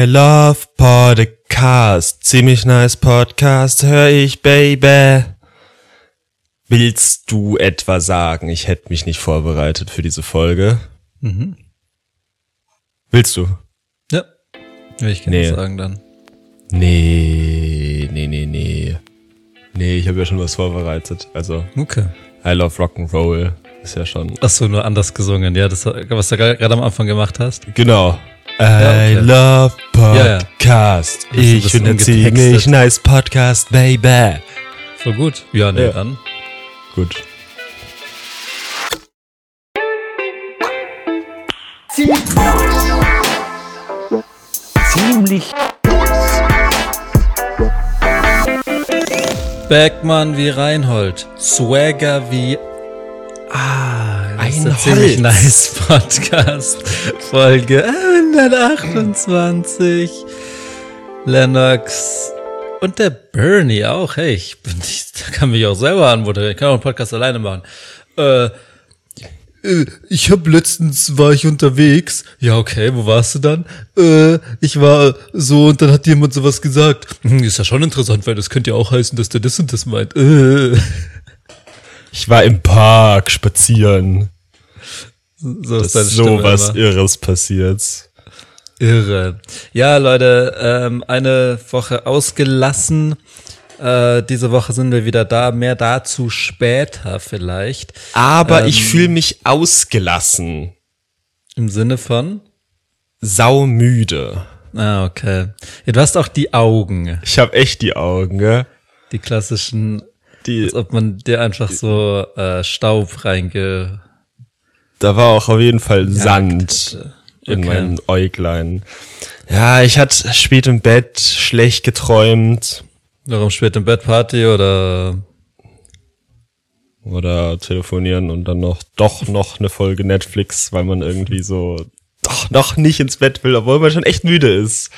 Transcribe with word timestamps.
I 0.00 0.04
love 0.04 0.66
Podcast. 0.78 2.24
Ziemlich 2.24 2.64
nice 2.64 2.96
Podcast, 2.96 3.82
hör 3.82 4.08
ich, 4.08 4.40
Baby. 4.40 5.24
Willst 6.68 7.30
du 7.30 7.58
etwa 7.58 8.00
sagen, 8.00 8.48
ich 8.48 8.66
hätte 8.66 8.88
mich 8.88 9.04
nicht 9.04 9.20
vorbereitet 9.20 9.90
für 9.90 10.00
diese 10.00 10.22
Folge? 10.22 10.78
Mhm. 11.20 11.54
Willst 13.10 13.36
du? 13.36 13.46
Ja. 14.10 14.24
Ich 15.02 15.22
gerne 15.24 15.36
nee. 15.36 15.50
sagen 15.50 15.76
dann. 15.76 16.00
Nee, 16.70 18.08
nee, 18.10 18.26
nee, 18.26 18.46
nee. 18.46 18.96
Nee, 19.74 19.98
ich 19.98 20.08
habe 20.08 20.20
ja 20.20 20.24
schon 20.24 20.38
was 20.38 20.54
vorbereitet. 20.54 21.28
Also. 21.34 21.62
Okay. 21.76 22.06
I 22.42 22.52
love 22.52 22.82
Rock'n'Roll. 22.82 23.52
Ist 23.82 23.96
ja 23.96 24.06
schon. 24.06 24.32
Ach 24.40 24.48
so, 24.48 24.66
nur 24.66 24.82
anders 24.82 25.12
gesungen. 25.12 25.54
Ja, 25.54 25.68
das, 25.68 25.84
was 25.84 26.28
du 26.30 26.38
gerade 26.38 26.72
am 26.72 26.80
Anfang 26.80 27.06
gemacht 27.06 27.38
hast. 27.38 27.66
Genau. 27.74 28.18
I 28.58 28.62
okay. 28.62 29.14
love 29.20 29.76
Podcast. 29.92 31.26
Ja, 31.32 31.40
ja. 31.40 31.56
Ich 31.56 31.70
finde 31.70 31.96
ziemlich 31.96 32.66
nice 32.66 32.98
Podcast, 32.98 33.70
baby. 33.70 34.40
So 35.04 35.12
gut. 35.12 35.44
Ja, 35.52 35.72
nee, 35.72 35.86
ja. 35.86 35.92
dann. 35.92 36.18
Gut. 36.94 37.22
Ziemlich. 44.92 45.52
Beckmann 49.68 50.36
wie 50.36 50.48
Reinhold. 50.48 51.28
Swagger 51.38 52.30
wie 52.30 52.58
Ah, 53.52 54.36
das 54.36 54.58
ist 54.58 54.66
ein 54.66 54.78
ziemlich 54.78 55.18
nice 55.18 55.74
Podcast. 55.88 56.78
Folge 57.30 57.84
128. 57.84 60.08
Lennox 61.26 62.30
und 62.80 63.00
der 63.00 63.10
Bernie 63.10 63.84
auch. 63.84 64.16
Hey, 64.16 64.34
ich, 64.34 64.62
bin, 64.62 64.76
ich 64.82 65.06
kann 65.32 65.50
mich 65.50 65.66
auch 65.66 65.74
selber 65.74 66.10
anmoderieren. 66.10 66.52
Ich 66.52 66.58
kann 66.58 66.68
auch 66.68 66.74
einen 66.74 66.82
Podcast 66.82 67.12
alleine 67.12 67.40
machen. 67.40 67.62
Äh, 68.16 68.50
äh, 69.64 69.84
ich 70.08 70.30
hab 70.30 70.46
letztens 70.46 71.18
war 71.18 71.32
ich 71.32 71.44
unterwegs. 71.44 72.22
Ja, 72.38 72.56
okay, 72.56 72.92
wo 72.94 73.04
warst 73.06 73.34
du 73.34 73.40
dann? 73.40 73.64
Äh, 73.98 74.38
ich 74.60 74.80
war 74.80 75.16
so 75.32 75.66
und 75.66 75.82
dann 75.82 75.90
hat 75.90 76.06
jemand 76.06 76.34
sowas 76.34 76.62
gesagt. 76.62 77.08
Hm, 77.22 77.42
ist 77.42 77.58
ja 77.58 77.64
schon 77.64 77.82
interessant, 77.82 78.28
weil 78.28 78.36
das 78.36 78.48
könnte 78.48 78.70
ja 78.70 78.76
auch 78.76 78.92
heißen, 78.92 79.16
dass 79.16 79.28
der 79.28 79.40
das 79.40 79.58
und 79.58 79.72
das 79.72 79.86
meint. 79.86 80.14
Äh. 80.16 80.76
Ich 82.12 82.28
war 82.28 82.44
im 82.44 82.60
Park 82.60 83.30
spazieren. 83.30 84.30
So 85.36 85.78
ist 85.78 85.94
das 85.94 86.10
so 86.10 86.42
was 86.42 86.74
Irres 86.74 87.16
passiert. 87.16 88.10
Irre. 88.78 89.40
Ja, 89.72 89.96
Leute, 89.98 90.56
ähm, 90.58 91.04
eine 91.06 91.58
Woche 91.70 92.06
ausgelassen. 92.06 93.16
Äh, 93.78 94.22
diese 94.22 94.50
Woche 94.50 94.72
sind 94.72 94.90
wir 94.90 95.04
wieder 95.04 95.24
da. 95.24 95.52
Mehr 95.52 95.76
dazu 95.76 96.30
später 96.30 97.20
vielleicht. 97.20 97.92
Aber 98.14 98.62
ähm, 98.62 98.68
ich 98.68 98.84
fühle 98.84 99.08
mich 99.08 99.40
ausgelassen. 99.44 100.72
Im 101.56 101.68
Sinne 101.68 101.98
von? 101.98 102.40
Saumüde. 103.20 104.46
Ah, 104.74 105.04
okay. 105.04 105.48
Ja, 105.84 105.92
du 105.92 106.00
hast 106.00 106.16
auch 106.16 106.28
die 106.28 106.54
Augen. 106.54 107.20
Ich 107.22 107.38
habe 107.38 107.52
echt 107.52 107.82
die 107.82 107.96
Augen, 107.96 108.38
gell? 108.38 108.66
Die 109.12 109.18
klassischen 109.18 110.02
die, 110.46 110.64
Als 110.64 110.74
ob 110.74 110.92
man 110.92 111.18
dir 111.18 111.40
einfach 111.40 111.70
so 111.70 112.26
äh, 112.36 112.64
Staub 112.64 113.24
reinge. 113.24 114.00
Da 114.98 115.16
war 115.16 115.28
auch 115.28 115.48
auf 115.48 115.60
jeden 115.60 115.80
Fall 115.80 116.08
Sand 116.08 116.98
okay. 117.42 117.52
in 117.52 117.60
meinen 117.64 117.98
Äuglein. 118.06 118.82
Ja, 119.48 119.82
ich 119.82 119.98
hatte 119.98 120.32
spät 120.32 120.66
im 120.66 120.80
Bett 120.80 121.20
schlecht 121.20 121.84
geträumt. 121.84 122.84
Warum 123.26 123.50
spät 123.50 123.76
im 123.76 123.84
Bett 123.84 124.04
Party 124.04 124.46
oder? 124.46 125.18
Oder 127.02 127.58
telefonieren 127.58 128.30
und 128.30 128.44
dann 128.44 128.60
noch 128.60 128.82
doch 128.96 129.26
noch 129.26 129.58
eine 129.58 129.70
Folge 129.70 130.04
Netflix, 130.04 130.72
weil 130.72 130.84
man 130.84 131.02
irgendwie 131.02 131.42
so 131.42 131.84
doch 132.22 132.50
noch 132.50 132.76
nicht 132.76 133.00
ins 133.00 133.16
Bett 133.16 133.42
will, 133.42 133.56
obwohl 133.56 133.78
man 133.78 133.90
schon 133.90 134.02
echt 134.02 134.24
müde 134.24 134.52
ist. 134.52 134.90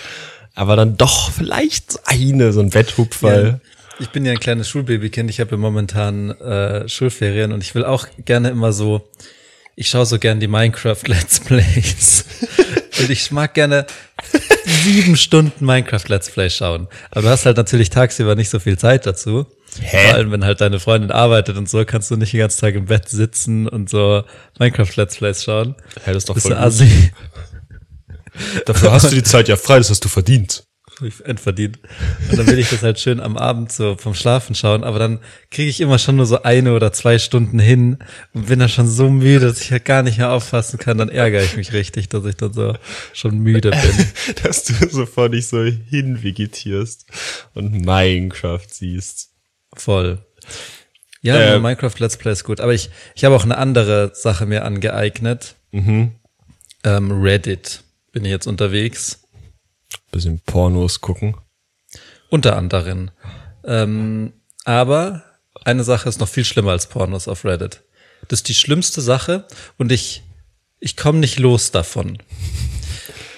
Aber 0.54 0.76
dann 0.76 0.96
doch 0.96 1.30
vielleicht 1.30 2.00
eine, 2.04 2.52
so 2.52 2.60
ein 2.60 2.70
Betthupferl. 2.70 3.60
Ja. 3.62 3.71
Ich 4.02 4.10
bin 4.10 4.24
ja 4.26 4.32
ein 4.32 4.40
kleines 4.40 4.68
Schulbabykind. 4.68 5.30
Ich 5.30 5.38
habe 5.38 5.52
ja 5.52 5.56
momentan 5.56 6.32
äh, 6.32 6.88
Schulferien 6.88 7.52
und 7.52 7.62
ich 7.62 7.76
will 7.76 7.84
auch 7.84 8.08
gerne 8.24 8.50
immer 8.50 8.72
so. 8.72 9.08
Ich 9.76 9.88
schaue 9.88 10.06
so 10.06 10.18
gerne 10.18 10.40
die 10.40 10.48
Minecraft 10.48 10.98
Let's 11.06 11.38
Plays. 11.38 12.24
und 12.98 13.10
ich 13.10 13.30
mag 13.30 13.54
gerne 13.54 13.86
sieben 14.64 15.16
Stunden 15.16 15.64
Minecraft 15.64 16.02
Let's 16.08 16.30
Play 16.30 16.50
schauen. 16.50 16.88
Aber 17.12 17.22
du 17.22 17.28
hast 17.28 17.46
halt 17.46 17.56
natürlich 17.56 17.90
tagsüber 17.90 18.34
nicht 18.34 18.50
so 18.50 18.58
viel 18.58 18.76
Zeit 18.76 19.06
dazu. 19.06 19.46
Hä? 19.80 20.08
Vor 20.08 20.14
allem, 20.16 20.32
wenn 20.32 20.44
halt 20.44 20.60
deine 20.60 20.80
Freundin 20.80 21.12
arbeitet 21.12 21.56
und 21.56 21.70
so, 21.70 21.84
kannst 21.84 22.10
du 22.10 22.16
nicht 22.16 22.32
den 22.32 22.40
ganzen 22.40 22.60
Tag 22.60 22.74
im 22.74 22.86
Bett 22.86 23.08
sitzen 23.08 23.68
und 23.68 23.88
so 23.88 24.24
Minecraft 24.58 24.96
Let's 24.96 25.16
Plays 25.16 25.44
schauen. 25.44 25.76
Hä, 26.04 26.12
das 26.12 26.24
ist 26.24 26.28
doch 26.28 26.38
voll 26.38 26.54
assi. 26.54 27.12
Dafür 28.66 28.90
hast 28.90 29.12
du 29.12 29.14
die 29.14 29.22
Zeit 29.22 29.46
ja 29.46 29.54
frei, 29.54 29.78
das 29.78 29.90
hast 29.90 30.04
du 30.04 30.08
verdient 30.08 30.64
entverdient. 31.24 31.78
Und 32.30 32.38
dann 32.38 32.46
will 32.46 32.58
ich 32.58 32.70
das 32.70 32.82
halt 32.82 33.00
schön 33.00 33.20
am 33.20 33.36
Abend 33.36 33.72
so 33.72 33.96
vom 33.96 34.14
Schlafen 34.14 34.54
schauen, 34.54 34.84
aber 34.84 34.98
dann 34.98 35.18
kriege 35.50 35.68
ich 35.68 35.80
immer 35.80 35.98
schon 35.98 36.16
nur 36.16 36.26
so 36.26 36.42
eine 36.42 36.74
oder 36.74 36.92
zwei 36.92 37.18
Stunden 37.18 37.58
hin 37.58 37.98
und 38.32 38.46
bin 38.46 38.58
dann 38.58 38.68
schon 38.68 38.88
so 38.88 39.08
müde, 39.10 39.46
dass 39.46 39.60
ich 39.60 39.72
halt 39.72 39.84
gar 39.84 40.02
nicht 40.02 40.18
mehr 40.18 40.32
auffassen 40.32 40.78
kann. 40.78 40.98
Dann 40.98 41.08
ärgere 41.08 41.42
ich 41.42 41.56
mich 41.56 41.72
richtig, 41.72 42.08
dass 42.08 42.24
ich 42.24 42.36
dann 42.36 42.52
so 42.52 42.74
schon 43.12 43.38
müde 43.38 43.70
bin. 43.70 44.34
dass 44.42 44.64
du 44.64 44.88
sofort 44.88 45.32
nicht 45.32 45.48
so 45.48 45.62
hinvegetierst 45.64 47.06
und 47.54 47.72
Minecraft 47.72 48.66
siehst. 48.68 49.30
Voll. 49.74 50.18
Ja, 51.22 51.36
äh, 51.36 51.58
Minecraft 51.60 51.94
Let's 51.98 52.16
Play 52.16 52.32
ist 52.32 52.44
gut, 52.44 52.60
aber 52.60 52.74
ich, 52.74 52.90
ich 53.14 53.24
habe 53.24 53.36
auch 53.36 53.44
eine 53.44 53.56
andere 53.56 54.10
Sache 54.14 54.44
mir 54.44 54.64
angeeignet. 54.64 55.54
Mhm. 55.70 56.12
Ähm, 56.84 57.22
Reddit 57.22 57.84
bin 58.10 58.24
ich 58.24 58.30
jetzt 58.30 58.46
unterwegs 58.46 59.21
bisschen 60.10 60.40
Pornos 60.40 61.00
gucken. 61.00 61.36
Unter 62.30 62.56
anderem. 62.56 63.10
Ähm, 63.64 64.32
aber 64.64 65.24
eine 65.64 65.84
Sache 65.84 66.08
ist 66.08 66.20
noch 66.20 66.28
viel 66.28 66.44
schlimmer 66.44 66.72
als 66.72 66.88
Pornos 66.88 67.28
auf 67.28 67.44
Reddit. 67.44 67.82
Das 68.28 68.40
ist 68.40 68.48
die 68.48 68.54
schlimmste 68.54 69.00
Sache 69.00 69.46
und 69.78 69.92
ich, 69.92 70.22
ich 70.80 70.96
komme 70.96 71.18
nicht 71.18 71.38
los 71.38 71.70
davon. 71.70 72.18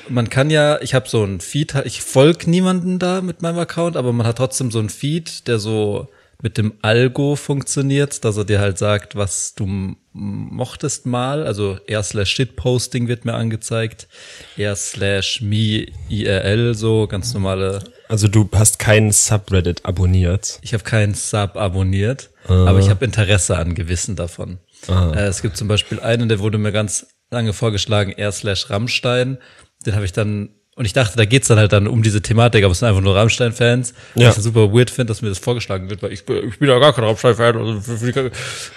Man 0.08 0.28
kann 0.28 0.50
ja, 0.50 0.80
ich 0.82 0.94
habe 0.94 1.08
so 1.08 1.24
ein 1.24 1.40
Feed, 1.40 1.74
ich 1.84 2.02
folge 2.02 2.50
niemanden 2.50 2.98
da 2.98 3.22
mit 3.22 3.40
meinem 3.40 3.58
Account, 3.58 3.96
aber 3.96 4.12
man 4.12 4.26
hat 4.26 4.36
trotzdem 4.36 4.70
so 4.70 4.78
ein 4.78 4.90
Feed, 4.90 5.48
der 5.48 5.58
so 5.58 6.08
mit 6.42 6.58
dem 6.58 6.74
Algo 6.82 7.36
funktioniert, 7.36 8.24
dass 8.24 8.36
er 8.36 8.44
dir 8.44 8.60
halt 8.60 8.76
sagt, 8.76 9.16
was 9.16 9.54
du 9.54 9.96
mochtest 10.14 11.04
mal. 11.04 11.44
Also 11.44 11.78
r 11.86 12.02
slash 12.02 12.30
shitposting 12.30 13.08
wird 13.08 13.24
mir 13.24 13.34
angezeigt, 13.34 14.08
r 14.56 14.74
slash 14.76 15.42
me 15.42 15.86
IRL, 16.08 16.74
so 16.74 17.06
ganz 17.06 17.34
normale. 17.34 17.84
Also 18.08 18.28
du 18.28 18.48
hast 18.54 18.78
keinen 18.78 19.12
Subreddit 19.12 19.84
abonniert? 19.84 20.58
Ich 20.62 20.72
habe 20.72 20.84
keinen 20.84 21.14
Sub 21.14 21.56
abonniert, 21.56 22.30
ah. 22.46 22.66
aber 22.66 22.78
ich 22.78 22.88
habe 22.88 23.04
Interesse 23.04 23.58
an 23.58 23.74
gewissen 23.74 24.16
davon. 24.16 24.58
Ah. 24.88 25.12
Es 25.14 25.42
gibt 25.42 25.56
zum 25.56 25.68
Beispiel 25.68 26.00
einen, 26.00 26.28
der 26.28 26.38
wurde 26.38 26.58
mir 26.58 26.72
ganz 26.72 27.06
lange 27.30 27.52
vorgeschlagen, 27.52 28.12
r 28.12 28.32
slash 28.32 28.70
Rammstein. 28.70 29.38
Den 29.84 29.94
habe 29.94 30.04
ich 30.04 30.12
dann 30.12 30.50
und 30.76 30.86
ich 30.86 30.92
dachte, 30.92 31.16
da 31.16 31.24
geht's 31.24 31.46
dann 31.46 31.58
halt 31.58 31.72
dann 31.72 31.86
um 31.86 32.02
diese 32.02 32.20
Thematik, 32.20 32.64
aber 32.64 32.72
es 32.72 32.80
sind 32.80 32.88
einfach 32.88 33.00
nur 33.00 33.14
Rammstein-Fans. 33.14 33.94
Ja. 34.16 34.28
Was 34.28 34.38
ich 34.38 34.42
super 34.42 34.72
weird 34.72 34.90
finde, 34.90 35.12
dass 35.12 35.22
mir 35.22 35.28
das 35.28 35.38
vorgeschlagen 35.38 35.88
wird, 35.88 36.02
weil 36.02 36.12
ich, 36.12 36.28
ich 36.28 36.58
bin 36.58 36.68
ja 36.68 36.78
gar 36.80 36.92
kein 36.92 37.04
Rammstein-Fan. 37.04 37.56
Also 37.56 38.30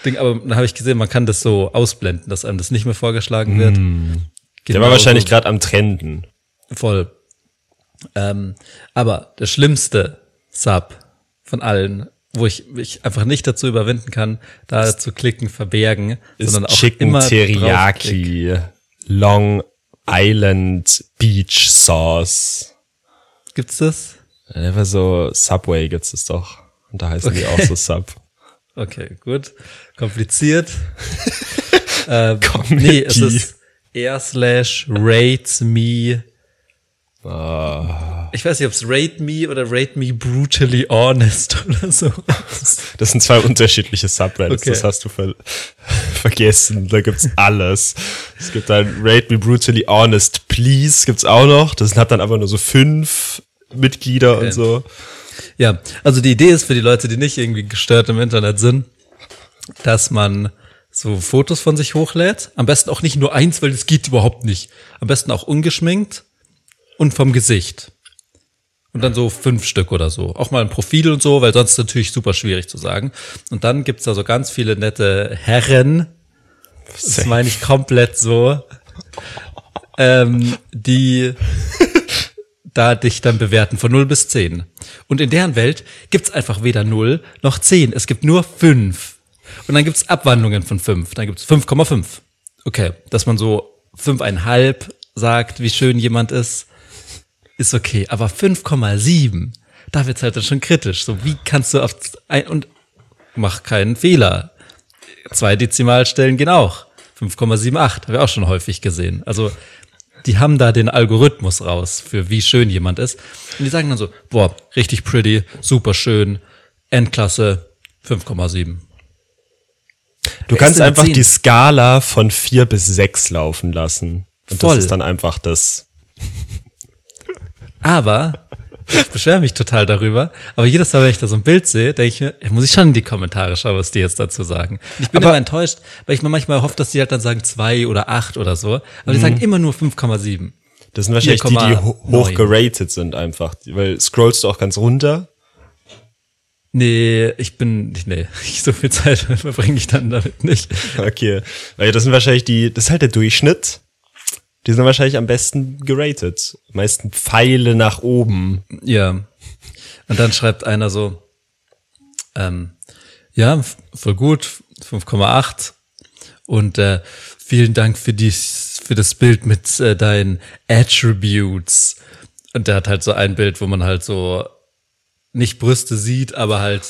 Ding, 0.05 0.17
aber 0.17 0.35
dann 0.35 0.55
habe 0.55 0.65
ich 0.65 0.75
gesehen, 0.75 0.97
man 0.97 1.09
kann 1.09 1.25
das 1.25 1.41
so 1.41 1.71
ausblenden, 1.73 2.29
dass 2.29 2.45
einem 2.45 2.59
das 2.59 2.69
nicht 2.69 2.85
mehr 2.85 2.93
vorgeschlagen 2.93 3.57
wird. 3.57 3.77
Mm. 3.77 4.17
Der 4.67 4.81
war 4.81 4.91
wahrscheinlich 4.91 5.25
gerade 5.25 5.47
am 5.47 5.59
Trenden. 5.59 6.27
Voll. 6.71 7.09
Ähm, 8.13 8.55
aber 8.93 9.33
der 9.39 9.47
schlimmste 9.47 10.21
Sub 10.51 10.99
von 11.43 11.61
allen, 11.61 12.07
wo 12.33 12.45
ich 12.45 12.67
mich 12.67 13.05
einfach 13.05 13.25
nicht 13.25 13.47
dazu 13.47 13.67
überwinden 13.67 14.11
kann, 14.11 14.39
da 14.67 14.95
zu 14.95 15.13
klicken, 15.13 15.49
verbergen, 15.49 16.17
sondern 16.37 16.65
auch 16.65 16.75
Chicken 16.75 17.09
immer 17.09 17.21
Teriyaki 17.21 18.57
Long 19.07 19.63
Island 20.09 21.03
Beach 21.17 21.69
Sauce. 21.69 22.73
Gibt's 23.53 23.77
das? 23.77 24.15
Einfach 24.47 24.85
so 24.85 25.29
Subway 25.33 25.89
gibt's 25.89 26.11
das 26.11 26.25
doch. 26.25 26.59
Und 26.91 27.01
da 27.01 27.09
heißen 27.09 27.31
okay. 27.31 27.39
die 27.39 27.45
auch 27.47 27.67
so 27.67 27.75
Sub. 27.75 28.05
Okay, 28.75 29.17
gut. 29.21 29.53
Kompliziert. 29.97 30.69
ähm, 32.07 32.39
nee, 32.69 33.01
es 33.01 33.17
ist 33.17 33.55
r 33.91 34.19
slash 34.19 34.85
rates 34.87 35.61
me. 35.61 36.23
Oh. 37.23 38.16
Ich 38.33 38.45
weiß 38.45 38.59
nicht, 38.59 38.67
ob 38.67 38.73
es 38.73 38.83
rate 38.87 39.21
me 39.21 39.49
oder 39.49 39.63
rate 39.69 39.97
me 39.97 40.13
brutally 40.13 40.85
honest 40.89 41.65
oder 41.67 41.91
so. 41.91 42.11
Das 42.97 43.11
sind 43.11 43.21
zwei 43.21 43.39
unterschiedliche 43.39 44.07
Subreddits, 44.07 44.63
okay. 44.63 44.71
das 44.71 44.83
hast 44.83 45.05
du 45.05 45.09
ver 45.09 45.35
vergessen. 46.13 46.87
Da 46.87 47.01
gibt's 47.01 47.29
alles. 47.35 47.95
Es 48.39 48.51
gibt 48.51 48.69
ein 48.71 49.01
Rate 49.01 49.27
Me 49.29 49.39
Brutally 49.39 49.85
Honest 49.87 50.47
Please 50.47 51.05
gibt's 51.05 51.25
auch 51.25 51.45
noch. 51.45 51.75
Das 51.75 51.95
hat 51.95 52.11
dann 52.11 52.21
aber 52.21 52.37
nur 52.37 52.47
so 52.47 52.57
fünf 52.57 53.41
Mitglieder 53.73 54.37
Okay. 54.37 54.45
und 54.47 54.51
so. 54.51 54.83
Ja, 55.57 55.79
also 56.03 56.21
die 56.21 56.31
Idee 56.31 56.49
ist 56.49 56.65
für 56.65 56.73
die 56.73 56.81
Leute, 56.81 57.07
die 57.07 57.17
nicht 57.17 57.37
irgendwie 57.37 57.63
gestört 57.63 58.09
im 58.09 58.19
Internet 58.19 58.59
sind, 58.59 58.85
dass 59.83 60.11
man 60.11 60.51
so 60.91 61.19
Fotos 61.19 61.59
von 61.59 61.77
sich 61.77 61.93
hochlädt. 61.93 62.51
Am 62.55 62.65
besten 62.65 62.89
auch 62.89 63.01
nicht 63.01 63.17
nur 63.17 63.33
eins, 63.33 63.61
weil 63.61 63.71
das 63.71 63.85
geht 63.85 64.07
überhaupt 64.07 64.43
nicht. 64.45 64.69
Am 64.99 65.07
besten 65.07 65.31
auch 65.31 65.43
ungeschminkt 65.43 66.23
und 66.97 67.13
vom 67.13 67.33
Gesicht. 67.33 67.91
Und 68.97 69.03
dann 69.03 69.13
so 69.13 69.29
fünf 69.29 69.63
Stück 69.63 69.91
oder 69.91 70.09
so. 70.09 70.33
Auch 70.33 70.49
mal 70.49 70.61
ein 70.61 70.71
Profil 70.71 71.11
und 71.11 71.21
so, 71.21 71.39
weil 71.43 71.53
sonst 71.53 71.77
natürlich 71.77 72.11
super 72.11 72.33
schwierig 72.33 72.67
zu 72.67 72.79
sagen. 72.79 73.11
Und 73.51 73.63
dann 73.63 73.83
gibt's 73.83 74.05
da 74.05 74.15
so 74.15 74.23
ganz 74.23 74.49
viele 74.49 74.75
nette 74.75 75.37
Herren. 75.39 76.07
Das 76.91 77.27
meine 77.27 77.47
ich 77.47 77.61
komplett 77.61 78.17
so. 78.17 78.59
Ähm, 79.99 80.57
die 80.73 81.35
da 82.73 82.95
dich 82.95 83.21
dann 83.21 83.37
bewerten 83.37 83.77
von 83.77 83.91
0 83.91 84.07
bis 84.07 84.29
10. 84.29 84.63
Und 85.05 85.21
in 85.21 85.29
deren 85.29 85.55
Welt 85.55 85.83
gibt's 86.09 86.31
einfach 86.31 86.63
weder 86.63 86.83
0 86.83 87.21
noch 87.43 87.59
10. 87.59 87.93
Es 87.93 88.07
gibt 88.07 88.23
nur 88.23 88.41
5. 88.41 89.15
Und 89.67 89.75
dann 89.75 89.85
gibt's 89.85 90.09
Abwandlungen 90.09 90.63
von 90.63 90.79
5. 90.79 91.13
Dann 91.13 91.27
gibt's 91.27 91.47
5,5. 91.47 92.03
Okay, 92.65 92.93
dass 93.11 93.27
man 93.27 93.37
so 93.37 93.75
5,5 93.95 94.89
sagt, 95.13 95.59
wie 95.59 95.69
schön 95.69 95.99
jemand 95.99 96.31
ist, 96.31 96.66
ist 97.57 97.73
okay. 97.73 98.05
Aber 98.09 98.27
5,7, 98.27 99.51
da 99.91 100.05
wird's 100.05 100.23
halt 100.23 100.35
dann 100.35 100.43
schon 100.43 100.61
kritisch. 100.61 101.03
So, 101.05 101.23
wie 101.23 101.35
kannst 101.43 101.73
du 101.73 101.81
auf 101.81 101.95
ein, 102.27 102.47
und 102.47 102.67
mach 103.35 103.63
keinen 103.63 103.95
Fehler. 103.95 104.51
Zwei 105.31 105.55
Dezimalstellen 105.55 106.37
gehen 106.37 106.49
auch. 106.49 106.85
5,78, 107.19 107.75
habe 108.03 108.13
ich 108.13 108.19
auch 108.19 108.29
schon 108.29 108.47
häufig 108.47 108.81
gesehen. 108.81 109.23
Also, 109.25 109.51
die 110.25 110.37
haben 110.37 110.57
da 110.57 110.71
den 110.71 110.89
Algorithmus 110.89 111.61
raus, 111.61 112.01
für 112.05 112.29
wie 112.29 112.41
schön 112.41 112.69
jemand 112.69 112.99
ist. 112.99 113.19
Und 113.57 113.65
die 113.65 113.69
sagen 113.69 113.89
dann 113.89 113.97
so, 113.97 114.09
boah, 114.29 114.55
richtig 114.75 115.03
pretty, 115.03 115.43
super 115.61 115.93
schön, 115.93 116.39
Endklasse, 116.89 117.69
5,7. 118.07 118.77
Du 120.47 120.55
Wer 120.55 120.57
kannst 120.57 120.81
einfach 120.81 121.03
zehn? 121.05 121.13
die 121.13 121.23
Skala 121.23 122.01
von 122.01 122.31
vier 122.31 122.65
bis 122.65 122.85
sechs 122.85 123.29
laufen 123.29 123.71
lassen. 123.71 124.27
Und 124.49 124.59
Voll. 124.59 124.75
das 124.75 124.85
ist 124.85 124.91
dann 124.91 125.01
einfach 125.01 125.39
das. 125.39 125.87
Aber, 127.81 128.47
ich 128.89 129.07
beschwere 129.07 129.39
mich 129.39 129.53
total 129.53 129.85
darüber, 129.85 130.31
aber 130.55 130.65
jedes 130.65 130.93
Mal, 130.93 131.03
wenn 131.03 131.09
ich 131.11 131.17
da 131.17 131.27
so 131.27 131.35
ein 131.35 131.43
Bild 131.43 131.67
sehe, 131.67 131.93
denke 131.93 132.07
ich 132.07 132.21
mir, 132.21 132.33
muss 132.51 132.63
ich 132.63 132.71
schon 132.71 132.89
in 132.89 132.93
die 132.93 133.01
Kommentare 133.01 133.55
schauen, 133.57 133.75
was 133.77 133.91
die 133.91 133.99
jetzt 133.99 134.19
dazu 134.19 134.43
sagen. 134.43 134.79
Ich 134.99 135.09
bin 135.09 135.17
Aber- 135.21 135.29
immer 135.31 135.37
enttäuscht, 135.37 135.79
weil 136.05 136.15
ich 136.15 136.21
mir 136.21 136.29
manchmal 136.29 136.61
hoffe, 136.61 136.75
dass 136.75 136.91
die 136.91 136.99
halt 136.99 137.11
dann 137.11 137.19
sagen 137.21 137.43
zwei 137.43 137.85
oder 137.87 138.09
acht 138.09 138.37
oder 138.37 138.55
so, 138.55 138.75
aber 139.03 139.13
die 139.13 139.19
sagen 139.19 139.37
immer 139.37 139.59
nur 139.59 139.73
5,7. 139.73 140.53
Das 140.93 141.05
sind 141.05 141.13
wahrscheinlich 141.13 141.41
die, 141.41 141.49
die 141.49 141.55
4,9. 141.55 141.83
ho 141.83 141.99
hoch 142.11 142.33
geratet 142.33 142.91
sind 142.91 143.13
einfach. 143.13 143.53
Weil 143.67 143.99
scrollst 144.01 144.43
du 144.43 144.47
auch 144.49 144.57
ganz 144.57 144.77
runter. 144.77 145.27
Nee, 146.71 147.33
ich 147.37 147.57
bin, 147.57 147.93
nee, 148.05 148.27
so 148.63 148.71
viel 148.73 148.91
Zeit 148.91 149.19
verbringe 149.37 149.77
ich 149.77 149.87
dann 149.87 150.09
damit 150.09 150.43
nicht. 150.43 150.69
Okay. 150.97 151.41
Weil 151.75 151.91
das 151.91 152.03
sind 152.03 152.11
wahrscheinlich 152.13 152.45
die, 152.45 152.73
das 152.73 152.85
ist 152.85 152.89
halt 152.91 153.01
der 153.01 153.09
Durchschnitt. 153.09 153.81
Die 154.67 154.73
sind 154.73 154.83
wahrscheinlich 154.83 155.15
am 155.15 155.27
besten 155.27 155.79
geratet. 155.79 156.57
Am 156.67 156.75
meisten 156.75 157.11
Pfeile 157.11 157.73
nach 157.73 158.03
oben. 158.03 158.63
Ja. 158.83 159.11
Und 160.09 160.19
dann 160.19 160.33
schreibt 160.33 160.65
einer 160.65 160.89
so, 160.89 161.23
ähm, 162.35 162.71
ja, 163.33 163.61
voll 163.93 164.15
gut, 164.15 164.61
5,8. 164.81 165.73
Und 166.45 166.77
äh, 166.77 167.01
vielen 167.37 167.73
Dank 167.73 167.97
für 167.97 168.13
dies, 168.13 168.81
für 168.83 168.95
das 168.95 169.15
Bild 169.15 169.45
mit 169.45 169.79
äh, 169.79 169.95
deinen 169.95 170.39
Attributes. 170.67 171.95
Und 172.53 172.67
der 172.67 172.75
hat 172.75 172.89
halt 172.89 173.03
so 173.03 173.13
ein 173.13 173.35
Bild, 173.35 173.61
wo 173.61 173.67
man 173.67 173.83
halt 173.83 174.03
so 174.03 174.47
nicht 175.37 175.59
Brüste 175.59 175.95
sieht, 175.97 176.35
aber 176.35 176.59
halt 176.59 176.83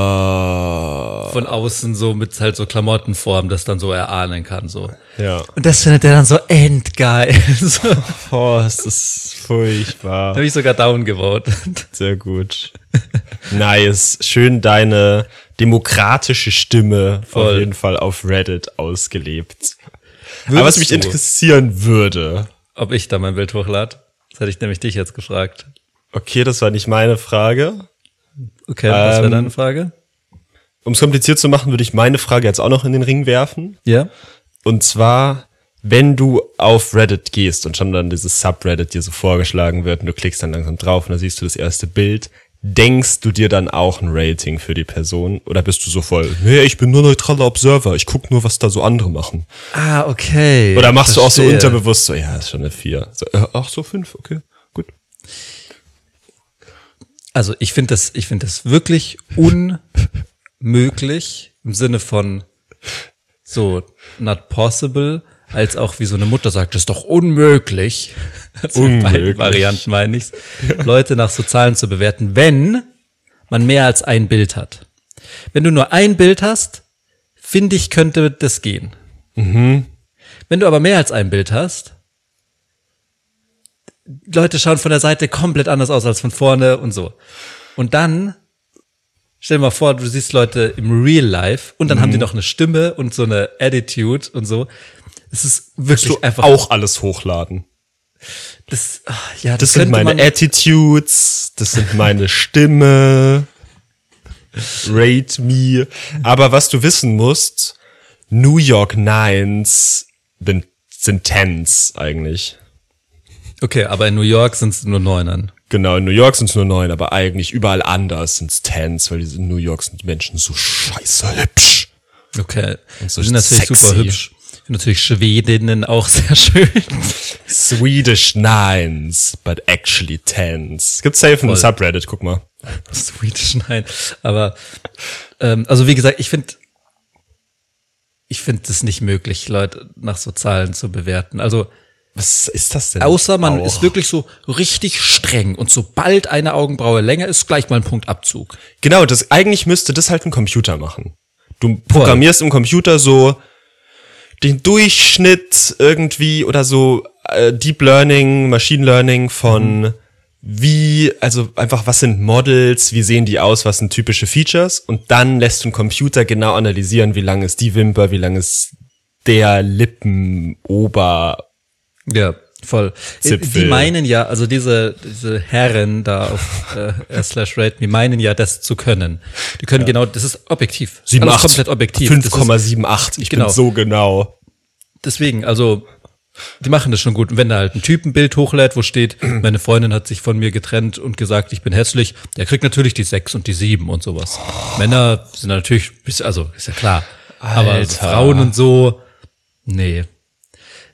Ah. 0.00 1.28
von 1.32 1.46
außen 1.46 1.94
so 1.94 2.14
mit 2.14 2.38
halt 2.40 2.56
so 2.56 2.66
Klamottenform 2.66 3.48
das 3.48 3.64
dann 3.64 3.78
so 3.78 3.92
erahnen 3.92 4.42
kann. 4.44 4.68
So. 4.68 4.90
Ja. 5.18 5.42
Und 5.54 5.66
das 5.66 5.82
findet 5.82 6.04
er 6.04 6.12
dann 6.12 6.24
so 6.24 6.38
endgeil. 6.48 7.34
so. 7.60 7.88
Oh, 8.30 8.62
es 8.64 8.78
ist 8.80 9.34
furchtbar. 9.46 10.34
Habe 10.34 10.44
ich 10.44 10.52
sogar 10.52 10.74
down 10.74 11.04
gewotet. 11.04 11.86
Sehr 11.92 12.16
gut. 12.16 12.72
Nice. 13.50 14.18
Schön 14.20 14.60
deine 14.60 15.26
demokratische 15.58 16.50
Stimme 16.50 17.20
auf 17.22 17.28
Voll. 17.30 17.58
jeden 17.60 17.74
Fall 17.74 17.96
auf 17.96 18.24
Reddit 18.24 18.78
ausgelebt. 18.78 19.76
Aber 20.46 20.54
Würdest 20.56 20.66
was 20.66 20.78
mich 20.78 20.88
du- 20.88 20.94
interessieren 20.94 21.82
würde, 21.84 22.48
Ob 22.74 22.92
ich 22.92 23.08
da 23.08 23.18
mein 23.18 23.34
Bild 23.34 23.52
hochlade? 23.54 23.96
Das 24.30 24.40
hätte 24.40 24.50
ich 24.50 24.60
nämlich 24.60 24.80
dich 24.80 24.94
jetzt 24.94 25.14
gefragt. 25.14 25.66
Okay, 26.12 26.44
das 26.44 26.62
war 26.62 26.70
nicht 26.70 26.86
meine 26.88 27.16
Frage. 27.16 27.74
Okay, 28.66 28.90
was 28.90 29.16
wäre 29.16 29.26
Ähm, 29.26 29.30
deine 29.32 29.50
Frage? 29.50 29.92
Um 30.84 30.92
es 30.94 31.00
kompliziert 31.00 31.38
zu 31.38 31.48
machen, 31.48 31.72
würde 31.72 31.82
ich 31.82 31.92
meine 31.92 32.18
Frage 32.18 32.46
jetzt 32.46 32.60
auch 32.60 32.68
noch 32.68 32.84
in 32.84 32.92
den 32.92 33.02
Ring 33.02 33.26
werfen. 33.26 33.78
Ja. 33.84 34.08
Und 34.64 34.82
zwar, 34.82 35.48
wenn 35.82 36.16
du 36.16 36.42
auf 36.58 36.94
Reddit 36.94 37.32
gehst 37.32 37.66
und 37.66 37.76
schon 37.76 37.92
dann 37.92 38.08
dieses 38.10 38.40
Subreddit 38.40 38.94
dir 38.94 39.02
so 39.02 39.10
vorgeschlagen 39.10 39.84
wird 39.84 40.00
und 40.00 40.06
du 40.06 40.12
klickst 40.12 40.42
dann 40.42 40.52
langsam 40.52 40.76
drauf 40.78 41.04
und 41.06 41.10
dann 41.10 41.18
siehst 41.18 41.40
du 41.40 41.44
das 41.46 41.56
erste 41.56 41.86
Bild, 41.86 42.30
denkst 42.62 43.20
du 43.20 43.30
dir 43.32 43.48
dann 43.48 43.68
auch 43.68 44.00
ein 44.02 44.08
Rating 44.10 44.58
für 44.58 44.74
die 44.74 44.84
Person? 44.84 45.40
Oder 45.46 45.62
bist 45.62 45.84
du 45.86 45.90
so 45.90 46.02
voll, 46.02 46.34
nee, 46.44 46.60
ich 46.60 46.76
bin 46.76 46.90
nur 46.90 47.02
neutraler 47.02 47.46
Observer, 47.46 47.94
ich 47.94 48.06
guck 48.06 48.30
nur, 48.30 48.44
was 48.44 48.58
da 48.58 48.68
so 48.70 48.82
andere 48.82 49.10
machen? 49.10 49.46
Ah, 49.72 50.06
okay. 50.06 50.76
Oder 50.76 50.92
machst 50.92 51.16
du 51.16 51.20
auch 51.20 51.30
so 51.30 51.42
Verstehe. 51.42 51.54
unterbewusst 51.54 52.04
so, 52.06 52.14
ja, 52.14 52.36
ist 52.36 52.50
schon 52.50 52.60
eine 52.60 52.70
vier. 52.70 53.08
So, 53.12 53.26
äh, 53.32 53.46
ach 53.52 53.68
so, 53.68 53.82
fünf, 53.82 54.14
okay, 54.14 54.40
gut. 54.74 54.86
Also 57.32 57.54
ich 57.58 57.72
finde 57.72 57.94
das, 57.94 58.10
ich 58.14 58.26
finde 58.26 58.46
das 58.46 58.64
wirklich 58.64 59.18
unmöglich 60.60 61.52
im 61.64 61.74
Sinne 61.74 62.00
von 62.00 62.44
so 63.44 63.82
not 64.18 64.48
possible, 64.48 65.22
als 65.52 65.76
auch 65.76 65.98
wie 65.98 66.06
so 66.06 66.14
eine 66.16 66.26
Mutter 66.26 66.50
sagt, 66.50 66.74
das 66.74 66.82
ist 66.82 66.90
doch 66.90 67.04
unmöglich. 67.04 68.14
Also 68.62 68.84
in 68.84 69.02
beiden 69.02 69.20
Unmöglich. 69.20 69.38
Varianten 69.38 69.90
meine 69.90 70.16
ich's. 70.16 70.32
Leute 70.84 71.14
nach 71.14 71.30
so 71.30 71.44
Zahlen 71.44 71.76
zu 71.76 71.88
bewerten, 71.88 72.34
wenn 72.34 72.82
man 73.48 73.64
mehr 73.64 73.86
als 73.86 74.02
ein 74.02 74.26
Bild 74.26 74.56
hat. 74.56 74.86
Wenn 75.52 75.62
du 75.64 75.70
nur 75.70 75.92
ein 75.92 76.16
Bild 76.16 76.42
hast, 76.42 76.82
finde 77.36 77.76
ich, 77.76 77.90
könnte 77.90 78.30
das 78.30 78.60
gehen. 78.60 78.90
Mhm. 79.36 79.86
Wenn 80.48 80.60
du 80.60 80.66
aber 80.66 80.80
mehr 80.80 80.96
als 80.96 81.12
ein 81.12 81.30
Bild 81.30 81.52
hast, 81.52 81.94
Leute 84.32 84.58
schauen 84.58 84.78
von 84.78 84.90
der 84.90 85.00
Seite 85.00 85.28
komplett 85.28 85.68
anders 85.68 85.90
aus 85.90 86.04
als 86.06 86.20
von 86.20 86.30
vorne 86.30 86.78
und 86.78 86.92
so. 86.92 87.12
Und 87.76 87.94
dann, 87.94 88.34
stell 89.38 89.58
dir 89.58 89.62
mal 89.62 89.70
vor, 89.70 89.94
du 89.94 90.06
siehst 90.06 90.32
Leute 90.32 90.74
im 90.76 91.02
Real 91.02 91.24
Life 91.24 91.74
und 91.78 91.88
dann 91.88 92.00
haben 92.00 92.10
die 92.10 92.16
Mhm. 92.16 92.22
noch 92.22 92.32
eine 92.32 92.42
Stimme 92.42 92.94
und 92.94 93.14
so 93.14 93.22
eine 93.24 93.50
Attitude 93.60 94.28
und 94.32 94.44
so. 94.46 94.66
Es 95.30 95.44
ist 95.44 95.72
wirklich 95.76 96.12
Du 96.12 96.20
einfach 96.20 96.42
auch 96.44 96.70
alles 96.70 97.02
hochladen. 97.02 97.64
das, 98.68 99.02
ah, 99.06 99.14
ja, 99.42 99.56
Das 99.56 99.72
sind 99.74 99.90
könnte 99.92 100.04
meine 100.04 100.22
Attitudes, 100.22 101.52
das 101.56 101.72
sind 101.72 101.94
meine 101.94 102.28
Stimme. 102.28 103.46
Rate 104.88 105.40
me. 105.42 105.86
Aber 106.24 106.50
was 106.52 106.68
du 106.68 106.82
wissen 106.82 107.14
musst, 107.16 107.78
New 108.28 108.58
York 108.58 108.96
Nines 108.96 110.06
sind, 110.44 110.66
sind 110.88 111.24
Tens 111.24 111.92
eigentlich. 111.96 112.58
Okay, 113.60 113.84
aber 113.84 114.08
in 114.08 114.14
New 114.14 114.22
York 114.22 114.56
sind 114.56 114.70
es 114.70 114.84
nur 114.84 115.00
Neunern. 115.00 115.52
Genau, 115.70 115.96
in 115.96 116.04
New 116.04 116.10
York 116.10 116.34
sind 116.34 116.50
es 116.50 116.56
nur 116.56 116.64
neun, 116.64 116.90
aber 116.90 117.12
eigentlich 117.12 117.52
überall 117.52 117.80
anders 117.80 118.38
sind 118.38 118.50
es 118.50 118.60
Tens, 118.60 119.10
weil 119.12 119.20
in 119.20 119.46
New 119.46 119.56
York 119.56 119.84
sind 119.84 120.02
die 120.02 120.06
Menschen 120.06 120.36
so 120.36 120.52
scheiße 120.52 121.40
hübsch. 121.40 121.88
Okay. 122.36 122.76
so 123.06 123.20
die 123.20 123.28
sind 123.28 123.34
natürlich 123.34 123.68
sexy. 123.68 123.86
super 123.86 123.98
hübsch. 123.98 124.32
Ich 124.52 124.62
finde 124.64 124.78
natürlich 124.78 125.02
Schwedinnen 125.02 125.84
auch 125.84 126.08
sehr 126.08 126.34
schön. 126.34 126.68
Swedish 127.48 128.34
Nines, 128.34 129.38
but 129.44 129.62
actually 129.66 130.18
Tens. 130.18 131.02
Gibt's 131.02 131.20
safe 131.20 131.34
in 131.34 131.48
Voll. 131.48 131.56
Subreddit, 131.56 132.06
guck 132.08 132.24
mal. 132.24 132.42
Swedish 132.92 133.54
nein. 133.68 133.84
Aber 134.22 134.56
ähm, 135.38 135.66
also 135.68 135.86
wie 135.86 135.94
gesagt, 135.94 136.18
ich 136.18 136.30
finde 136.30 136.54
ich 138.26 138.42
finde 138.42 138.62
es 138.68 138.82
nicht 138.82 139.02
möglich, 139.02 139.48
Leute 139.48 139.90
nach 139.94 140.16
so 140.16 140.32
Zahlen 140.32 140.74
zu 140.74 140.90
bewerten. 140.90 141.40
Also 141.40 141.68
Was 142.14 142.48
ist 142.48 142.74
das 142.74 142.92
denn? 142.92 143.02
außer 143.02 143.38
man 143.38 143.60
auch? 143.60 143.66
ist 143.66 143.82
wirklich 143.82 144.06
so 144.06 144.26
richtig 144.48 145.00
streng 145.00 145.54
und 145.54 145.70
sobald 145.70 146.26
eine 146.28 146.54
Augenbraue 146.54 147.00
länger 147.00 147.26
ist, 147.26 147.46
gleich 147.46 147.70
mal 147.70 147.76
ein 147.76 147.82
Punktabzug. 147.82 148.58
Genau, 148.80 149.06
das 149.06 149.30
eigentlich 149.30 149.66
müsste 149.66 149.92
das 149.92 150.10
halt 150.10 150.26
ein 150.26 150.30
Computer 150.30 150.76
machen. 150.76 151.14
Du 151.60 151.80
programmierst 151.88 152.42
im 152.42 152.50
Computer 152.50 152.98
so 152.98 153.36
den 154.42 154.62
Durchschnitt 154.62 155.76
irgendwie 155.78 156.44
oder 156.44 156.64
so 156.64 157.04
äh, 157.28 157.52
Deep 157.52 157.82
Learning, 157.82 158.48
Machine 158.48 158.84
Learning 158.84 159.28
von 159.28 159.94
wie, 160.42 161.12
also 161.20 161.50
einfach, 161.56 161.86
was 161.86 162.00
sind 162.00 162.20
Models, 162.22 162.94
wie 162.94 163.02
sehen 163.02 163.26
die 163.26 163.38
aus, 163.38 163.66
was 163.66 163.78
sind 163.78 163.92
typische 163.92 164.26
Features 164.26 164.80
und 164.80 165.10
dann 165.10 165.38
lässt 165.38 165.62
du 165.62 165.66
einen 165.66 165.72
Computer 165.72 166.24
genau 166.24 166.54
analysieren, 166.54 167.14
wie 167.14 167.20
lang 167.20 167.42
ist 167.42 167.60
die 167.60 167.74
Wimper, 167.74 168.10
wie 168.10 168.16
lang 168.16 168.36
ist 168.36 168.74
der 169.26 169.62
Lippenober. 169.62 171.49
Ja, 172.12 172.34
voll. 172.64 172.92
Zipfel. 173.20 173.62
Die 173.62 173.68
meinen 173.68 174.04
ja, 174.04 174.24
also 174.26 174.46
diese, 174.46 174.94
diese 175.04 175.38
Herren 175.40 176.04
da 176.04 176.28
auf 176.28 176.76
äh, 176.76 177.22
slash 177.22 177.56
rate, 177.58 177.76
die 177.80 177.86
meinen 177.86 178.20
ja, 178.20 178.34
das 178.34 178.60
zu 178.60 178.76
können. 178.76 179.20
Die 179.60 179.66
können 179.66 179.84
genau, 179.86 180.06
das 180.06 180.24
ist 180.24 180.40
objektiv. 180.50 181.02
Alles 181.20 181.40
komplett 181.42 181.68
objektiv. 181.68 182.08
Das 182.10 182.26
ist- 182.26 182.34
5,78. 182.34 183.18
Ich 183.22 183.30
Genau. 183.30 183.46
bin 183.46 183.54
so 183.54 183.70
genau. 183.70 184.38
Deswegen, 185.04 185.44
also, 185.44 185.86
die 186.60 186.68
machen 186.68 186.92
das 186.92 187.00
schon 187.00 187.14
gut. 187.14 187.30
Und 187.30 187.36
wenn 187.38 187.48
da 187.48 187.56
halt 187.56 187.74
ein 187.74 187.82
Typ 187.82 188.04
ein 188.04 188.12
Bild 188.12 188.36
hochlädt, 188.36 188.76
wo 188.76 188.82
steht, 188.82 189.16
meine 189.42 189.58
Freundin 189.58 189.92
hat 189.94 190.06
sich 190.06 190.20
von 190.20 190.38
mir 190.38 190.50
getrennt 190.50 190.98
und 190.98 191.16
gesagt, 191.16 191.52
ich 191.52 191.62
bin 191.62 191.72
hässlich, 191.72 192.14
der 192.36 192.44
kriegt 192.46 192.62
natürlich 192.64 192.92
die 192.94 193.04
sechs 193.04 193.34
und 193.34 193.46
die 193.46 193.52
sieben 193.54 193.88
und 193.88 194.02
sowas. 194.02 194.38
Männer 194.78 195.26
sind 195.34 195.48
natürlich, 195.48 195.92
also, 196.22 196.50
ist 196.56 196.68
ja 196.68 196.74
klar. 196.74 197.02
Aber 197.38 197.72
Alter. 197.72 197.94
Frauen 198.10 198.38
und 198.38 198.54
so, 198.54 199.00
nee. 199.64 200.04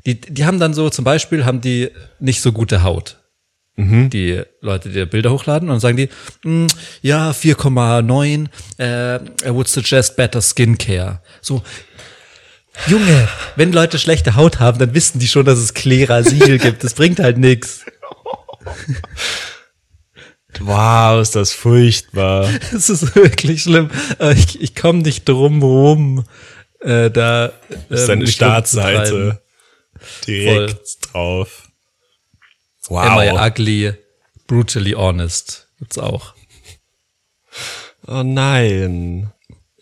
Die, 0.07 0.21
die 0.21 0.45
haben 0.47 0.59
dann 0.61 0.73
so, 0.73 0.89
zum 0.89 1.05
Beispiel 1.05 1.45
haben 1.45 1.61
die 1.61 1.91
nicht 2.21 2.41
so 2.41 2.53
gute 2.53 2.83
Haut. 2.83 3.19
Die 4.09 4.41
Leute, 4.63 4.89
die 4.89 5.05
Bilder 5.05 5.31
hochladen 5.33 5.69
und 5.69 5.75
dann 5.75 5.81
sagen 5.81 5.99
die, 5.99 6.09
"Mm, 6.49 6.67
ja, 7.03 7.33
4,9, 7.35 8.49
äh, 8.79 9.17
I 9.17 9.51
would 9.51 9.69
suggest 9.69 10.17
better 10.17 10.41
skincare. 10.41 11.21
So, 11.43 11.63
Junge, 12.87 13.29
wenn 13.57 13.73
Leute 13.73 13.99
schlechte 13.99 14.35
Haut 14.37 14.61
haben, 14.61 14.79
dann 14.79 14.95
wissen 14.95 15.19
die 15.19 15.29
schon, 15.29 15.45
dass 15.45 15.59
es 15.59 15.75
Klerasil 15.75 16.59
gibt. 16.59 16.85
Das 16.85 16.95
bringt 16.95 17.19
halt 17.19 17.37
nix. 17.39 17.85
Wow, 20.61 21.21
ist 21.21 21.37
das 21.37 21.53
furchtbar. 21.53 22.49
Das 22.73 22.89
ist 22.89 23.15
wirklich 23.15 23.63
schlimm. 23.63 23.91
Aber 24.19 24.33
Ich, 24.33 24.61
ich 24.61 24.75
komme 24.75 25.01
nicht 25.01 25.29
drum 25.29 25.63
rum, 25.63 26.25
äh, 26.81 27.11
da. 27.11 27.53
Das 27.89 28.01
ist 28.01 28.03
ähm, 28.03 28.07
deine 28.09 28.21
mich 28.25 28.35
Startseite. 28.35 29.43
Direkt 30.27 31.13
drauf. 31.13 31.69
Wow. 32.89 33.05
Am 33.05 33.19
I 33.19 33.31
ugly, 33.49 33.95
brutally 34.47 34.93
honest. 34.95 35.69
Gibt's 35.79 35.99
auch. 35.99 36.35
Oh 38.07 38.23
nein. 38.23 39.33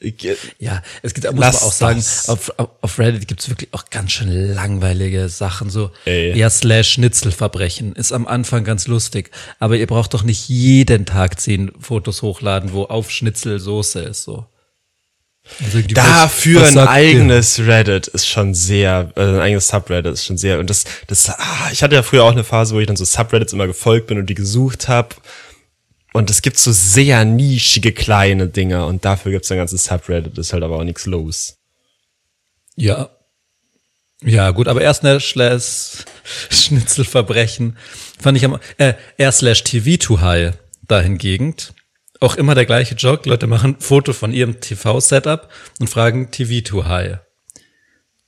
Ich, 0.00 0.22
Ja, 0.58 0.82
es 1.02 1.14
gibt, 1.14 1.30
muss 1.30 1.40
Lass 1.40 1.60
man 1.60 1.68
auch 1.68 1.72
sagen, 1.72 1.96
das. 1.98 2.28
auf, 2.28 2.52
auf 2.58 2.98
Reddit 2.98 3.26
gibt's 3.26 3.48
wirklich 3.48 3.72
auch 3.72 3.86
ganz 3.90 4.12
schön 4.12 4.28
langweilige 4.54 5.28
Sachen, 5.30 5.70
so 5.70 5.90
Ey. 6.04 6.36
ja 6.36 6.50
slash 6.50 6.92
Schnitzelverbrechen 6.92 7.94
ist 7.94 8.12
am 8.12 8.26
Anfang 8.26 8.64
ganz 8.64 8.86
lustig, 8.86 9.30
aber 9.58 9.76
ihr 9.76 9.86
braucht 9.86 10.12
doch 10.12 10.22
nicht 10.22 10.48
jeden 10.48 11.06
Tag 11.06 11.40
zehn 11.40 11.72
Fotos 11.80 12.20
hochladen, 12.20 12.72
wo 12.74 12.84
auf 12.84 13.10
Schnitzel 13.10 13.58
Soße 13.58 14.00
ist, 14.00 14.24
so. 14.24 14.46
Also 15.62 15.80
Dafür 15.82 16.62
was 16.62 16.68
ein 16.68 16.74
sagt 16.74 16.86
ihr? 16.88 16.90
eigenes 16.90 17.58
Reddit 17.60 18.06
ist 18.08 18.26
schon 18.26 18.54
sehr, 18.54 19.12
äh, 19.14 19.20
ein 19.20 19.40
eigenes 19.40 19.68
Subreddit 19.68 20.12
ist 20.12 20.24
schon 20.24 20.38
sehr, 20.38 20.58
und 20.58 20.70
das, 20.70 20.84
das, 21.06 21.28
ah, 21.28 21.68
ich 21.70 21.82
hatte 21.82 21.94
ja 21.94 22.02
früher 22.02 22.24
auch 22.24 22.32
eine 22.32 22.44
Phase, 22.44 22.74
wo 22.74 22.80
ich 22.80 22.86
dann 22.86 22.96
so 22.96 23.04
Subreddits 23.04 23.52
immer 23.52 23.66
gefolgt 23.66 24.06
bin 24.06 24.18
und 24.18 24.26
die 24.26 24.34
gesucht 24.34 24.88
habe. 24.88 25.14
Und 26.14 26.30
es 26.30 26.42
gibt 26.42 26.58
so 26.58 26.72
sehr 26.72 27.24
nischige 27.24 27.92
kleine 27.92 28.46
Dinger 28.48 28.86
und 28.86 29.04
dafür 29.04 29.32
gibt's 29.32 29.50
ein 29.50 29.58
ganzes 29.58 29.84
Subreddit, 29.84 30.38
ist 30.38 30.52
halt 30.52 30.62
aber 30.62 30.76
auch 30.78 30.84
nichts 30.84 31.06
los. 31.06 31.56
Ja. 32.76 33.10
Ja, 34.22 34.50
gut, 34.52 34.68
aber 34.68 34.80
erst 34.80 35.02
slash 35.02 35.34
Schnitzelverbrechen 36.50 37.76
fand 38.18 38.38
ich 38.38 38.44
am, 38.44 38.58
äh, 38.78 38.94
er 39.18 39.32
slash 39.32 39.64
TV 39.64 39.96
too 39.98 40.20
high 40.20 40.54
dahingegen. 40.88 41.54
Auch 42.20 42.36
immer 42.36 42.54
der 42.54 42.66
gleiche 42.66 42.94
Joke. 42.94 43.28
Leute 43.28 43.46
machen 43.46 43.74
ein 43.74 43.80
Foto 43.80 44.12
von 44.12 44.32
ihrem 44.32 44.60
TV-Setup 44.60 45.48
und 45.80 45.88
fragen 45.90 46.30
TV 46.30 46.64
too 46.64 46.84
high. 46.84 47.18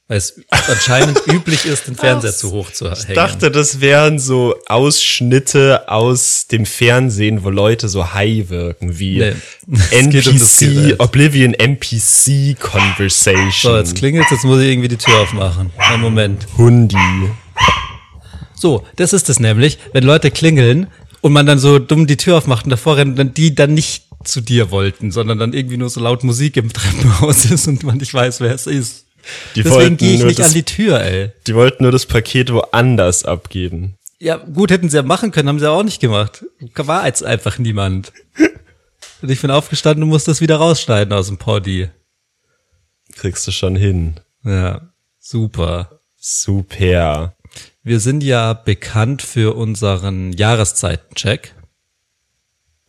Weil 0.09 0.19
es 0.19 0.40
anscheinend 0.50 1.21
üblich 1.26 1.64
ist, 1.64 1.88
den 1.88 1.97
Fernseher 1.97 2.33
zu 2.33 2.52
hoch 2.52 2.71
zu 2.71 2.87
hängen. 2.88 3.07
Ich 3.09 3.14
dachte, 3.14 3.50
das 3.50 3.81
wären 3.81 4.21
so 4.21 4.55
Ausschnitte 4.66 5.88
aus 5.88 6.47
dem 6.47 6.64
Fernsehen, 6.64 7.43
wo 7.43 7.50
Leute 7.50 7.88
so 7.88 8.12
high 8.14 8.49
wirken, 8.49 8.99
wie 9.00 9.19
Nee. 9.19 9.33
Um 9.66 9.81
NPC, 9.90 10.59
Gerät. 10.61 11.00
Oblivion 11.00 11.55
NPC 11.55 12.57
Conversation. 12.61 13.50
so, 13.50 13.76
jetzt 13.76 13.97
klingelt 13.97 14.26
jetzt 14.31 14.45
muss 14.45 14.61
ich 14.61 14.69
irgendwie 14.69 14.88
die 14.88 14.97
Tür 14.97 15.19
aufmachen. 15.23 15.73
Einen 15.76 16.02
Moment. 16.02 16.47
Hundi. 16.57 16.97
So, 18.55 18.87
das 18.97 19.12
ist 19.12 19.28
es 19.28 19.40
nämlich, 19.40 19.78
wenn 19.93 20.05
Leute 20.05 20.31
klingeln 20.31 20.87
und 21.26 21.33
man 21.33 21.45
dann 21.47 21.59
so 21.59 21.78
dumm 21.78 22.06
die 22.06 22.16
Tür 22.16 22.37
aufmacht 22.38 22.64
und 22.64 22.71
davor 22.71 22.97
rennen, 22.97 23.16
dann 23.16 23.35
die 23.35 23.54
dann 23.54 23.75
nicht 23.75 24.04
zu 24.25 24.40
dir 24.40 24.71
wollten, 24.71 25.11
sondern 25.11 25.38
dann 25.38 25.52
irgendwie 25.52 25.76
nur 25.76 25.90
so 25.90 26.00
laut 26.00 26.25
Musik 26.25 26.56
im 26.56 26.73
Treppenhaus 26.73 27.45
ist 27.47 27.66
und 27.68 27.83
man 27.83 27.99
nicht 27.99 28.14
weiß, 28.14 28.40
wer 28.40 28.54
es 28.54 28.66
ist. 28.66 29.06
Die 29.56 29.62
Deswegen 29.64 29.97
gehe 29.97 30.14
ich 30.14 30.23
nicht 30.25 30.38
das- 30.38 30.49
an 30.49 30.54
die 30.54 30.62
Tür, 30.62 31.00
ey. 31.00 31.33
Die 31.47 31.54
wollten 31.54 31.83
nur 31.83 31.92
das 31.92 32.06
Paket 32.06 32.52
woanders 32.52 33.25
abgeben. 33.25 33.97
Ja, 34.18 34.37
gut, 34.37 34.71
hätten 34.71 34.88
sie 34.88 34.97
ja 34.97 35.02
machen 35.02 35.30
können, 35.33 35.49
haben 35.49 35.59
sie 35.59 35.68
auch 35.71 35.83
nicht 35.83 36.00
gemacht. 36.00 36.45
War 36.75 37.06
jetzt 37.06 37.25
einfach 37.25 37.59
niemand. 37.59 38.12
Und 39.23 39.30
ich 39.30 39.40
bin 39.42 39.50
aufgestanden 39.50 40.02
und 40.04 40.11
muss 40.11 40.25
das 40.25 40.40
wieder 40.42 40.56
rausschneiden 40.56 41.12
aus 41.14 41.26
dem 41.28 41.38
Poddy. 41.38 41.88
Kriegst 43.14 43.47
du 43.47 43.50
schon 43.50 43.75
hin. 43.75 44.21
Ja, 44.45 44.90
super. 45.18 46.00
Super. 46.16 47.35
Wir 47.87 48.00
sind 48.00 48.25
ja 48.25 48.52
bekannt 48.52 49.23
für 49.23 49.55
unseren 49.55 50.33
Jahreszeitencheck, 50.33 51.55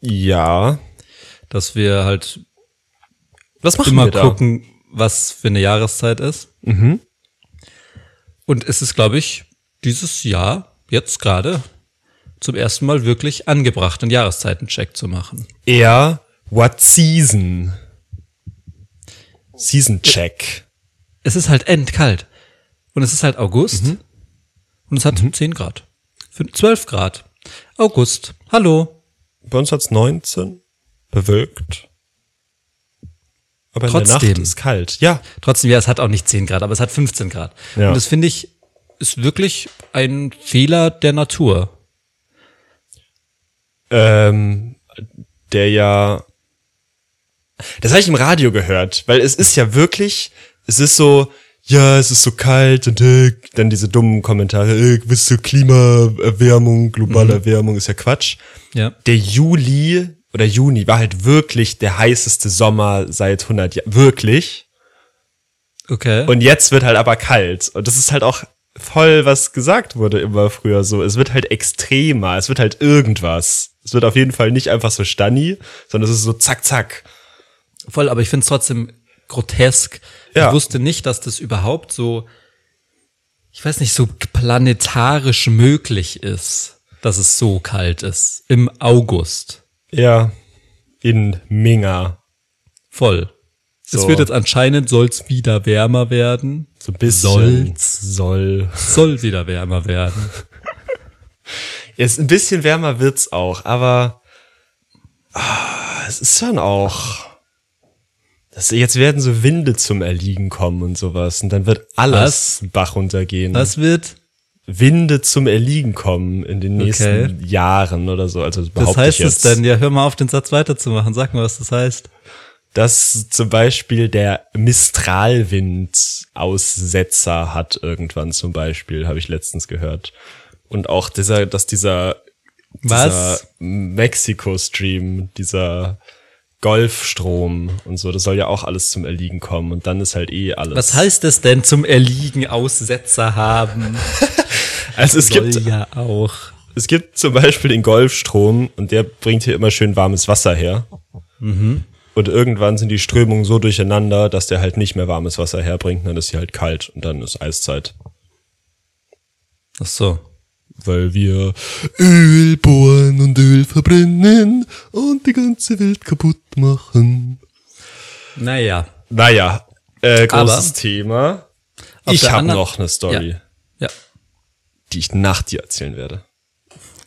Ja. 0.02 0.80
dass 1.50 1.76
wir 1.76 2.04
halt 2.04 2.40
Was 3.62 3.78
machen 3.78 3.94
immer 3.94 4.06
wir 4.12 4.20
gucken, 4.20 4.66
was 4.92 5.30
für 5.32 5.50
eine 5.50 5.60
Jahreszeit 5.60 6.20
ist. 6.20 6.48
Mhm. 6.62 7.00
Und 8.48 8.68
es 8.68 8.82
ist, 8.82 8.96
glaube 8.96 9.20
ich, 9.20 9.46
dieses 9.84 10.24
Jahr, 10.24 10.76
jetzt 10.90 11.20
gerade, 11.20 11.62
zum 12.40 12.56
ersten 12.56 12.88
Mal 12.88 13.06
wirklich 13.06 13.48
angebracht, 13.48 14.02
einen 14.02 14.10
Jahreszeitencheck 14.10 14.98
zu 14.98 15.08
machen. 15.08 15.46
Eher 15.68 16.22
What 16.50 16.82
Season? 16.82 17.72
Season 19.56 20.02
Check. 20.02 20.66
Es 21.22 21.36
ist 21.36 21.50
halt 21.50 21.68
endkalt. 21.68 22.26
Und 22.96 23.04
es 23.04 23.14
ist 23.14 23.22
halt 23.22 23.38
August. 23.38 23.84
Mhm. 23.84 24.00
Und 24.90 24.98
es 24.98 25.06
hat 25.06 25.20
10 25.32 25.54
Grad. 25.54 25.86
Fün- 26.34 26.54
12 26.54 26.86
Grad. 26.86 27.26
August. 27.78 28.34
Hallo. 28.52 29.04
Bei 29.42 29.58
uns 29.58 29.72
hat's 29.72 29.92
19. 29.92 30.62
Bewölkt. 31.12 31.88
Aber 33.74 33.88
in 33.88 33.94
der 33.94 34.04
Trotzdem. 34.04 34.30
Nacht 34.30 34.40
ist 34.40 34.56
kalt. 34.56 35.00
Ja. 35.00 35.22
Trotzdem, 35.42 35.72
ja, 35.72 35.78
es 35.78 35.88
hat 35.88 36.00
auch 36.00 36.08
nicht 36.08 36.28
10 36.28 36.46
Grad, 36.48 36.64
aber 36.64 36.74
es 36.74 36.80
hat 36.80 36.92
15 36.92 37.30
Grad. 37.30 37.54
Ja. 37.76 37.90
Und 37.90 37.96
das 37.96 38.08
finde 38.08 38.28
ich, 38.28 38.50
ist 39.00 39.22
wirklich 39.24 39.70
ein 39.94 40.32
Fehler 40.32 40.90
der 40.90 41.14
Natur. 41.14 41.74
ähm, 43.90 44.76
der 45.54 45.70
ja, 45.72 46.24
das 47.80 47.92
habe 47.92 48.02
ich 48.02 48.08
im 48.10 48.16
Radio 48.16 48.52
gehört, 48.52 49.04
weil 49.08 49.22
es 49.22 49.36
ist 49.36 49.56
ja 49.56 49.74
wirklich, 49.74 50.32
es 50.66 50.80
ist 50.82 50.98
so, 50.98 51.32
ja, 51.70 52.00
es 52.00 52.12
ist 52.12 52.24
so 52.24 52.32
kalt 52.32 52.88
und 52.88 53.02
äh, 53.02 53.34
dann 53.56 53.70
diese 53.70 53.90
dummen 53.90 54.22
Kommentare, 54.22 54.72
äh, 54.72 55.02
wisst 55.06 55.30
ihr, 55.32 55.38
Klimaerwärmung, 55.38 56.94
globale 56.94 57.34
Erwärmung 57.34 57.76
ist 57.76 57.88
ja 57.88 57.94
Quatsch. 57.94 58.38
Ja. 58.74 58.92
Der 59.06 59.18
Juli 59.18 60.10
oder 60.34 60.46
Juni 60.46 60.88
war 60.88 61.00
halt 61.00 61.26
wirklich 61.26 61.78
der 61.78 61.98
heißeste 61.98 62.50
Sommer 62.50 63.12
seit 63.12 63.44
100 63.44 63.76
Jahren, 63.76 63.94
wirklich. 63.94 64.70
Okay. 65.90 66.26
Und 66.28 66.42
jetzt 66.42 66.72
wird 66.72 66.84
halt 66.84 66.98
aber 66.98 67.16
kalt. 67.18 67.70
Und 67.70 67.88
das 67.88 67.98
ist 67.98 68.12
halt 68.12 68.24
auch 68.24 68.44
voll, 68.78 69.26
was 69.26 69.52
gesagt 69.52 69.96
wurde 69.96 70.20
immer 70.20 70.50
früher 70.50 70.84
so. 70.84 71.04
Es 71.04 71.18
wird 71.18 71.34
halt 71.34 71.52
extremer, 71.52 72.38
es 72.38 72.48
wird 72.48 72.60
halt 72.60 72.82
irgendwas. 72.82 73.72
Es 73.84 73.94
wird 73.94 74.06
auf 74.06 74.16
jeden 74.16 74.32
Fall 74.32 74.52
nicht 74.52 74.70
einfach 74.70 74.92
so 74.92 75.04
Stanni, 75.04 75.58
sondern 75.90 76.10
es 76.10 76.18
ist 76.18 76.24
so 76.24 76.34
zack, 76.34 76.64
zack. 76.64 77.04
Voll, 77.90 78.10
aber 78.10 78.22
ich 78.22 78.30
finde 78.30 78.44
es 78.44 78.48
trotzdem 78.48 78.92
grotesk. 79.28 80.02
Ja. 80.36 80.48
Ich 80.48 80.54
wusste 80.54 80.80
nicht, 80.80 81.06
dass 81.06 81.20
das 81.22 81.40
überhaupt 81.40 81.92
so, 81.92 82.28
ich 83.52 83.64
weiß 83.64 83.80
nicht, 83.80 83.94
so 83.94 84.08
planetarisch 84.34 85.48
möglich 85.48 86.24
ist, 86.24 86.82
dass 87.02 87.18
es 87.18 87.38
so 87.38 87.60
kalt 87.60 88.04
ist. 88.04 88.44
Im 88.48 88.70
August. 88.80 89.64
Ja, 89.92 90.32
in 91.02 91.42
Minga. 91.48 92.24
Voll. 92.90 93.32
Es 93.86 94.02
So. 94.02 94.08
wird 94.10 94.20
jetzt 94.20 94.32
anscheinend, 94.32 94.90
soll's 94.90 95.30
wieder 95.30 95.66
wärmer 95.66 96.10
werden. 96.10 96.68
So 96.78 96.92
ein 96.92 96.98
bisschen. 96.98 97.68
Soll's. 97.76 98.02
Soll. 98.02 98.70
Soll 98.76 99.22
wieder 99.22 99.48
wärmer 99.48 99.86
werden. 99.86 100.30
Jetzt 101.96 102.20
ein 102.20 102.28
bisschen 102.28 102.64
wärmer 102.64 103.00
wird's 103.00 103.32
auch, 103.32 103.66
aber 103.66 104.22
ah, 105.34 106.06
es 106.08 106.22
ist 106.22 106.38
schon 106.38 106.60
auch. 106.60 107.27
Das, 108.58 108.72
jetzt 108.72 108.96
werden 108.96 109.22
so 109.22 109.44
Winde 109.44 109.76
zum 109.76 110.02
Erliegen 110.02 110.50
kommen 110.50 110.82
und 110.82 110.98
sowas. 110.98 111.44
Und 111.44 111.50
dann 111.50 111.68
wird 111.68 111.86
alles 111.96 112.64
Bach 112.74 112.96
runtergehen. 112.96 113.54
Was 113.54 113.78
wird? 113.78 114.16
Winde 114.66 115.22
zum 115.22 115.46
Erliegen 115.46 115.94
kommen 115.94 116.44
in 116.44 116.60
den 116.60 116.78
nächsten 116.78 117.26
Okay. 117.26 117.36
Jahren 117.46 118.10
oder 118.10 118.28
so. 118.28 118.42
Also 118.42 118.64
Was 118.64 118.70
behaupte 118.70 119.02
heißt 119.02 119.20
es 119.20 119.42
denn? 119.42 119.64
Ja, 119.64 119.76
hör 119.76 119.92
mal 119.92 120.08
auf, 120.08 120.16
den 120.16 120.28
Satz 120.28 120.52
weiterzumachen. 120.52 121.14
Sag 121.14 121.36
mal, 121.36 121.44
was 121.44 121.60
das 121.60 121.72
heißt. 121.72 122.10
dass 122.74 123.30
zum 123.30 123.50
Beispiel 123.50 124.10
der 124.10 124.48
Mistralwind 124.54 126.26
Aussetzer 126.34 127.54
hat 127.54 127.80
irgendwann 127.84 128.32
zum 128.32 128.54
Beispiel, 128.54 129.08
habe 129.08 129.20
ich 129.20 129.28
letztens 129.28 129.68
gehört. 129.68 130.14
Und 130.68 130.90
auch 130.90 131.10
dieser, 131.10 131.46
dass 131.46 131.68
dieser, 131.68 132.18
dieser 132.84 133.34
Was? 133.34 133.48
Mexiko-Stream, 133.60 135.30
dieser 135.38 136.00
Golfstrom 136.62 137.70
und 137.86 137.98
so, 137.98 138.12
das 138.12 138.24
soll 138.24 138.36
ja 138.38 138.48
auch 138.48 138.64
alles 138.64 138.90
zum 138.90 139.06
Erliegen 139.06 139.40
kommen 139.40 139.72
und 139.72 139.86
dann 139.86 140.02
ist 140.02 140.16
halt 140.16 140.32
eh 140.32 140.54
alles. 140.56 140.76
Was 140.76 140.94
heißt 140.94 141.24
es 141.24 141.42
denn 141.42 141.64
zum 141.64 141.86
Erliegen 141.86 142.48
Aussetzer 142.48 143.36
haben? 143.36 143.96
Also 144.96 145.20
es 145.20 145.30
gibt, 145.30 145.54
Soll 145.54 145.62
ja 145.68 145.86
auch. 145.96 146.34
es 146.74 146.88
gibt 146.88 147.20
zum 147.20 147.34
Beispiel 147.34 147.70
den 147.70 147.84
Golfstrom 147.84 148.72
und 148.78 148.92
der 148.92 149.04
bringt 149.04 149.44
hier 149.44 149.54
immer 149.54 149.70
schön 149.70 149.96
warmes 149.96 150.28
Wasser 150.28 150.56
her. 150.56 150.88
Und 151.40 152.28
irgendwann 152.28 152.80
sind 152.80 152.90
die 152.90 152.98
Strömungen 152.98 153.46
so 153.46 153.60
durcheinander, 153.60 154.28
dass 154.28 154.48
der 154.48 154.60
halt 154.60 154.76
nicht 154.76 154.96
mehr 154.96 155.08
warmes 155.08 155.38
Wasser 155.38 155.62
herbringt, 155.62 156.08
dann 156.08 156.18
ist 156.18 156.32
hier 156.32 156.40
halt 156.40 156.52
kalt 156.52 156.90
und 156.90 157.06
dann 157.06 157.22
ist 157.22 157.40
Eiszeit. 157.40 157.94
Ach 159.80 159.86
so. 159.86 160.18
Weil 160.86 161.14
wir 161.14 161.54
Öl 162.00 162.58
bohren 162.58 163.20
und 163.22 163.38
Öl 163.38 163.66
verbrennen 163.66 164.66
und 164.92 165.26
die 165.26 165.34
ganze 165.34 165.80
Welt 165.80 166.06
kaputt 166.06 166.40
machen. 166.56 167.40
Naja. 168.36 168.88
Naja, 169.10 169.66
äh, 170.02 170.28
großes 170.28 170.68
Aber 170.70 170.74
Thema. 170.76 171.48
Ich 172.10 172.30
habe 172.30 172.46
noch 172.48 172.78
eine 172.78 172.88
Story, 172.88 173.30
Ja. 173.32 173.42
Ja. 173.80 173.88
die 174.94 175.00
ich 175.00 175.14
nach 175.14 175.42
dir 175.42 175.62
erzählen 175.62 175.96
werde. 175.98 176.24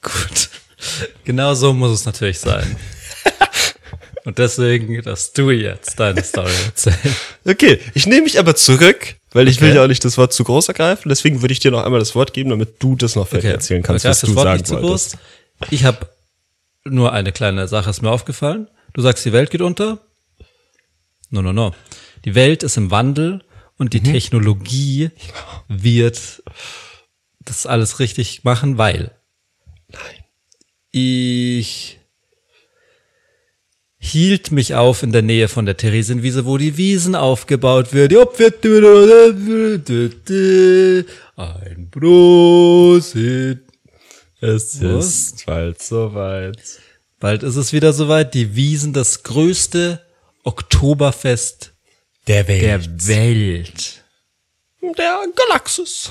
Gut. 0.02 0.50
Genau 1.24 1.54
so 1.54 1.72
muss 1.72 1.92
es 1.92 2.06
natürlich 2.06 2.38
sein. 2.38 2.76
Und 4.24 4.38
deswegen, 4.38 5.02
dass 5.02 5.32
du 5.32 5.50
jetzt 5.50 5.98
deine 5.98 6.22
Story 6.22 6.52
erzählen. 6.66 6.96
Okay, 7.46 7.80
ich 7.94 8.06
nehme 8.06 8.22
mich 8.22 8.38
aber 8.38 8.54
zurück, 8.54 9.16
weil 9.32 9.48
ich 9.48 9.56
Okay. 9.58 9.66
will 9.68 9.74
ja 9.76 9.84
auch 9.84 9.88
nicht 9.88 10.04
das 10.04 10.18
Wort 10.18 10.32
zu 10.32 10.44
groß 10.44 10.68
ergreifen. 10.68 11.08
Deswegen 11.08 11.40
würde 11.42 11.52
ich 11.52 11.60
dir 11.60 11.70
noch 11.70 11.84
einmal 11.84 12.00
das 12.00 12.14
Wort 12.14 12.32
geben, 12.32 12.50
damit 12.50 12.82
du 12.82 12.96
das 12.96 13.16
noch 13.16 13.28
fertig 13.28 13.50
erzählen 13.50 13.82
kannst, 13.82 14.04
was 14.04 14.20
du 14.20 14.34
Wort 14.34 14.44
sagen 14.44 14.56
nicht 14.58 14.66
zu 14.66 14.74
wolltest. 14.82 15.12
groß. 15.12 15.70
Ich 15.70 15.84
habe 15.84 16.08
nur 16.84 17.12
eine 17.12 17.32
kleine 17.32 17.68
Sache 17.68 17.90
ist 17.90 18.02
mir 18.02 18.10
aufgefallen. 18.10 18.68
Du 18.94 19.02
sagst, 19.02 19.24
die 19.24 19.32
Welt 19.32 19.50
geht 19.50 19.60
unter. 19.60 19.98
No, 21.30 21.42
no, 21.42 21.52
no. 21.52 21.74
Die 22.24 22.34
Welt 22.34 22.62
ist 22.62 22.76
im 22.76 22.90
Wandel 22.90 23.44
und 23.78 23.86
Mhm. 23.86 23.90
die 23.90 24.02
Technologie 24.12 25.10
wird 25.68 26.42
das 27.40 27.66
alles 27.66 27.98
richtig 28.00 28.42
machen, 28.44 28.78
weil 28.78 29.12
ich 30.90 31.99
hielt 34.02 34.50
mich 34.50 34.74
auf 34.74 35.02
in 35.02 35.12
der 35.12 35.20
Nähe 35.22 35.46
von 35.46 35.66
der 35.66 35.76
Theresienwiese, 35.76 36.46
wo 36.46 36.56
die 36.56 36.76
Wiesen 36.78 37.14
aufgebaut 37.14 37.92
wird. 37.92 38.12
Ein 41.36 41.88
Prosit. 41.90 43.60
Es 44.40 44.82
Was? 44.82 45.06
ist 45.06 45.46
bald 45.46 45.82
soweit. 45.82 46.58
Bald 47.20 47.42
ist 47.42 47.56
es 47.56 47.74
wieder 47.74 47.92
soweit. 47.92 48.32
Die 48.32 48.56
Wiesen, 48.56 48.94
das 48.94 49.22
größte 49.22 50.00
Oktoberfest 50.44 51.74
Der 52.26 52.48
Welt. 52.48 52.62
der 52.62 52.82
Welt. 53.06 54.02
der 54.80 55.18
Galaxis. 55.36 56.10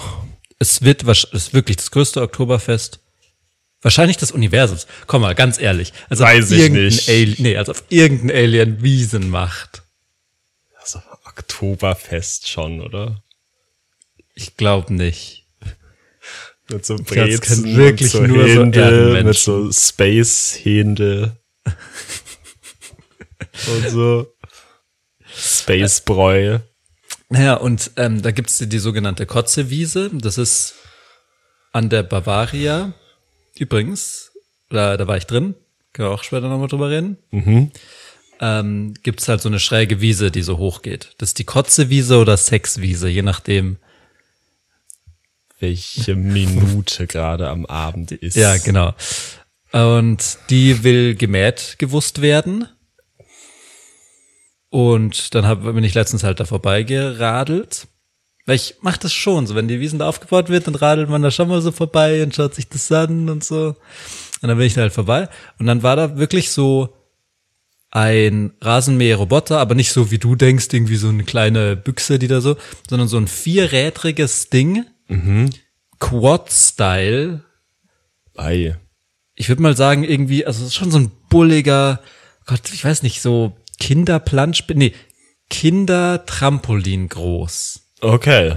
Es 0.59 0.83
wird 0.83 1.03
es 1.07 1.23
ist 1.23 1.53
wirklich 1.55 1.77
das 1.77 1.89
größte 1.89 2.21
Oktoberfest. 2.21 2.99
Wahrscheinlich 3.81 4.17
des 4.17 4.31
Universums. 4.31 4.87
Komm 5.07 5.21
mal, 5.21 5.35
ganz 5.35 5.59
ehrlich. 5.59 5.93
Als 6.09 6.19
ob 6.19 6.27
Weiß 6.27 6.51
ich 6.51 6.69
nicht. 6.69 7.09
Alien, 7.09 7.35
nee, 7.39 7.57
als 7.57 7.69
ob 7.69 7.81
irgendein 7.89 8.35
Alien 8.35 8.83
Wiesen 8.83 9.29
macht. 9.29 9.83
Also 10.81 11.01
Oktoberfest 11.25 12.49
schon, 12.49 12.81
oder? 12.81 13.23
Ich 14.35 14.57
glaube 14.57 14.93
nicht. 14.93 15.45
Mit 16.69 16.85
so 16.85 16.97
Brezen 16.97 17.63
kann 17.63 17.77
wirklich 17.77 18.11
so 18.11 18.21
nur 18.21 18.47
so 18.47 18.61
Händel, 18.61 18.83
Erdenmenschen. 18.83 19.25
mit 19.25 19.37
so 19.37 19.71
Space-Händel. 19.71 21.31
und 21.65 23.89
so 23.89 24.27
Space-Bräu. 25.35 26.59
Naja, 27.29 27.55
und 27.55 27.91
ähm, 27.95 28.21
da 28.21 28.31
gibt's 28.31 28.57
die, 28.57 28.67
die 28.67 28.79
sogenannte 28.79 29.25
Kotzewiese. 29.25 30.11
Das 30.13 30.37
ist 30.37 30.75
an 31.71 31.89
der 31.89 32.03
Bavaria. 32.03 32.93
Übrigens, 33.59 34.31
da, 34.69 34.97
da 34.97 35.07
war 35.07 35.17
ich 35.17 35.25
drin. 35.25 35.53
Können 35.93 36.09
wir 36.09 36.13
auch 36.13 36.23
später 36.23 36.47
nochmal 36.47 36.69
drüber 36.69 36.89
reden. 36.89 37.17
Ähm, 38.39 38.93
gibt's 39.03 39.27
halt 39.27 39.41
so 39.41 39.49
eine 39.49 39.59
schräge 39.59 39.99
Wiese, 39.99 40.31
die 40.31 40.43
so 40.43 40.57
hoch 40.57 40.81
geht. 40.81 41.13
Das 41.17 41.29
ist 41.29 41.39
die 41.39 41.43
Kotzewiese 41.43 42.17
oder 42.17 42.37
Sexwiese, 42.37 43.09
je 43.09 43.21
nachdem. 43.21 43.77
Welche 45.59 46.15
Minute 46.15 47.05
gerade 47.05 47.49
am 47.49 47.65
Abend 47.65 48.13
ist. 48.13 48.37
Ja, 48.37 48.57
genau. 48.57 48.93
Und 49.73 50.37
die 50.49 50.83
will 50.83 51.15
gemäht 51.15 51.75
gewusst 51.79 52.21
werden. 52.21 52.65
Und 54.69 55.35
dann 55.35 55.45
hab, 55.45 55.63
bin 55.63 55.83
ich 55.83 55.95
letztens 55.95 56.23
halt 56.23 56.39
da 56.39 56.45
vorbeigeradelt. 56.45 57.87
Weil 58.49 58.55
ich 58.55 58.77
mach 58.81 58.97
das 58.97 59.13
schon, 59.13 59.45
so 59.45 59.53
wenn 59.53 59.67
die 59.67 59.79
Wiesen 59.79 59.99
da 59.99 60.07
aufgebaut 60.07 60.49
wird, 60.49 60.65
dann 60.65 60.73
radelt 60.73 61.07
man 61.07 61.21
da 61.21 61.29
schon 61.29 61.49
mal 61.49 61.61
so 61.61 61.71
vorbei 61.71 62.23
und 62.23 62.33
schaut 62.33 62.55
sich 62.55 62.67
das 62.67 62.91
an 62.91 63.29
und 63.29 63.43
so. 63.43 63.75
Und 64.41 64.47
dann 64.47 64.57
bin 64.57 64.65
ich 64.65 64.73
da 64.73 64.81
halt 64.81 64.91
vorbei. 64.91 65.29
Und 65.59 65.67
dann 65.67 65.83
war 65.83 65.95
da 65.95 66.17
wirklich 66.17 66.49
so 66.49 66.95
ein 67.91 68.53
Rasenmäher-Roboter, 68.59 69.59
aber 69.59 69.75
nicht 69.75 69.91
so 69.91 70.09
wie 70.09 70.17
du 70.17 70.35
denkst, 70.35 70.65
irgendwie 70.71 70.95
so 70.95 71.09
eine 71.09 71.25
kleine 71.25 71.75
Büchse, 71.75 72.17
die 72.17 72.27
da 72.27 72.41
so, 72.41 72.57
sondern 72.89 73.07
so 73.07 73.17
ein 73.17 73.27
vierrädriges 73.27 74.49
Ding, 74.49 74.83
Quad-Style, 75.99 77.43
Ei. 78.35 78.77
ich 79.35 79.47
würde 79.47 79.61
mal 79.61 79.77
sagen, 79.77 80.03
irgendwie, 80.03 80.47
also 80.47 80.61
es 80.61 80.69
ist 80.69 80.75
schon 80.75 80.89
so 80.89 80.97
ein 80.97 81.11
bulliger, 81.29 82.01
Gott, 82.47 82.61
ich 82.73 82.83
weiß 82.83 83.03
nicht, 83.03 83.21
so 83.21 83.55
Kinderplansch, 83.79 84.63
nee, 84.73 84.95
Kindertrampolin 85.51 87.09
groß. 87.09 87.88
Okay. 88.01 88.55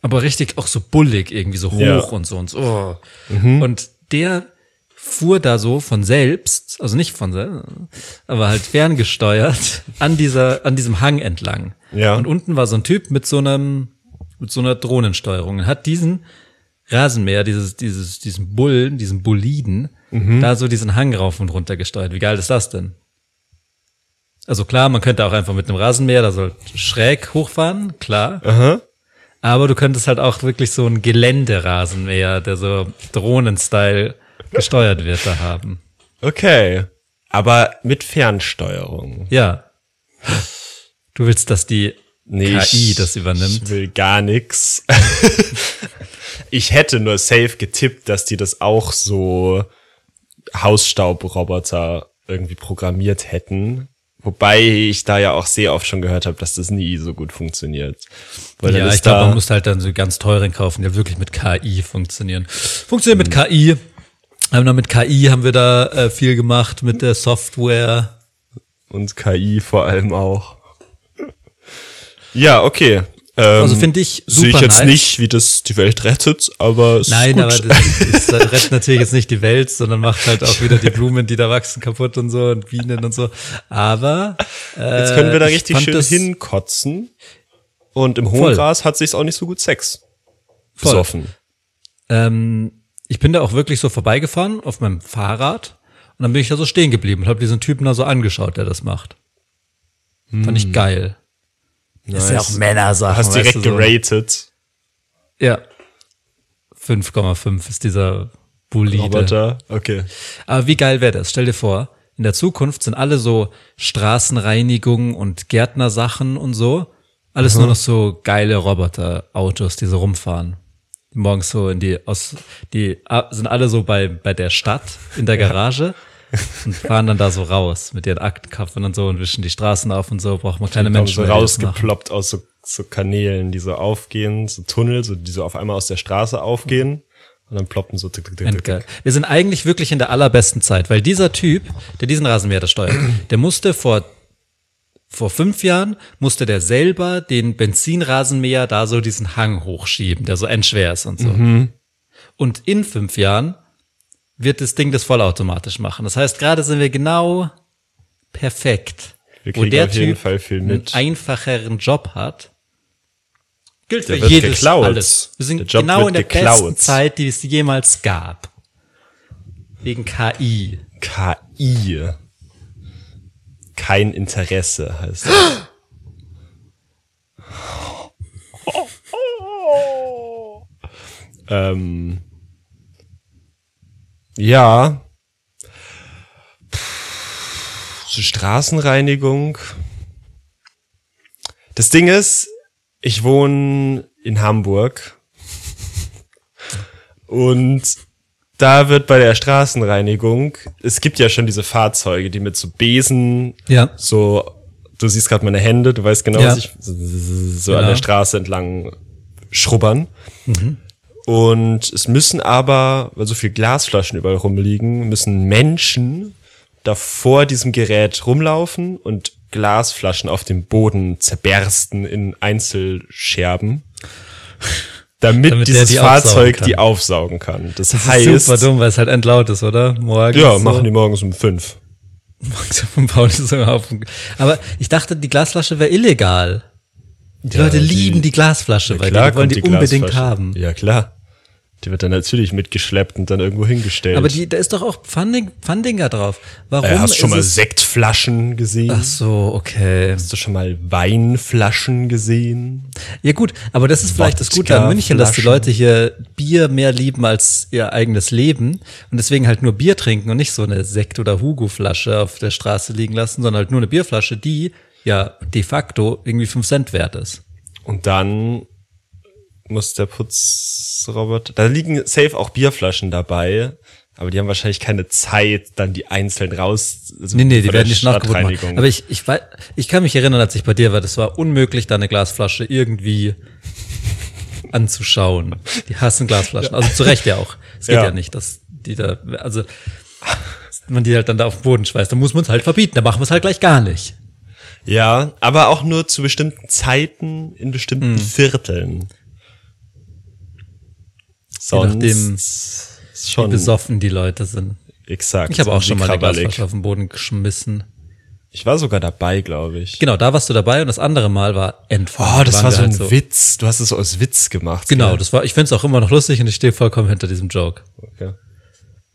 Aber 0.00 0.22
richtig 0.22 0.58
auch 0.58 0.66
so 0.66 0.80
bullig, 0.80 1.30
irgendwie 1.30 1.58
so 1.58 1.70
hoch 1.72 1.80
Ja. 1.80 1.98
und 2.00 2.26
so 2.26 2.36
und 2.38 2.50
so. 2.50 2.58
Oh. 2.58 2.96
Und 3.44 3.88
der 4.10 4.46
fuhr 4.94 5.40
da 5.40 5.58
so 5.58 5.80
von 5.80 6.04
selbst, 6.04 6.80
also 6.80 6.96
nicht 6.96 7.16
von 7.16 7.32
selbst, 7.32 7.64
aber 8.26 8.48
halt 8.48 8.62
ferngesteuert 8.62 9.82
an 9.98 10.16
dieser, 10.16 10.64
an 10.66 10.76
diesem 10.76 11.00
Hang 11.00 11.18
entlang. 11.18 11.74
Ja. 11.92 12.14
Und 12.16 12.26
unten 12.26 12.56
war 12.56 12.66
so 12.66 12.76
ein 12.76 12.82
Typ 12.84 13.10
mit 13.10 13.26
so 13.26 13.38
einem, 13.38 13.88
mit 14.38 14.50
so 14.50 14.60
einer 14.60 14.74
Drohnensteuerung 14.74 15.58
und 15.60 15.66
hat 15.66 15.86
diesen 15.86 16.24
Rasenmäher, 16.88 17.42
dieses, 17.44 17.76
dieses, 17.76 18.18
diesen 18.20 18.54
Bullen, 18.54 18.98
diesen 18.98 19.22
Boliden, 19.22 19.88
da 20.10 20.56
so 20.56 20.68
diesen 20.68 20.94
Hang 20.94 21.14
rauf 21.14 21.40
und 21.40 21.48
runter 21.48 21.76
gesteuert. 21.78 22.12
Wie 22.12 22.18
geil 22.18 22.38
ist 22.38 22.50
das 22.50 22.68
denn? 22.68 22.92
Also 24.46 24.64
klar, 24.64 24.88
man 24.88 25.00
könnte 25.00 25.24
auch 25.24 25.32
einfach 25.32 25.54
mit 25.54 25.68
einem 25.68 25.76
Rasenmäher 25.78 26.22
da 26.22 26.32
so 26.32 26.50
schräg 26.74 27.32
hochfahren, 27.34 27.98
klar. 28.00 28.40
Aha. 28.44 28.80
Aber 29.40 29.68
du 29.68 29.74
könntest 29.74 30.06
halt 30.08 30.18
auch 30.20 30.42
wirklich 30.42 30.70
so 30.72 30.86
einen 30.86 31.02
Geländerasenmäher, 31.02 32.40
der 32.40 32.56
so 32.56 32.92
Drohnen-Style 33.12 34.14
gesteuert 34.50 35.04
wird, 35.04 35.24
da 35.26 35.38
haben. 35.38 35.80
Okay. 36.20 36.84
Aber 37.30 37.74
mit 37.82 38.04
Fernsteuerung. 38.04 39.26
Ja. 39.30 39.64
Du 41.14 41.26
willst, 41.26 41.50
dass 41.50 41.66
die 41.66 41.94
Nee, 42.24 42.56
KI 42.58 42.90
ich- 42.90 42.94
das 42.94 43.16
übernimmt? 43.16 43.62
Ich 43.64 43.68
will 43.70 43.88
gar 43.88 44.22
nix. 44.22 44.84
ich 46.50 46.70
hätte 46.72 47.00
nur 47.00 47.18
safe 47.18 47.56
getippt, 47.56 48.08
dass 48.08 48.24
die 48.24 48.36
das 48.36 48.60
auch 48.60 48.92
so 48.92 49.64
Hausstaubroboter 50.54 52.10
irgendwie 52.28 52.54
programmiert 52.54 53.30
hätten. 53.32 53.88
Wobei 54.24 54.60
ich 54.60 55.04
da 55.04 55.18
ja 55.18 55.32
auch 55.32 55.46
sehr 55.46 55.74
oft 55.74 55.86
schon 55.86 56.00
gehört 56.00 56.26
habe, 56.26 56.36
dass 56.38 56.54
das 56.54 56.70
nie 56.70 56.96
so 56.96 57.12
gut 57.12 57.32
funktioniert. 57.32 58.04
Weil 58.60 58.72
dann 58.72 58.86
ja, 58.86 58.94
ich 58.94 59.02
glaube, 59.02 59.26
man 59.26 59.34
muss 59.34 59.50
halt 59.50 59.66
dann 59.66 59.80
so 59.80 59.92
ganz 59.92 60.18
teuren 60.18 60.52
kaufen, 60.52 60.82
die 60.82 60.94
wirklich 60.94 61.18
mit 61.18 61.32
KI 61.32 61.82
funktionieren. 61.82 62.46
Funktioniert 62.48 63.18
mit 63.18 63.30
KI. 63.30 63.76
Haben 64.52 64.66
da 64.66 64.72
mit 64.72 64.88
KI 64.88 65.28
haben 65.30 65.42
wir 65.44 65.52
da 65.52 65.86
äh, 65.86 66.10
viel 66.10 66.36
gemacht 66.36 66.82
mit 66.82 67.02
der 67.02 67.14
Software. 67.14 68.18
und 68.90 69.16
KI 69.16 69.60
vor 69.60 69.86
allem 69.86 70.12
auch. 70.12 70.56
Ja, 72.34 72.62
okay. 72.62 73.02
Ähm, 73.36 73.62
Also 73.62 73.76
finde 73.76 74.00
ich 74.00 74.24
Sehe 74.26 74.48
ich 74.48 74.52
super 74.52 74.64
jetzt 74.64 74.78
nice. 74.80 74.86
nicht, 74.86 75.18
wie 75.18 75.28
das 75.28 75.62
die 75.62 75.76
Welt 75.78 76.04
rettet, 76.04 76.50
aber 76.58 77.00
es 77.00 77.08
Nein, 77.08 77.38
ist 77.38 77.62
aber 77.64 77.68
gut. 77.68 77.70
das, 78.12 78.26
das 78.26 78.52
rettet 78.52 78.72
natürlich 78.72 79.00
jetzt 79.00 79.12
nicht 79.14 79.30
die 79.30 79.40
Welt, 79.40 79.70
sondern 79.70 80.00
macht 80.00 80.26
halt 80.26 80.44
auch 80.44 80.60
wieder 80.60 80.76
die 80.76 80.90
Blumen, 80.90 81.26
die 81.26 81.36
da 81.36 81.48
wachsen, 81.48 81.80
kaputt 81.80 82.18
und 82.18 82.28
so 82.30 82.50
und 82.50 82.66
Bienen 82.68 83.02
und 83.04 83.14
so. 83.14 83.30
Aber 83.70 84.36
äh, 84.76 85.00
Jetzt 85.00 85.14
können 85.14 85.32
wir 85.32 85.38
da 85.38 85.48
ich 85.48 85.54
richtig 85.54 85.78
schön 85.80 86.02
hinkotzen. 86.02 87.10
Und 87.94 88.16
im 88.18 88.30
hohen 88.30 88.40
Voll. 88.40 88.54
Gras 88.54 88.84
hat 88.84 88.96
sich's 88.96 89.14
auch 89.14 89.24
nicht 89.24 89.36
so 89.36 89.46
gut 89.46 89.60
Sex 89.60 90.00
Voll. 90.74 90.92
besoffen. 90.92 91.26
Ähm, 92.08 92.72
ich 93.08 93.18
bin 93.18 93.32
da 93.32 93.40
auch 93.42 93.52
wirklich 93.52 93.80
so 93.80 93.88
vorbeigefahren 93.88 94.60
auf 94.60 94.80
meinem 94.80 95.00
Fahrrad 95.00 95.78
und 96.18 96.22
dann 96.22 96.32
bin 96.32 96.40
ich 96.42 96.48
da 96.48 96.56
so 96.56 96.64
stehen 96.66 96.90
geblieben 96.90 97.22
und 97.22 97.28
habe 97.28 97.40
diesen 97.40 97.60
Typen 97.60 97.84
da 97.84 97.94
so 97.94 98.04
angeschaut, 98.04 98.56
der 98.56 98.64
das 98.64 98.82
macht. 98.82 99.16
Fand 100.30 100.56
ich 100.56 100.72
geil. 100.72 101.16
Ist 102.04 102.30
ja 102.30 102.40
auch 102.40 102.50
Männersache. 102.50 103.16
Hast 103.16 103.34
direkt 103.34 103.54
weißt 103.54 103.64
du, 103.64 103.70
so. 103.70 103.76
geratet. 103.76 104.52
Ja. 105.38 105.60
5,5 106.78 107.68
ist 107.68 107.84
dieser 107.84 108.30
Bolide. 108.70 109.02
Roboter. 109.04 109.58
Okay. 109.68 110.04
Aber 110.46 110.66
wie 110.66 110.76
geil 110.76 111.00
wäre 111.00 111.12
das? 111.12 111.30
Stell 111.30 111.44
dir 111.44 111.54
vor, 111.54 111.90
in 112.16 112.24
der 112.24 112.32
Zukunft 112.32 112.82
sind 112.82 112.94
alle 112.94 113.18
so 113.18 113.52
Straßenreinigung 113.76 115.14
und 115.14 115.48
Gärtnersachen 115.48 116.36
und 116.36 116.54
so. 116.54 116.86
Alles 117.34 117.56
nur 117.56 117.66
noch 117.66 117.76
so 117.76 118.20
geile 118.22 118.56
Roboterautos, 118.56 119.76
die 119.76 119.86
so 119.86 119.98
rumfahren. 119.98 120.56
Die 121.14 121.18
morgens 121.18 121.50
so 121.50 121.70
in 121.70 121.80
die, 121.80 121.98
aus, 122.06 122.36
die 122.72 122.98
ah, 123.06 123.28
sind 123.30 123.46
alle 123.46 123.68
so 123.68 123.82
bei, 123.84 124.08
bei 124.08 124.34
der 124.34 124.50
Stadt 124.50 124.98
in 125.16 125.24
der 125.24 125.38
Garage 125.38 125.94
und 126.64 126.74
fahren 126.74 127.06
dann 127.06 127.18
da 127.18 127.30
so 127.30 127.42
raus 127.42 127.92
mit 127.92 128.06
ihren 128.06 128.18
Aktenkaffen 128.18 128.84
und 128.84 128.94
so 128.94 129.08
und 129.08 129.18
wischen 129.18 129.42
die 129.42 129.50
Straßen 129.50 129.92
auf 129.92 130.10
und 130.10 130.20
so. 130.20 130.38
Braucht 130.38 130.60
man 130.60 130.70
keine 130.70 130.86
Kommen 130.86 131.04
Menschen 131.04 131.16
so 131.16 131.24
die 131.24 131.30
rausgeploppt 131.30 132.10
aus 132.10 132.30
so, 132.30 132.42
so 132.64 132.84
Kanälen, 132.84 133.52
die 133.52 133.58
so 133.58 133.74
aufgehen, 133.74 134.48
so 134.48 134.62
Tunnel, 134.62 135.04
so, 135.04 135.14
die 135.14 135.30
so 135.30 135.44
auf 135.44 135.56
einmal 135.56 135.76
aus 135.76 135.86
der 135.86 135.96
Straße 135.96 136.40
aufgehen. 136.40 137.02
Und 137.50 137.58
dann 137.58 137.66
ploppen 137.66 137.98
so. 137.98 138.08
tick, 138.08 138.24
tick, 138.24 138.36
tick. 138.38 138.46
Endgeil. 138.46 138.84
Wir 139.02 139.12
sind 139.12 139.24
eigentlich 139.24 139.66
wirklich 139.66 139.92
in 139.92 139.98
der 139.98 140.08
allerbesten 140.08 140.62
Zeit, 140.62 140.88
weil 140.88 141.02
dieser 141.02 141.32
Typ, 141.32 141.64
der 142.00 142.08
diesen 142.08 142.24
Rasenmäher 142.24 142.60
da 142.60 142.66
steuert, 142.66 142.96
der 143.30 143.36
musste 143.36 143.74
vor, 143.74 144.04
vor 145.08 145.28
fünf 145.28 145.62
Jahren, 145.62 145.96
musste 146.18 146.46
der 146.46 146.62
selber 146.62 147.20
den 147.20 147.56
Benzinrasenmäher 147.56 148.66
da 148.66 148.86
so 148.86 149.02
diesen 149.02 149.36
Hang 149.36 149.64
hochschieben, 149.64 150.24
der 150.24 150.38
so 150.38 150.46
endschwer 150.46 150.94
ist 150.94 151.04
und 151.04 151.20
so. 151.20 151.28
Und 152.38 152.62
in 152.64 152.84
fünf 152.84 153.18
Jahren 153.18 153.54
wird 154.42 154.60
das 154.60 154.74
Ding 154.74 154.92
das 154.92 155.04
vollautomatisch 155.04 155.78
machen. 155.78 156.04
Das 156.04 156.16
heißt, 156.16 156.38
gerade 156.38 156.62
sind 156.62 156.78
wir 156.80 156.90
genau 156.90 157.50
perfekt. 158.32 159.16
Wir 159.44 159.54
wo 159.54 159.60
kriegen 159.60 159.70
der 159.70 159.84
auf 159.86 159.94
jeden 159.94 160.12
Typ 160.14 160.18
Fall 160.18 160.38
viel 160.38 160.58
einen 160.58 160.66
mit. 160.68 160.94
einfacheren 160.94 161.78
Job 161.78 162.10
hat. 162.14 162.50
Gilt 163.88 164.08
Der 164.08 164.18
für 164.18 164.26
jedes 164.26 164.60
geklaut. 164.60 164.84
alles. 164.86 165.34
Wir 165.36 165.46
sind 165.46 165.68
genau 165.70 166.08
in 166.08 166.14
der 166.14 166.22
geklaut. 166.24 166.60
besten 166.60 166.76
Zeit, 166.76 167.18
die 167.18 167.28
es 167.28 167.42
jemals 167.42 168.02
gab. 168.02 168.50
Wegen 169.82 170.04
KI. 170.04 170.78
KI. 171.00 172.08
Kein 173.76 174.12
Interesse 174.14 175.00
heißt 175.00 175.26
das. 175.26 175.68
ähm, 181.48 182.22
ja. 184.36 185.00
So 188.08 188.20
Straßenreinigung. 188.22 189.58
Das 191.74 191.88
Ding 191.88 192.08
ist, 192.08 192.48
ich 193.00 193.22
wohne 193.22 194.08
in 194.22 194.40
Hamburg 194.40 195.16
und 197.26 197.82
da 198.58 198.88
wird 198.90 199.06
bei 199.06 199.18
der 199.18 199.34
Straßenreinigung, 199.34 200.58
es 200.82 201.00
gibt 201.00 201.18
ja 201.18 201.28
schon 201.28 201.46
diese 201.46 201.62
Fahrzeuge, 201.62 202.30
die 202.30 202.38
mit 202.40 202.56
so 202.56 202.68
Besen, 202.70 203.54
Ja. 203.66 203.90
so, 203.96 204.50
du 204.98 205.08
siehst 205.08 205.28
gerade 205.28 205.44
meine 205.44 205.58
Hände, 205.58 205.94
du 205.94 206.04
weißt 206.04 206.24
genau, 206.24 206.40
Ja. 206.40 206.48
was 206.48 206.58
ich 206.58 206.70
so 206.78 207.72
an 207.72 207.78
Genau. 207.78 207.88
der 207.88 207.96
Straße 207.96 208.36
entlang 208.36 208.94
schrubbern. 209.50 210.06
Und 211.26 211.92
es 211.92 212.08
müssen 212.08 212.40
aber, 212.40 213.12
weil 213.14 213.26
so 213.26 213.34
viel 213.34 213.50
Glasflaschen 213.50 214.18
überall 214.18 214.36
rumliegen, 214.36 215.08
müssen 215.08 215.44
Menschen 215.44 216.34
da 216.84 216.94
vor 216.94 217.46
diesem 217.46 217.72
Gerät 217.72 218.26
rumlaufen 218.26 218.96
und 218.96 219.32
Glasflaschen 219.52 220.28
auf 220.28 220.44
dem 220.44 220.64
Boden 220.64 221.20
zerbersten 221.20 222.04
in 222.04 222.34
Einzelscherben, 222.40 223.82
damit, 225.20 225.52
Damit 225.52 225.68
dieses 225.68 225.90
die 225.90 226.00
aufsaugen 226.00 226.22
Fahrzeug 226.22 226.56
kann. 226.56 226.66
die 226.66 226.78
aufsaugen 226.78 227.38
kann. 227.38 227.72
Das, 227.76 227.90
Das 227.90 228.06
heißt, 228.06 228.26
ist 228.26 228.46
super 228.46 228.58
dumm, 228.58 228.78
weil 228.80 228.88
es 228.88 228.98
halt 228.98 229.08
endlaut 229.08 229.48
ist, 229.50 229.62
oder? 229.62 229.94
Morgens. 230.00 230.36
ja, 230.42 230.52
so. 230.54 230.58
machen 230.58 230.82
die 230.82 230.90
morgens 230.90 231.22
um 231.22 231.32
fünf. 231.32 231.76
vom 232.94 233.06
Bauen 233.06 233.28
die 233.30 233.42
so 233.42 233.62
auf. 233.62 233.84
Aber 234.38 234.58
ich 234.80 234.88
dachte, 234.88 235.14
die 235.14 235.28
Glasflasche 235.28 235.78
wäre 235.78 235.90
illegal. 235.90 236.64
Die 237.42 237.56
Ja, 237.56 237.64
Leute 237.64 237.80
die- 237.80 237.86
lieben 237.86 238.22
die 238.22 238.30
Glasflasche, 238.30 238.98
weil 239.00 239.10
die, 239.10 239.14
die 239.16 239.20
wollen 239.20 239.34
kommt 239.34 239.56
die, 239.56 239.62
unbedingt 239.62 240.14
haben. 240.14 240.52
Ja, 240.56 240.72
klar. 240.72 241.12
Die 241.84 241.90
wird 241.90 242.04
dann 242.04 242.12
natürlich 242.12 242.52
mitgeschleppt 242.52 243.16
und 243.18 243.28
dann 243.28 243.40
irgendwo 243.40 243.66
hingestellt. 243.66 244.16
Aber 244.16 244.28
die, 244.28 244.48
da 244.48 244.56
ist 244.56 244.72
doch 244.72 244.82
auch 244.82 245.02
Pfanding, 245.02 245.50
Pfandinger 245.60 246.08
drauf. 246.08 246.38
Warum 246.70 246.88
äh, 246.88 246.96
hast 246.98 247.14
du 247.14 247.18
schon 247.18 247.30
mal 247.30 247.42
Sektflaschen 247.42 248.56
gesehen? 248.56 248.92
Ach 248.94 249.02
so, 249.02 249.50
okay. 249.52 250.12
Hast 250.12 250.32
du 250.32 250.36
schon 250.36 250.52
mal 250.52 250.78
Weinflaschen 250.88 252.08
gesehen? 252.08 252.84
Ja 253.22 253.32
gut, 253.32 253.52
aber 253.72 253.88
das 253.88 254.04
ist 254.04 254.12
vielleicht 254.14 254.38
das 254.40 254.50
Gute 254.50 254.78
an 254.80 254.88
München, 254.88 255.18
dass 255.18 255.32
die. 255.32 255.40
Leute 255.40 255.72
hier 255.72 256.16
Bier 256.36 256.68
mehr 256.68 256.92
lieben 256.92 257.24
als 257.24 257.66
ihr 257.72 257.92
eigenes 257.92 258.30
Leben 258.30 258.78
und 259.10 259.16
deswegen 259.16 259.48
halt 259.48 259.62
nur 259.62 259.72
Bier 259.72 259.96
trinken 259.96 260.30
und 260.30 260.36
nicht 260.36 260.52
so 260.52 260.62
eine 260.62 260.84
Sekt- 260.84 261.18
oder 261.18 261.40
Hugo-Flasche 261.40 262.20
auf 262.20 262.38
der 262.38 262.52
Straße 262.52 262.92
liegen 262.92 263.14
lassen, 263.14 263.42
sondern 263.42 263.58
halt 263.58 263.70
nur 263.72 263.80
eine 263.80 263.88
Bierflasche, 263.88 264.36
die 264.36 264.70
ja 265.04 265.36
de 265.42 265.62
facto 265.62 266.20
irgendwie 266.24 266.46
5 266.46 266.66
Cent 266.66 266.92
wert 266.92 267.14
ist. 267.16 267.44
Und 267.84 268.06
dann 268.06 268.66
muss 269.68 269.94
der 269.94 270.06
Putzroboter. 270.06 271.52
Da 271.54 271.66
liegen 271.66 272.06
safe 272.06 272.36
auch 272.36 272.50
Bierflaschen 272.50 273.10
dabei, 273.10 273.72
aber 274.16 274.30
die 274.30 274.38
haben 274.38 274.46
wahrscheinlich 274.46 274.80
keine 274.80 275.08
Zeit, 275.08 275.72
dann 275.76 275.92
die 275.92 276.06
einzeln 276.08 276.52
raus. 276.52 277.14
Also 277.20 277.36
Nee, 277.36 277.44
nee, 277.44 277.62
die 277.62 277.72
werden 277.72 277.88
nicht 277.88 278.04
nachgebaut 278.04 278.42
machen. 278.42 278.78
Aber 278.78 278.86
ich, 278.86 279.04
ich, 279.08 279.26
weiß, 279.26 279.40
ich 279.76 279.88
kann 279.88 280.02
mich 280.02 280.14
erinnern, 280.14 280.40
als 280.40 280.54
ich 280.54 280.64
bei 280.64 280.74
dir 280.74 280.92
war, 280.92 281.00
das 281.00 281.16
war 281.16 281.38
unmöglich, 281.38 281.86
da 281.86 281.94
eine 281.94 282.08
Glasflasche 282.08 282.64
irgendwie 282.64 283.34
anzuschauen. 284.72 285.56
Die 285.88 285.96
hassen 285.96 286.26
Glasflaschen. 286.26 286.74
Also 286.74 286.88
zu 286.90 287.02
Recht 287.04 287.26
ja 287.26 287.36
auch. 287.36 287.56
Es 287.80 287.86
geht 287.86 287.96
ja. 287.96 288.04
Ja. 288.04 288.10
nicht, 288.10 288.34
dass 288.34 288.60
die 288.68 288.94
da, 288.94 289.18
also 289.38 289.64
man 290.88 291.04
die 291.04 291.14
halt 291.14 291.28
dann 291.28 291.38
da 291.38 291.46
auf 291.46 291.56
den 291.56 291.62
Boden 291.62 291.84
schweißt. 291.84 292.12
Da 292.12 292.16
muss 292.16 292.34
man 292.34 292.42
es 292.42 292.48
halt 292.48 292.62
verbieten. 292.62 292.94
Da 292.94 293.00
machen 293.00 293.20
wir 293.20 293.24
es 293.24 293.30
halt 293.30 293.42
gleich 293.42 293.60
gar 293.60 293.80
nicht. 293.80 294.14
Ja, 294.84 295.32
aber 295.40 295.68
auch 295.68 295.82
nur 295.84 296.08
zu 296.08 296.22
bestimmten 296.22 296.68
Zeiten 296.68 297.54
in 297.56 297.66
Hm. 297.66 297.70
bestimmten 297.72 298.18
Vierteln. 298.18 299.08
nachdem, 301.70 302.00
Sonst 302.00 302.98
ist 303.12 303.28
Wie 303.28 303.30
schon 303.30 303.50
besoffen 303.50 304.00
die 304.00 304.08
Leute 304.08 304.44
sind. 304.44 304.76
exakt. 305.06 305.52
Ich 305.52 305.60
habe 305.60 305.72
auch 305.72 305.80
wie 305.80 305.86
schon 305.86 305.98
mal 305.98 306.08
eine. 306.10 306.18
Glasflasche 306.18 306.64
auf 306.64 306.70
den 306.72 306.82
Boden 306.82 307.08
geschmissen. 307.08 307.84
Ich 308.54 308.66
war 308.66 308.76
sogar 308.78 309.00
dabei, 309.00 309.40
glaube 309.40 309.78
ich. 309.78 309.98
Genau, 309.98 310.18
da 310.18 310.32
warst 310.34 310.50
du 310.50 310.52
dabei 310.52 310.82
und 310.82 310.86
das 310.86 310.98
andere 310.98 311.30
Mal 311.30 311.54
war 311.54 311.86
Endfall. 311.88 312.40
Oh, 312.40 312.44
das 312.44 312.56
Da 312.58 312.64
war 312.64 312.72
so 312.72 312.82
ein 312.82 312.90
halt 312.98 313.10
Witz. 313.10 313.56
Du 313.56 313.66
hast 313.66 313.80
es 313.80 313.88
so 313.88 313.96
aus 313.96 314.20
Witz 314.20 314.50
gemacht. 314.50 314.88
Genau, 314.88 315.10
gell? 315.10 315.18
das 315.18 315.32
war, 315.32 315.42
ich 315.44 315.54
find's 315.54 315.72
auch 315.72 315.84
immer 315.84 316.00
noch 316.00 316.10
lustig 316.10 316.38
und 316.40 316.48
ich 316.48 316.54
stehe 316.56 316.72
vollkommen 316.74 317.08
hinter 317.08 317.28
diesem 317.28 317.48
Joke. 317.48 317.82
Okay. 317.96 318.34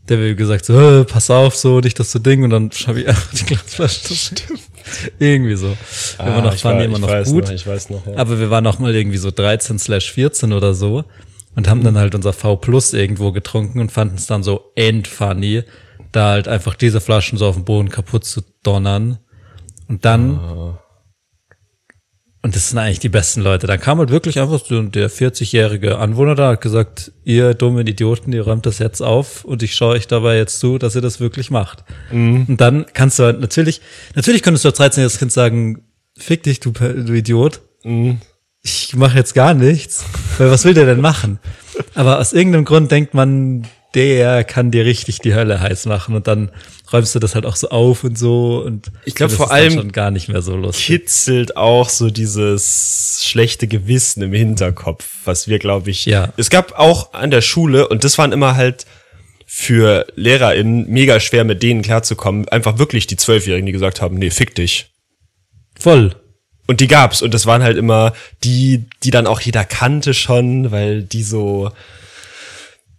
Der 0.09 0.17
will 0.19 0.35
gesagt 0.35 0.65
so, 0.65 1.05
pass 1.07 1.29
auf, 1.29 1.55
so, 1.55 1.81
nicht 1.81 1.99
das 1.99 2.11
so 2.11 2.17
Ding 2.19 2.43
und 2.43 2.49
dann 2.49 2.71
schau 2.71 2.95
ich 2.95 3.07
einfach 3.07 3.31
die 3.33 3.43
Glasflasche. 3.45 4.15
Stimmt. 4.15 4.61
irgendwie 5.19 5.55
so. 5.55 5.67
Wir 6.17 6.25
waren 6.25 6.43
noch, 6.43 6.53
Ah, 6.53 6.63
waren 6.63 6.77
war- 6.77 6.83
immer 6.85 6.99
noch 6.99 7.23
gut. 7.25 7.45
noch, 7.45 7.51
ich 7.51 7.65
weiß 7.67 7.89
noch, 7.89 8.05
ja. 8.07 8.17
Aber 8.17 8.39
wir 8.39 8.49
waren 8.49 8.63
noch 8.63 8.79
mal 8.79 8.93
irgendwie 8.95 9.17
so 9.17 9.31
13 9.31 9.79
slash 9.79 10.11
14 10.11 10.53
oder 10.53 10.73
so 10.73 11.03
und 11.55 11.67
haben 11.69 11.83
dann 11.83 11.97
halt 11.97 12.15
unser 12.15 12.33
V 12.33 12.55
Plus 12.57 12.93
irgendwo 12.93 13.31
getrunken 13.31 13.79
und 13.79 13.91
fanden 13.91 14.15
es 14.15 14.27
dann 14.27 14.43
so 14.43 14.71
endfunny, 14.75 15.63
da 16.11 16.29
halt 16.31 16.47
einfach 16.47 16.75
diese 16.75 17.01
Flaschen 17.01 17.37
so 17.37 17.47
auf 17.47 17.55
dem 17.55 17.65
Boden 17.65 17.89
kaputt 17.89 18.25
zu 18.25 18.41
donnern. 18.63 19.17
Und 19.87 20.05
dann, 20.05 20.37
Ah. 20.37 20.79
Und 22.47 22.55
das 22.55 22.69
sind 22.69 22.77
eigentlich 22.77 22.99
die 22.99 23.09
besten 23.09 23.41
Leute. 23.41 23.67
Dann 23.67 23.77
kam 23.77 23.99
halt 23.99 24.09
wirklich 24.09 24.39
einfach 24.39 24.63
so 24.63 24.81
der 24.81 25.11
40-jährige 25.11 25.97
Anwohner 25.97 26.33
da, 26.33 26.51
hat 26.51 26.61
gesagt, 26.61 27.11
ihr 27.25 27.53
dummen 27.53 27.85
Idioten, 27.85 28.31
ihr 28.31 28.43
räumt 28.43 28.65
das 28.65 28.79
jetzt 28.79 29.01
auf 29.01 29.43
und 29.43 29.63
ich 29.63 29.75
schaue 29.75 29.95
euch 29.95 30.07
dabei 30.07 30.37
jetzt 30.37 30.61
zu, 30.61 30.77
dass 30.77 30.95
ihr 30.95 31.01
das 31.01 31.19
wirklich 31.19 31.51
macht. 31.51 31.83
Mhm. 32.09 32.45
Und 32.47 32.61
dann 32.61 32.85
kannst 32.93 33.19
du 33.19 33.23
halt 33.23 33.41
natürlich, 33.41 33.81
natürlich 34.15 34.43
könntest 34.43 34.63
du 34.63 34.69
als 34.69 34.79
13-jähriges 34.79 35.19
Kind 35.19 35.33
sagen, 35.33 35.81
fick 36.17 36.43
dich, 36.43 36.61
du, 36.61 36.71
du 36.71 37.11
Idiot. 37.11 37.59
Mhm. 37.83 38.21
Ich 38.63 38.95
mache 38.95 39.17
jetzt 39.17 39.33
gar 39.35 39.53
nichts. 39.53 40.05
Weil 40.37 40.49
was 40.49 40.63
will 40.63 40.73
der 40.73 40.85
denn 40.85 41.01
machen? 41.01 41.39
Aber 41.95 42.17
aus 42.17 42.31
irgendeinem 42.31 42.63
Grund 42.63 42.89
denkt 42.91 43.13
man, 43.13 43.67
der 43.97 44.43
kann 44.45 44.71
dir 44.71 44.85
richtig 44.85 45.19
die 45.19 45.33
Hölle 45.33 45.59
heiß 45.59 45.87
machen 45.87 46.15
und 46.15 46.27
dann 46.27 46.51
räumst 46.93 47.13
du 47.15 47.19
das 47.19 47.35
halt 47.35 47.45
auch 47.45 47.55
so 47.57 47.69
auf 47.69 48.03
und 48.05 48.17
so 48.17 48.63
und 48.63 48.91
Ich 49.03 49.15
glaub, 49.15 49.29
das 49.29 49.37
vor 49.37 49.51
allem 49.51 49.73
schon 49.73 49.91
gar 49.91 50.11
nicht 50.11 50.29
mehr 50.29 50.41
so 50.41 50.55
lustig. 50.55 50.85
kitzelt 50.85 51.57
auch 51.57 51.89
so 51.89 52.09
dieses 52.09 53.21
schlechte 53.25 53.67
Gewissen 53.67 54.21
im 54.21 54.31
Hinterkopf, 54.33 55.05
was 55.25 55.47
wir, 55.49 55.59
glaube 55.59 55.89
ich, 55.89 56.05
Ja. 56.05 56.31
es 56.37 56.49
gab 56.49 56.77
auch 56.79 57.11
an 57.13 57.31
der 57.31 57.41
Schule, 57.41 57.87
und 57.89 58.03
das 58.05 58.17
waren 58.17 58.31
immer 58.31 58.55
halt 58.55 58.85
für 59.45 60.05
LehrerInnen 60.15 60.87
mega 60.89 61.19
schwer, 61.19 61.43
mit 61.43 61.63
denen 61.63 61.81
klarzukommen, 61.81 62.47
einfach 62.49 62.77
wirklich 62.77 63.07
die 63.07 63.17
Zwölfjährigen, 63.17 63.65
die 63.65 63.71
gesagt 63.71 63.99
haben, 64.01 64.15
nee, 64.17 64.29
fick 64.29 64.53
dich. 64.55 64.91
Voll. 65.79 66.15
Und 66.67 66.81
die 66.81 66.87
gab's, 66.87 67.21
und 67.21 67.33
das 67.33 67.45
waren 67.45 67.63
halt 67.63 67.77
immer 67.77 68.13
die, 68.43 68.85
die 69.03 69.09
dann 69.11 69.25
auch 69.25 69.39
jeder 69.41 69.63
kannte 69.65 70.13
schon, 70.13 70.69
weil 70.71 71.01
die 71.01 71.23
so, 71.23 71.71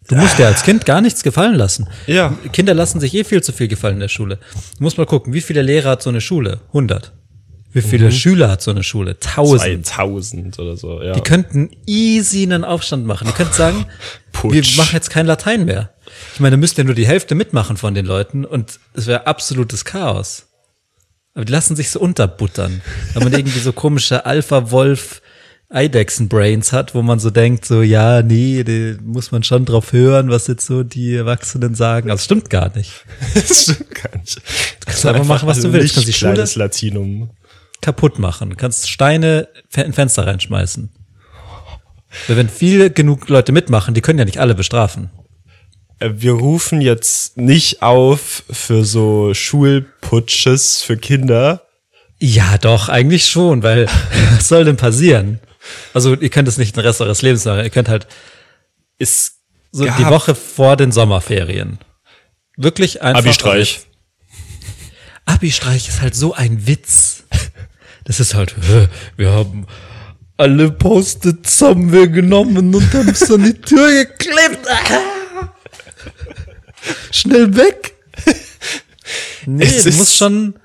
Du 0.08 0.16
musst 0.16 0.38
dir 0.38 0.46
als 0.46 0.62
Kind 0.62 0.86
gar 0.86 1.00
nichts 1.00 1.22
gefallen 1.22 1.54
lassen. 1.54 1.86
Ja. 2.06 2.34
Kinder 2.52 2.74
lassen 2.74 2.98
sich 2.98 3.14
eh 3.14 3.24
viel 3.24 3.42
zu 3.42 3.52
viel 3.52 3.68
gefallen 3.68 3.94
in 3.94 4.00
der 4.00 4.08
Schule. 4.08 4.38
Du 4.78 4.82
musst 4.82 4.96
mal 4.98 5.06
gucken, 5.06 5.32
wie 5.34 5.40
viele 5.42 5.62
Lehrer 5.62 5.90
hat 5.90 6.02
so 6.02 6.10
eine 6.10 6.20
Schule? 6.22 6.60
100. 6.68 7.12
Wie 7.72 7.82
viele 7.82 8.06
Mhm. 8.06 8.12
Schüler 8.12 8.50
hat 8.50 8.62
so 8.62 8.70
eine 8.70 8.82
Schule? 8.82 9.16
1000. 9.20 9.84
2000 9.86 10.58
oder 10.58 10.76
so, 10.78 11.02
ja. 11.02 11.12
Die 11.12 11.20
könnten 11.20 11.70
easy 11.86 12.42
einen 12.42 12.64
Aufstand 12.64 13.04
machen. 13.06 13.26
Die 13.28 13.34
könnten 13.34 13.52
sagen, 13.52 13.84
wir 14.42 14.62
machen 14.78 14.94
jetzt 14.94 15.10
kein 15.10 15.26
Latein 15.26 15.66
mehr. 15.66 15.90
Ich 16.32 16.40
meine, 16.40 16.52
da 16.52 16.56
müsste 16.56 16.80
ja 16.80 16.86
nur 16.86 16.94
die 16.94 17.06
Hälfte 17.06 17.34
mitmachen 17.34 17.76
von 17.76 17.94
den 17.94 18.06
Leuten 18.06 18.46
und 18.46 18.80
es 18.94 19.06
wäre 19.06 19.26
absolutes 19.26 19.84
Chaos. 19.84 20.46
Aber 21.34 21.44
die 21.44 21.52
lassen 21.52 21.76
sich 21.76 21.90
so 21.90 22.00
unterbuttern. 22.00 22.80
Weil 23.12 23.24
man 23.24 23.32
irgendwie 23.38 23.60
so 23.60 23.72
komische 23.74 24.24
Alpha-Wolf 24.24 25.20
Eidechsen-Brains 25.70 26.72
hat, 26.72 26.94
wo 26.94 27.02
man 27.02 27.18
so 27.18 27.30
denkt, 27.30 27.64
so, 27.66 27.82
ja, 27.82 28.22
nee, 28.22 28.64
muss 29.04 29.32
man 29.32 29.42
schon 29.42 29.64
drauf 29.66 29.92
hören, 29.92 30.30
was 30.30 30.46
jetzt 30.46 30.66
so 30.66 30.82
die 30.82 31.14
Erwachsenen 31.14 31.74
sagen. 31.74 32.08
Aber 32.10 32.16
es 32.18 32.24
stimmt 32.24 32.48
gar 32.48 32.74
nicht. 32.74 32.92
das 33.34 33.64
stimmt 33.64 33.94
gar 33.94 34.16
nicht. 34.18 34.36
Du 34.36 34.86
kannst 34.86 35.06
einfach 35.06 35.24
machen, 35.26 35.46
was 35.46 35.60
du 35.60 35.72
willst. 35.72 35.90
Du 35.90 35.94
kannst 35.96 36.08
die 36.08 36.12
Schule- 36.14 36.32
kleines 36.34 36.56
Latinum. 36.56 37.30
kaputt 37.82 38.18
machen. 38.18 38.50
Du 38.50 38.56
kannst 38.56 38.88
Steine 38.88 39.48
in 39.76 39.92
Fenster 39.92 40.26
reinschmeißen. 40.26 40.88
Weil 42.26 42.36
wenn 42.38 42.48
viele 42.48 42.90
genug 42.90 43.28
Leute 43.28 43.52
mitmachen, 43.52 43.92
die 43.92 44.00
können 44.00 44.18
ja 44.18 44.24
nicht 44.24 44.38
alle 44.38 44.54
bestrafen. 44.54 45.10
Äh, 45.98 46.12
Wir 46.16 46.32
rufen 46.32 46.80
jetzt 46.80 47.36
nicht 47.36 47.82
auf 47.82 48.42
für 48.50 48.84
so 48.86 49.34
Schulputsches 49.34 50.80
für 50.82 50.96
Kinder. 50.96 51.62
Ja, 52.18 52.56
doch, 52.56 52.88
eigentlich 52.88 53.26
schon, 53.26 53.62
weil 53.62 53.86
was 54.34 54.48
soll 54.48 54.64
denn 54.64 54.76
passieren? 54.78 55.40
Also 55.94 56.14
ihr 56.14 56.30
könnt 56.30 56.48
es 56.48 56.58
nicht 56.58 56.76
den 56.76 56.80
Rest 56.84 57.00
eures 57.00 57.22
Lebens 57.22 57.44
machen. 57.44 57.64
Ihr 57.64 57.70
könnt 57.70 57.88
halt 57.88 58.06
Es 58.98 59.40
so 59.70 59.84
gab 59.84 59.96
die 59.96 60.06
Woche 60.06 60.34
vor 60.34 60.76
den 60.76 60.92
Sommerferien. 60.92 61.78
Wirklich 62.56 63.02
einfach. 63.02 63.20
Abi-Streich. 63.20 63.80
Abi-Streich 65.26 65.88
ist 65.88 66.00
halt 66.00 66.14
so 66.16 66.34
ein 66.34 66.66
Witz. 66.66 67.24
Das 68.04 68.18
ist 68.20 68.34
halt, 68.34 68.54
wir 69.16 69.30
haben 69.30 69.66
alle 70.38 70.70
Post-its 70.70 71.60
haben 71.60 71.92
wir 71.92 72.08
genommen 72.08 72.74
und 72.74 72.94
haben 72.94 73.08
es 73.10 73.30
an 73.30 73.42
die 73.44 73.54
Tür 73.60 74.04
geklebt. 74.06 74.60
Schnell 77.10 77.56
weg. 77.56 77.94
Nee, 79.46 79.64
Es 79.64 79.82
du 79.84 79.88
ist- 79.90 79.98
musst 79.98 80.16
schon, 80.16 80.58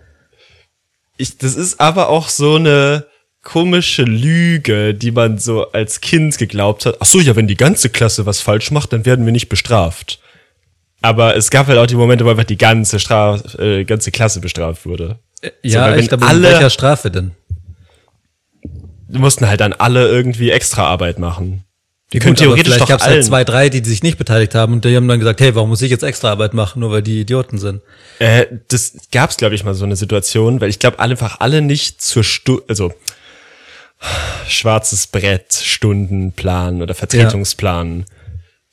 Ich, 1.18 1.38
das 1.38 1.56
ist 1.56 1.80
aber 1.80 2.10
auch 2.10 2.30
so 2.30 2.56
eine 2.56 3.06
komische 3.44 4.04
Lüge, 4.04 4.94
die 4.94 5.12
man 5.12 5.38
so 5.38 5.72
als 5.72 6.02
Kind 6.02 6.38
geglaubt 6.38 6.86
hat. 6.86 6.98
Ach 7.00 7.06
so, 7.06 7.20
ja, 7.20 7.36
wenn 7.36 7.48
die 7.48 7.58
ganze 7.58 7.90
Klasse 7.90 8.26
was 8.26 8.40
falsch 8.42 8.72
macht, 8.72 8.94
dann 8.94 9.06
werden 9.06 9.26
wir 9.26 9.32
nicht 9.34 9.50
bestraft. 9.50 10.20
Aber 11.02 11.36
es 11.36 11.52
gab 11.52 11.68
halt 11.68 11.78
auch 11.78 11.86
die 11.86 11.96
Momente, 11.96 12.26
wo 12.26 12.30
einfach 12.30 12.46
die 12.46 12.58
ganze 12.58 13.00
Straf, 13.00 13.56
äh, 13.60 13.84
ganze 13.84 14.12
Klasse 14.12 14.40
bestraft 14.40 14.86
wurde. 14.86 15.20
ja, 15.62 15.82
weil 15.82 15.92
wenn 15.94 16.00
echt, 16.00 16.14
aber 16.14 16.28
alle- 16.28 16.44
welcher 16.54 16.70
Strafe 16.70 17.12
denn? 17.12 17.32
Die 19.10 19.20
mussten 19.20 19.48
halt 19.48 19.60
dann 19.62 19.74
alle 19.74 20.08
irgendwie 20.08 20.50
extra 20.50 20.86
Arbeit 20.86 21.20
machen. 21.20 21.66
Die 22.14 22.20
können 22.20 22.36
theoretisch 22.36 22.66
vielleicht 22.66 22.82
doch 22.82 22.88
gab 22.88 23.00
es 23.00 23.06
allen. 23.06 23.16
halt 23.16 23.26
zwei, 23.26 23.44
drei, 23.44 23.70
die 23.70 23.84
sich 23.84 24.04
nicht 24.04 24.18
beteiligt 24.18 24.56
haben 24.56 24.74
und 24.74 24.86
die 24.86 24.96
haben 24.96 25.08
dann 25.08 25.20
gesagt, 25.20 25.42
hey, 25.42 25.54
warum 25.56 25.70
muss 25.70 25.82
ich 25.82 25.90
jetzt 25.92 26.04
extra 26.04 26.30
Arbeit 26.32 26.54
machen, 26.54 26.80
nur 26.80 26.92
weil 26.92 27.02
die 27.02 27.20
Idioten 27.22 27.58
sind? 27.58 27.82
Äh, 28.20 28.46
das 28.70 28.94
gab's, 29.12 29.36
glaube 29.38 29.56
ich, 29.56 29.64
mal 29.64 29.74
so 29.74 29.84
eine 29.86 29.96
Situation, 29.96 30.62
weil 30.62 30.70
ich 30.70 30.80
glaube, 30.80 31.00
einfach 31.00 31.40
alle 31.42 31.62
nicht 31.62 32.02
zur 32.02 32.24
Stu 32.24 32.62
also 32.68 32.94
schwarzes 34.48 35.08
Brett, 35.08 35.54
Stundenplan 35.54 36.82
oder 36.82 36.94
Vertretungsplan. 36.94 38.06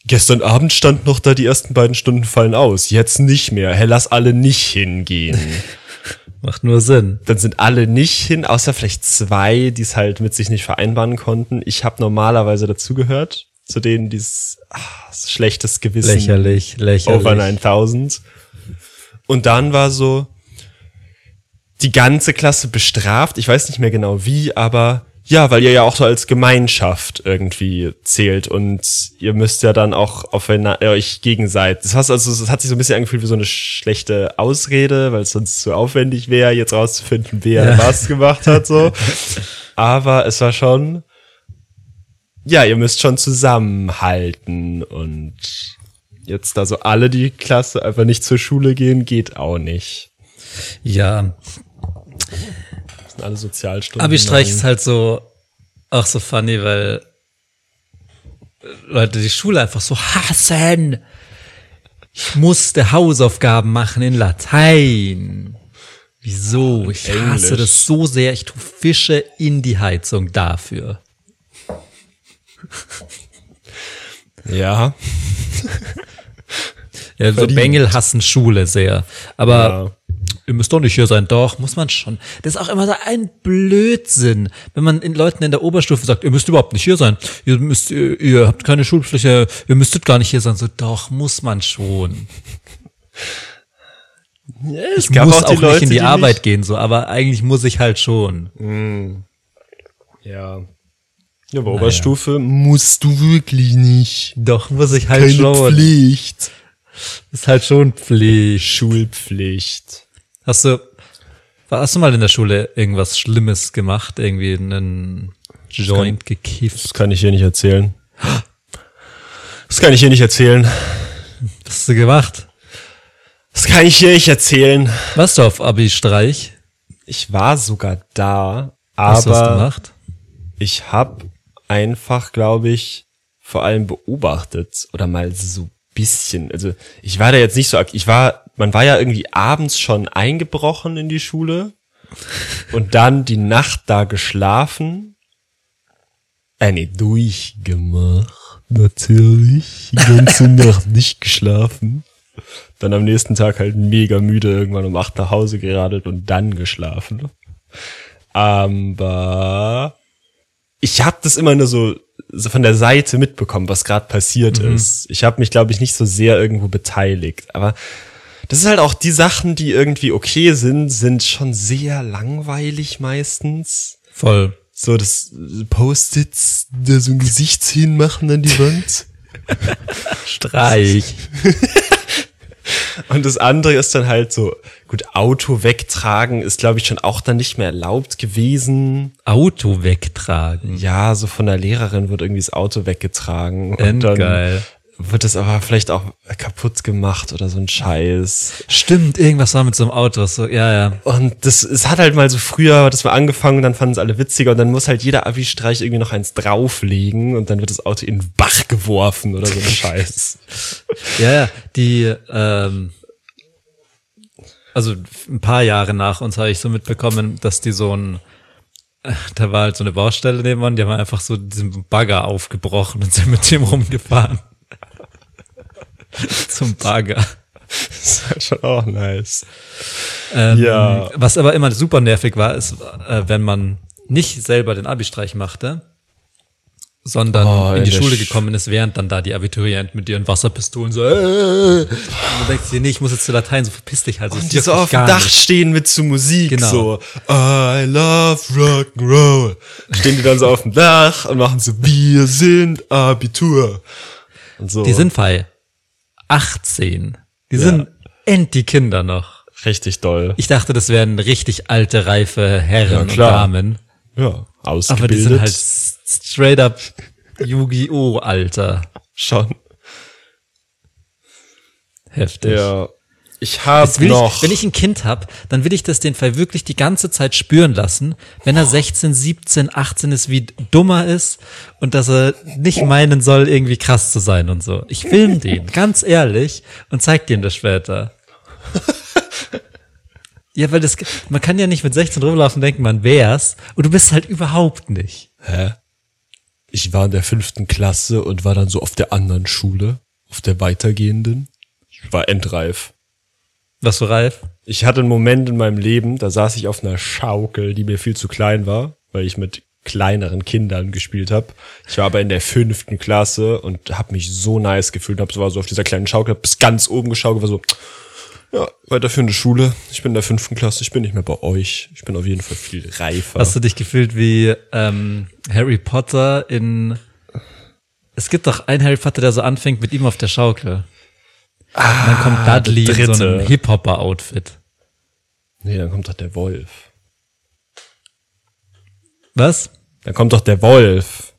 Gestern 0.06 0.42
Abend 0.42 0.72
stand 0.72 1.06
noch 1.06 1.20
da, 1.20 1.34
die 1.34 1.44
ersten 1.44 1.74
beiden 1.74 1.94
Stunden 1.94 2.24
fallen 2.24 2.54
aus. 2.54 2.90
Jetzt 2.90 3.20
nicht 3.20 3.52
mehr. 3.52 3.74
Hey, 3.74 3.86
lass 3.86 4.06
alle 4.06 4.32
nicht 4.32 4.66
hingehen. 4.66 5.38
Macht 6.42 6.64
nur 6.64 6.80
Sinn. 6.80 7.20
Dann 7.26 7.36
sind 7.36 7.60
alle 7.60 7.86
nicht 7.86 8.18
hin, 8.18 8.46
außer 8.46 8.72
vielleicht 8.72 9.04
zwei, 9.04 9.70
die 9.70 9.82
es 9.82 9.96
halt 9.96 10.20
mit 10.20 10.34
sich 10.34 10.48
nicht 10.48 10.64
vereinbaren 10.64 11.16
konnten. 11.16 11.60
Ich 11.66 11.84
habe 11.84 11.96
normalerweise 12.00 12.66
dazugehört, 12.66 13.48
zu 13.66 13.78
denen 13.78 14.08
dieses 14.08 14.58
ah, 14.70 14.80
schlechtes 15.12 15.80
Gewissen. 15.80 16.14
Lächerlich, 16.14 16.78
lächerlich. 16.78 17.20
Over 17.20 17.34
9000. 17.34 18.22
Und 19.26 19.44
dann 19.44 19.74
war 19.74 19.90
so 19.90 20.28
die 21.82 21.92
ganze 21.92 22.32
Klasse 22.32 22.68
bestraft. 22.68 23.36
Ich 23.36 23.46
weiß 23.46 23.68
nicht 23.68 23.78
mehr 23.78 23.90
genau 23.90 24.24
wie, 24.24 24.56
aber 24.56 25.06
ja, 25.30 25.48
weil 25.52 25.62
ihr 25.62 25.70
ja 25.70 25.82
auch 25.82 25.94
so 25.94 26.04
als 26.04 26.26
Gemeinschaft 26.26 27.22
irgendwie 27.24 27.92
zählt 28.02 28.48
und 28.48 28.80
ihr 29.20 29.32
müsst 29.32 29.62
ja 29.62 29.72
dann 29.72 29.94
auch 29.94 30.24
aufeinander, 30.32 30.82
äh, 30.82 30.88
euch 30.88 31.20
gegenseitig. 31.22 31.84
Das 31.84 31.94
heißt 31.94 32.10
also, 32.10 32.32
es 32.32 32.50
hat 32.50 32.60
sich 32.60 32.68
so 32.68 32.74
ein 32.74 32.78
bisschen 32.78 32.96
angefühlt 32.96 33.22
wie 33.22 33.26
so 33.28 33.34
eine 33.34 33.44
schlechte 33.44 34.36
Ausrede, 34.40 35.12
weil 35.12 35.20
es 35.22 35.30
sonst 35.30 35.60
zu 35.60 35.72
aufwendig 35.72 36.30
wäre, 36.30 36.50
jetzt 36.50 36.72
rauszufinden, 36.72 37.44
wer 37.44 37.64
Ja. 37.64 37.78
was 37.78 38.08
gemacht 38.08 38.48
hat, 38.48 38.66
so. 38.66 38.90
Aber 39.76 40.26
es 40.26 40.40
war 40.40 40.52
schon, 40.52 41.04
ja, 42.44 42.64
ihr 42.64 42.76
müsst 42.76 43.00
schon 43.00 43.16
zusammenhalten 43.16 44.82
und 44.82 45.36
jetzt 46.26 46.56
da 46.56 46.66
so 46.66 46.80
alle 46.80 47.08
die 47.08 47.30
Klasse 47.30 47.84
einfach 47.84 48.04
nicht 48.04 48.24
zur 48.24 48.36
Schule 48.38 48.74
gehen, 48.74 49.04
geht 49.04 49.36
auch 49.36 49.58
nicht. 49.58 50.10
Ja, 50.82 51.36
Sind 53.20 53.26
alle 53.26 53.36
Sozialstunden. 53.36 54.00
Abi-Streich 54.00 54.48
ist 54.48 54.64
halt 54.64 54.80
so, 54.80 55.20
auch 55.90 56.06
so 56.06 56.20
funny, 56.20 56.62
weil 56.62 57.04
Leute 58.86 59.20
die 59.20 59.30
Schule 59.30 59.60
einfach 59.60 59.80
so 59.80 59.96
hassen. 59.96 61.02
Ich 62.12 62.34
musste 62.34 62.92
Hausaufgaben 62.92 63.72
machen 63.72 64.02
in 64.02 64.14
Latein. 64.14 65.56
Wieso? 66.22 66.90
Ich 66.90 67.10
hasse 67.10 67.56
das 67.56 67.84
so 67.84 68.06
sehr. 68.06 68.32
Ich 68.32 68.44
tue 68.44 68.60
Fische 68.60 69.24
in 69.38 69.62
die 69.62 69.78
Heizung 69.78 70.32
dafür. 70.32 71.00
Ja. 74.44 74.94
Ja, 77.18 77.32
so. 77.32 77.46
Bengel 77.46 77.92
hassen 77.92 78.22
Schule 78.22 78.66
sehr. 78.66 79.04
Aber. 79.36 79.96
Ihr 80.50 80.54
müsst 80.54 80.72
doch 80.72 80.80
nicht 80.80 80.96
hier 80.96 81.06
sein. 81.06 81.28
Doch, 81.28 81.60
muss 81.60 81.76
man 81.76 81.88
schon. 81.88 82.18
Das 82.42 82.56
ist 82.56 82.60
auch 82.60 82.68
immer 82.68 82.86
so 82.86 82.94
ein 83.06 83.30
Blödsinn, 83.44 84.50
wenn 84.74 84.82
man 84.82 84.98
den 85.00 85.14
Leuten 85.14 85.44
in 85.44 85.52
der 85.52 85.62
Oberstufe 85.62 86.04
sagt, 86.04 86.24
ihr 86.24 86.32
müsst 86.32 86.48
überhaupt 86.48 86.72
nicht 86.72 86.82
hier 86.82 86.96
sein. 86.96 87.16
Ihr 87.44 87.58
müsst, 87.58 87.92
ihr, 87.92 88.20
ihr 88.20 88.48
habt 88.48 88.64
keine 88.64 88.84
Schulpflicht, 88.84 89.24
ihr 89.24 89.46
müsstet 89.68 90.04
gar 90.04 90.18
nicht 90.18 90.28
hier 90.30 90.40
sein. 90.40 90.56
So, 90.56 90.66
doch, 90.76 91.10
muss 91.10 91.42
man 91.42 91.62
schon. 91.62 92.26
Es 94.96 95.04
Ich 95.04 95.10
muss 95.10 95.44
auch 95.44 95.60
nicht 95.60 95.82
in 95.82 95.90
die, 95.90 96.00
Arbeit 96.00 96.42
gehen, 96.42 96.64
so, 96.64 96.76
aber 96.76 97.08
eigentlich 97.08 97.42
muss 97.44 97.62
ich 97.62 97.78
halt 97.78 98.00
schon. 98.00 99.22
Ja. 100.22 100.62
Ja, 101.52 101.60
aber 101.60 101.74
Oberstufe 101.74 102.40
musst 102.40 103.04
du 103.04 103.20
wirklich 103.20 103.74
nicht. 103.74 104.34
Doch, 104.36 104.70
muss 104.70 104.92
ich 104.92 105.08
halt 105.08 105.22
Keine 105.22 105.32
schon. 105.32 105.72
Pflicht. 105.74 106.50
Ist 107.30 107.46
halt 107.46 107.64
schon 107.64 107.92
Pflicht. 107.92 108.66
Schulpflicht. 108.66 110.08
Hast 110.46 110.64
du, 110.64 110.78
hast 111.70 111.94
du 111.94 111.98
mal 111.98 112.14
in 112.14 112.20
der 112.20 112.28
Schule 112.28 112.70
irgendwas 112.74 113.18
Schlimmes 113.18 113.72
gemacht? 113.72 114.18
Irgendwie 114.18 114.54
einen 114.54 115.32
Joint 115.68 116.24
gekifft? 116.26 116.84
Das 116.84 116.94
kann 116.94 117.10
ich 117.10 117.20
hier 117.20 117.30
nicht 117.30 117.42
erzählen. 117.42 117.94
Das 119.68 119.80
kann 119.80 119.92
ich 119.92 120.00
hier 120.00 120.08
nicht 120.10 120.20
erzählen. 120.20 120.64
Was 121.64 121.74
hast 121.74 121.88
du 121.88 121.94
gemacht? 121.94 122.48
Das 123.52 123.66
kann 123.66 123.86
ich 123.86 123.96
hier 123.96 124.12
nicht 124.12 124.28
erzählen. 124.28 124.90
Warst 125.14 125.38
du 125.38 125.42
auf 125.42 125.60
Abi-Streich? 125.60 126.52
Ich 127.06 127.32
war 127.32 127.56
sogar 127.56 128.02
da, 128.14 128.76
Was 128.96 129.18
hast 129.18 129.26
du 129.26 129.34
aber 129.34 129.56
gemacht? 129.56 129.92
ich 130.58 130.92
habe 130.92 131.30
einfach, 131.68 132.32
glaube 132.32 132.68
ich, 132.68 133.06
vor 133.40 133.64
allem 133.64 133.86
beobachtet 133.86 134.86
oder 134.92 135.06
mal 135.06 135.32
so 135.32 135.68
bisschen. 135.94 136.52
Also 136.52 136.74
ich 137.02 137.18
war 137.18 137.32
da 137.32 137.38
jetzt 137.38 137.56
nicht 137.56 137.68
so. 137.68 137.80
Ich 137.92 138.06
war, 138.06 138.44
man 138.56 138.74
war 138.74 138.84
ja 138.84 138.98
irgendwie 138.98 139.32
abends 139.32 139.78
schon 139.78 140.08
eingebrochen 140.08 140.96
in 140.96 141.08
die 141.08 141.20
Schule 141.20 141.72
und 142.72 142.94
dann 142.94 143.24
die 143.24 143.36
Nacht 143.36 143.82
da 143.86 144.04
geschlafen. 144.04 145.16
Äh, 146.58 146.72
nee, 146.72 146.86
durchgemacht. 146.86 148.62
Natürlich. 148.68 149.90
Die 149.92 149.96
ganze 149.96 150.48
Nacht 150.48 150.86
nicht 150.86 151.20
geschlafen. 151.20 152.04
Dann 152.78 152.92
am 152.92 153.04
nächsten 153.04 153.34
Tag 153.34 153.58
halt 153.58 153.76
mega 153.76 154.20
müde 154.20 154.50
irgendwann 154.50 154.84
um 154.84 154.96
acht 154.96 155.18
nach 155.18 155.30
Hause 155.30 155.58
geradelt 155.58 156.06
und 156.06 156.30
dann 156.30 156.54
geschlafen. 156.54 157.28
Aber 158.32 159.96
ich 160.80 161.02
habe 161.02 161.18
das 161.22 161.36
immer 161.36 161.54
nur 161.54 161.66
so 161.66 161.96
von 162.32 162.62
der 162.62 162.74
Seite 162.74 163.18
mitbekommen, 163.18 163.68
was 163.68 163.84
gerade 163.84 164.06
passiert 164.06 164.58
ist. 164.58 165.06
Ich 165.08 165.24
habe 165.24 165.40
mich, 165.40 165.50
glaube 165.50 165.72
ich, 165.72 165.80
nicht 165.80 165.94
so 165.94 166.04
sehr 166.04 166.38
irgendwo 166.38 166.68
beteiligt. 166.68 167.54
Aber 167.54 167.74
das 168.48 168.60
ist 168.60 168.66
halt 168.66 168.78
auch 168.78 168.94
die 168.94 169.12
Sachen, 169.12 169.54
die 169.54 169.70
irgendwie 169.70 170.12
okay 170.12 170.52
sind, 170.52 170.90
sind 170.90 171.22
schon 171.22 171.54
sehr 171.54 172.02
langweilig 172.02 173.00
meistens. 173.00 173.98
Voll. 174.12 174.56
So 174.72 174.96
das 174.96 175.32
Post-its, 175.68 176.66
da 176.72 176.98
so 177.00 177.12
ein 177.12 177.18
Gesicht 177.18 177.64
hinmachen 177.64 178.30
an 178.30 178.42
die 178.42 178.58
Wand. 178.58 179.06
Streich. 180.26 181.14
Und 183.08 183.24
das 183.24 183.36
andere 183.36 183.74
ist 183.74 183.94
dann 183.94 184.06
halt 184.06 184.32
so, 184.32 184.54
gut, 184.90 185.04
Auto 185.14 185.62
wegtragen 185.62 186.42
ist, 186.42 186.58
glaube 186.58 186.80
ich, 186.80 186.86
schon 186.86 186.98
auch 186.98 187.20
dann 187.20 187.36
nicht 187.36 187.58
mehr 187.58 187.68
erlaubt 187.68 188.18
gewesen. 188.18 189.12
Auto 189.24 189.84
wegtragen. 189.84 190.76
Ja, 190.76 191.14
so 191.14 191.28
von 191.28 191.46
der 191.46 191.58
Lehrerin 191.58 192.08
wird 192.08 192.22
irgendwie 192.22 192.40
das 192.40 192.52
Auto 192.52 192.86
weggetragen. 192.86 193.70
Und 193.76 193.78
dann 193.78 194.16
Endgeil. 194.16 194.62
wird 194.98 195.22
es 195.22 195.36
aber 195.36 195.60
vielleicht 195.60 195.92
auch 195.92 196.02
kaputt 196.38 196.82
gemacht 196.82 197.32
oder 197.32 197.48
so 197.48 197.58
ein 197.58 197.68
Scheiß. 197.68 198.64
Stimmt, 198.66 199.16
irgendwas 199.16 199.54
war 199.54 199.62
mit 199.62 199.76
so 199.76 199.84
einem 199.84 199.92
Auto. 199.92 200.26
So, 200.26 200.48
ja, 200.48 200.72
ja. 200.72 200.92
Und 201.04 201.36
das, 201.46 201.62
es 201.62 201.86
hat 201.86 202.00
halt 202.00 202.16
mal 202.16 202.28
so 202.28 202.38
früher, 202.38 202.90
das 202.90 203.04
mal 203.04 203.12
angefangen 203.12 203.58
und 203.58 203.62
dann 203.62 203.74
fanden 203.74 203.92
es 203.92 203.98
alle 203.98 204.18
witziger 204.18 204.50
und 204.50 204.58
dann 204.58 204.72
muss 204.72 204.88
halt 204.88 205.04
jeder 205.04 205.24
Abi-Streich 205.24 205.82
irgendwie 205.82 206.00
noch 206.00 206.12
eins 206.12 206.34
drauflegen 206.34 207.36
und 207.36 207.48
dann 207.48 207.60
wird 207.60 207.70
das 207.70 207.86
Auto 207.86 208.06
in 208.06 208.18
den 208.18 208.32
Bach 208.36 208.66
geworfen 208.66 209.36
oder 209.36 209.46
so 209.46 209.54
ein 209.54 209.60
Scheiß. 209.68 210.40
Ja, 211.20 211.32
ja. 211.32 211.48
Die, 211.76 212.12
ähm, 212.28 212.90
also 214.74 214.94
ein 215.28 215.40
paar 215.40 215.62
Jahre 215.62 215.94
nach 215.94 216.20
uns 216.20 216.38
habe 216.38 216.50
ich 216.50 216.58
so 216.58 216.68
mitbekommen, 216.68 217.38
dass 217.40 217.60
die 217.60 217.72
so 217.72 217.96
ein, 217.96 218.20
da 219.34 219.52
war 219.52 219.62
halt 219.62 219.76
so 219.76 219.84
eine 219.84 219.92
Baustelle 219.92 220.42
nebenan, 220.42 220.76
die 220.76 220.82
haben 220.82 220.90
einfach 220.90 221.20
so 221.20 221.36
diesen 221.36 221.84
Bagger 221.88 222.26
aufgebrochen 222.26 223.02
und 223.02 223.12
sind 223.12 223.28
mit 223.28 223.50
dem 223.50 223.62
rumgefahren. 223.64 224.38
Zum 226.48 226.74
Bagger. 226.76 227.24
Das 227.68 227.88
ist 228.02 228.28
halt 228.30 228.42
schon 228.42 228.62
auch 228.64 228.84
nice. 228.84 229.46
Ähm, 230.34 230.58
Ja. 230.58 231.10
Was 231.14 231.38
aber 231.38 231.54
immer 231.54 231.70
super 231.70 232.00
nervig 232.00 232.36
war, 232.36 232.54
ist, 232.54 232.74
äh, 233.08 233.22
wenn 233.28 233.42
man 233.42 233.78
nicht 234.08 234.42
selber 234.42 234.74
den 234.74 234.86
Abi-Streich 234.86 235.36
machte, 235.36 235.82
sondern 237.02 237.46
Oh, 237.46 237.74
in 237.74 237.84
die 237.84 237.92
Schule 237.92 238.14
Sch- 238.16 238.18
gekommen 238.18 238.52
ist, 238.54 238.68
während 238.70 238.96
dann 238.98 239.08
da 239.08 239.22
die 239.22 239.32
Abiturienten 239.34 239.96
mit 239.98 240.08
ihren 240.10 240.28
Wasserpistolen 240.28 240.92
so, 240.92 241.02
äh, 241.02 241.80
und 241.82 241.88
du 241.88 242.44
denkst 242.48 242.70
dir, 242.70 242.80
nee, 242.80 242.90
ich 242.90 243.00
muss 243.00 243.10
jetzt 243.12 243.24
zu 243.24 243.32
Latein, 243.32 243.64
so 243.64 243.70
verpiss 243.70 244.02
dich 244.02 244.20
halt. 244.20 244.32
das 244.32 244.42
Und 244.42 244.52
die 244.52 244.58
so 244.60 244.72
auf 244.74 244.90
dem 244.90 245.06
Dach 245.06 245.24
nicht. 245.24 245.34
stehen 245.42 245.72
mit 245.72 245.88
zu 245.88 246.04
Musik, 246.04 246.50
Genau. 246.50 246.70
so 246.70 247.00
I 247.30 247.84
love 247.86 248.40
Rock'n'Roll. 248.54 249.56
Stehen 249.92 250.16
die 250.16 250.22
dann 250.22 250.38
so 250.38 250.46
auf 250.48 250.62
dem 250.62 250.72
Dach 250.72 251.24
und 251.24 251.38
machen 251.38 251.58
so, 251.58 251.72
wir 251.78 252.26
sind 252.26 252.90
Abitur. 252.92 253.82
Und 254.58 254.70
so. 254.70 254.84
Die 254.84 254.92
sind 254.92 255.12
frei. 255.12 255.46
18. 256.28 257.16
Die 257.50 257.56
sind 257.56 257.88
end 258.26 258.54
die 258.54 258.64
Kinder 258.64 259.02
noch. 259.02 259.40
richtig 259.64 260.00
doll. 260.00 260.32
Ich 260.38 260.46
dachte, 260.46 260.72
das 260.72 260.88
wären 260.88 261.18
richtig 261.18 261.70
alte, 261.70 262.06
reife 262.06 262.60
Herren 262.60 262.92
Ja, 262.92 263.00
und. 263.00 263.18
Damen. 263.18 263.78
Ja, 264.16 264.46
ausgebildet. 264.62 264.88
Aber 264.90 265.08
die 265.08 265.20
sind 265.20 265.40
halt 265.40 265.50
straight 266.30 266.60
up 266.60 266.78
Yu-Gi-Oh! 267.38 268.18
Alter. 268.18 268.82
schon. 269.14 269.54
Heftig. 272.10 272.52
Ja. 272.52 272.88
Ich 273.42 273.64
habe 273.64 274.06
noch. 274.06 274.36
ich, 274.36 274.42
wenn 274.42 274.50
ich 274.50 274.62
ein 274.64 274.72
Kind 274.72 275.06
hab, 275.06 275.32
dann 275.48 275.64
will 275.64 275.72
ich 275.72 275.82
das 275.82 275.98
den 275.98 276.14
Fall 276.14 276.36
wirklich 276.36 276.62
die 276.62 276.76
ganze 276.76 277.10
Zeit 277.10 277.34
spüren 277.34 277.72
lassen, 277.72 278.14
wenn 278.44 278.54
er 278.54 278.66
16, 278.66 279.14
17, 279.14 279.70
18 279.74 280.12
ist, 280.12 280.28
wie 280.28 280.46
dumm 280.70 280.90
er 280.90 281.06
ist 281.06 281.38
und 281.80 281.94
dass 281.94 282.10
er 282.10 282.34
nicht 282.58 282.84
meinen 282.84 283.22
soll, 283.22 283.48
irgendwie 283.48 283.78
krass 283.78 284.12
zu 284.12 284.18
sein 284.18 284.50
und 284.50 284.62
so. 284.62 284.84
Ich 284.88 285.04
film 285.04 285.40
den, 285.40 285.66
ganz 285.68 286.02
ehrlich, 286.02 286.64
und 286.90 287.00
zeig 287.00 287.26
dir 287.26 287.38
das 287.38 287.54
später. 287.54 288.12
Ja, 290.52 290.72
weil 290.72 290.80
das, 290.80 290.96
man 291.28 291.40
kann 291.40 291.60
ja 291.60 291.68
nicht 291.68 291.84
mit 291.84 291.94
16 291.94 292.22
rumlaufen 292.22 292.56
und 292.56 292.62
denken, 292.62 292.82
man 292.82 293.04
wär's, 293.04 293.56
und 293.76 293.86
du 293.86 293.90
bist 293.90 294.10
halt 294.10 294.26
überhaupt 294.26 294.90
nicht. 294.90 295.30
Hä? 295.40 295.74
Ich 296.70 296.92
war 296.92 297.06
in 297.06 297.10
der 297.10 297.22
fünften 297.22 297.66
Klasse 297.66 298.22
und 298.22 298.44
war 298.44 298.54
dann 298.54 298.68
so 298.68 298.80
auf 298.80 298.94
der 298.94 299.12
anderen 299.12 299.46
Schule, 299.46 299.98
auf 300.28 300.40
der 300.40 300.60
weitergehenden. 300.60 301.48
Ich 301.88 302.12
war 302.12 302.28
endreif. 302.28 302.92
Was 303.80 303.98
für 303.98 304.10
reif? 304.10 304.40
Ich 304.64 304.84
hatte 304.84 305.00
einen 305.00 305.08
Moment 305.08 305.48
in 305.48 305.56
meinem 305.56 305.78
Leben, 305.78 306.18
da 306.18 306.30
saß 306.30 306.56
ich 306.56 306.68
auf 306.68 306.84
einer 306.84 306.98
Schaukel, 306.98 307.74
die 307.74 307.84
mir 307.84 307.98
viel 307.98 308.16
zu 308.16 308.28
klein 308.28 308.66
war, 308.66 308.96
weil 309.10 309.24
ich 309.24 309.38
mit 309.38 309.62
kleineren 309.84 310.44
Kindern 310.44 310.92
gespielt 310.92 311.30
habe. 311.30 311.46
Ich 311.88 311.96
war 311.98 312.04
aber 312.04 312.20
in 312.20 312.28
der 312.28 312.42
fünften 312.42 312.98
Klasse 312.98 313.60
und 313.60 313.96
habe 313.96 314.12
mich 314.12 314.30
so 314.30 314.58
nice 314.58 314.92
gefühlt, 314.92 315.20
hab 315.20 315.32
so 315.32 315.40
war 315.40 315.50
so 315.50 315.60
auf 315.60 315.66
dieser 315.66 315.84
kleinen 315.84 316.06
Schaukel, 316.06 316.34
bis 316.34 316.58
ganz 316.58 316.88
oben 316.88 317.08
geschaukelt, 317.08 317.42
war 317.42 317.48
so, 317.48 317.62
ja, 318.52 318.68
weiterführende 318.88 319.32
Schule. 319.32 319.72
Ich 319.90 320.02
bin 320.02 320.10
in 320.10 320.14
der 320.14 320.22
fünften 320.22 320.54
Klasse, 320.54 320.82
ich 320.82 320.90
bin 320.90 321.02
nicht 321.02 321.14
mehr 321.14 321.22
bei 321.22 321.40
euch. 321.42 321.90
Ich 321.94 322.02
bin 322.02 322.16
auf 322.16 322.26
jeden 322.26 322.40
Fall 322.40 322.56
viel 322.56 322.88
reifer. 322.98 323.38
Hast 323.40 323.54
du 323.54 323.60
dich 323.60 323.76
gefühlt 323.76 324.16
wie 324.16 324.54
ähm, 324.72 325.28
Harry 325.52 325.78
Potter 325.78 326.48
in. 326.50 326.98
Es 328.16 328.28
gibt 328.28 328.46
doch 328.46 328.66
einen 328.66 328.82
Harry 328.84 328.96
Potter, 328.96 329.20
der 329.20 329.32
so 329.32 329.40
anfängt 329.42 329.80
mit 329.80 329.92
ihm 329.92 330.04
auf 330.04 330.16
der 330.16 330.28
Schaukel. 330.28 330.84
und 331.74 331.82
dann 332.06 332.16
kommt 332.22 332.46
Dudley 332.46 332.84
der 332.84 332.98
in 332.98 333.14
so 333.14 333.22
einem 333.24 333.40
Hip-Hopper-Outfit. 333.46 334.58
nee, 335.62 335.78
dann 335.78 335.90
kommt 335.90 336.08
doch 336.08 336.14
der 336.14 336.34
Wolf. 336.34 336.90
Was? 339.34 339.70
Dann 340.04 340.14
kommt 340.14 340.32
doch 340.32 340.40
der 340.40 340.60
Wolf. 340.62 341.34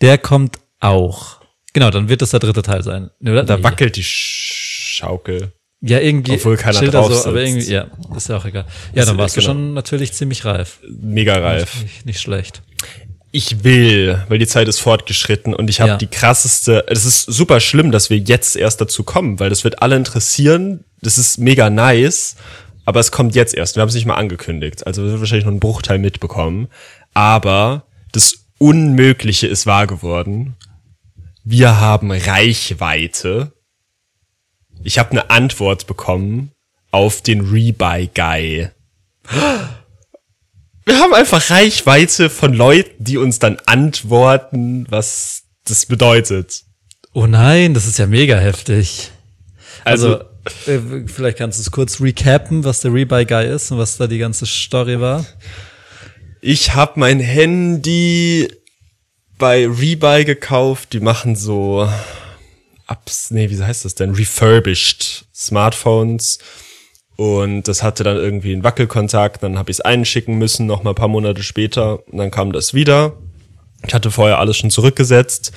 Der 0.00 0.18
kommt 0.18 0.58
auch. 0.80 1.40
Genau, 1.72 1.90
dann 1.90 2.08
wird 2.08 2.22
das 2.22 2.30
der 2.30 2.40
dritte 2.40 2.62
Teil 2.62 2.82
sein. 2.82 3.10
Ne, 3.20 3.32
oder? 3.32 3.44
Da 3.44 3.56
Nee. 3.56 3.62
wackelt 3.62 3.96
die 3.96 4.04
Schaukel. 4.04 5.52
Ja, 5.80 6.00
irgendwie. 6.00 6.32
Obwohl 6.32 6.56
keiner 6.56 6.78
Schilder 6.78 7.00
drauf 7.02 7.14
so, 7.14 7.28
aber 7.28 7.38
sitzt. 7.46 7.68
irgendwie, 7.70 7.72
ja, 7.72 7.86
ist 8.16 8.28
ja 8.28 8.36
auch 8.36 8.44
egal. 8.44 8.64
Ja, 8.94 9.04
dann 9.04 9.16
warst 9.16 9.36
du 9.36 9.40
genau. 9.40 9.52
schon 9.52 9.74
natürlich 9.74 10.12
ziemlich 10.12 10.44
reif. 10.44 10.80
Mega 10.88 11.34
reif. 11.38 11.82
Nicht, 11.82 12.06
nicht 12.06 12.20
schlecht. 12.20 12.62
Ich 13.30 13.62
will, 13.62 14.24
weil 14.28 14.38
die 14.38 14.46
Zeit 14.46 14.68
ist 14.68 14.80
fortgeschritten 14.80 15.54
und 15.54 15.68
ich 15.70 15.80
habe 15.80 15.90
Ja. 15.90 15.96
die 15.98 16.06
krasseste. 16.06 16.84
Es 16.88 17.04
ist 17.04 17.22
super 17.22 17.60
schlimm, 17.60 17.92
dass 17.92 18.10
wir 18.10 18.16
jetzt 18.18 18.56
erst 18.56 18.80
dazu 18.80 19.04
kommen, 19.04 19.38
weil 19.38 19.50
das 19.50 19.64
wird 19.64 19.82
alle 19.82 19.96
interessieren. 19.96 20.84
Das 21.02 21.18
ist 21.18 21.38
mega 21.38 21.70
nice, 21.70 22.36
aber 22.86 22.98
es 23.00 23.12
kommt 23.12 23.34
jetzt 23.36 23.54
erst. 23.54 23.76
Wir 23.76 23.82
haben 23.82 23.88
es 23.90 23.94
nicht 23.94 24.06
mal 24.06 24.14
angekündigt, 24.16 24.86
also 24.86 25.02
wir 25.02 25.10
werden 25.10 25.20
wahrscheinlich 25.20 25.44
nur 25.44 25.52
einen 25.52 25.60
Bruchteil 25.60 25.98
mitbekommen. 25.98 26.68
Aber 27.14 27.84
das 28.12 28.46
Unmögliche 28.58 29.46
ist 29.46 29.66
wahr 29.66 29.86
geworden. 29.86 30.56
Wir 31.44 31.78
haben 31.78 32.10
Reichweite. 32.10 33.52
Ich 34.84 34.98
habe 34.98 35.10
eine 35.10 35.30
Antwort 35.30 35.86
bekommen 35.86 36.52
auf 36.90 37.20
den 37.22 37.40
Rebuy 37.42 38.08
Guy. 38.14 38.68
Wir 40.84 40.98
haben 40.98 41.12
einfach 41.12 41.50
Reichweite 41.50 42.30
von 42.30 42.54
Leuten, 42.54 43.04
die 43.04 43.18
uns 43.18 43.38
dann 43.38 43.58
antworten, 43.66 44.86
was 44.88 45.42
das 45.64 45.84
bedeutet. 45.86 46.62
Oh 47.12 47.26
nein, 47.26 47.74
das 47.74 47.86
ist 47.86 47.98
ja 47.98 48.06
mega 48.06 48.36
heftig. 48.38 49.10
Also, 49.84 50.20
Also, 50.20 50.70
äh, 50.70 51.06
vielleicht 51.06 51.38
kannst 51.38 51.58
du 51.58 51.62
es 51.62 51.70
kurz 51.70 52.00
recappen, 52.00 52.64
was 52.64 52.80
der 52.80 52.94
Rebuy 52.94 53.26
Guy 53.26 53.46
ist 53.46 53.70
und 53.70 53.78
was 53.78 53.98
da 53.98 54.06
die 54.06 54.18
ganze 54.18 54.46
Story 54.46 54.98
war. 55.00 55.26
ich 56.40 56.74
habe 56.74 57.00
mein 57.00 57.20
Handy 57.20 58.48
bei 59.36 59.66
Rebuy 59.66 60.24
gekauft. 60.24 60.92
Die 60.94 61.00
machen 61.00 61.36
so 61.36 61.88
Ups, 62.88 63.30
nee, 63.30 63.50
wie 63.50 63.62
heißt 63.62 63.84
das 63.84 63.94
denn? 63.94 64.14
Refurbished 64.14 65.26
Smartphones. 65.34 66.38
Und 67.16 67.64
das 67.64 67.82
hatte 67.82 68.04
dann 68.04 68.16
irgendwie 68.16 68.52
einen 68.52 68.64
Wackelkontakt. 68.64 69.42
Dann 69.42 69.58
habe 69.58 69.70
ich 69.70 69.78
es 69.78 69.80
einschicken 69.80 70.38
müssen, 70.38 70.66
noch 70.66 70.82
mal 70.82 70.90
ein 70.90 70.96
paar 70.96 71.08
Monate 71.08 71.42
später. 71.42 72.06
Und 72.08 72.18
dann 72.18 72.30
kam 72.30 72.52
das 72.52 72.74
wieder. 72.74 73.18
Ich 73.86 73.92
hatte 73.92 74.10
vorher 74.10 74.38
alles 74.38 74.56
schon 74.56 74.70
zurückgesetzt. 74.70 75.52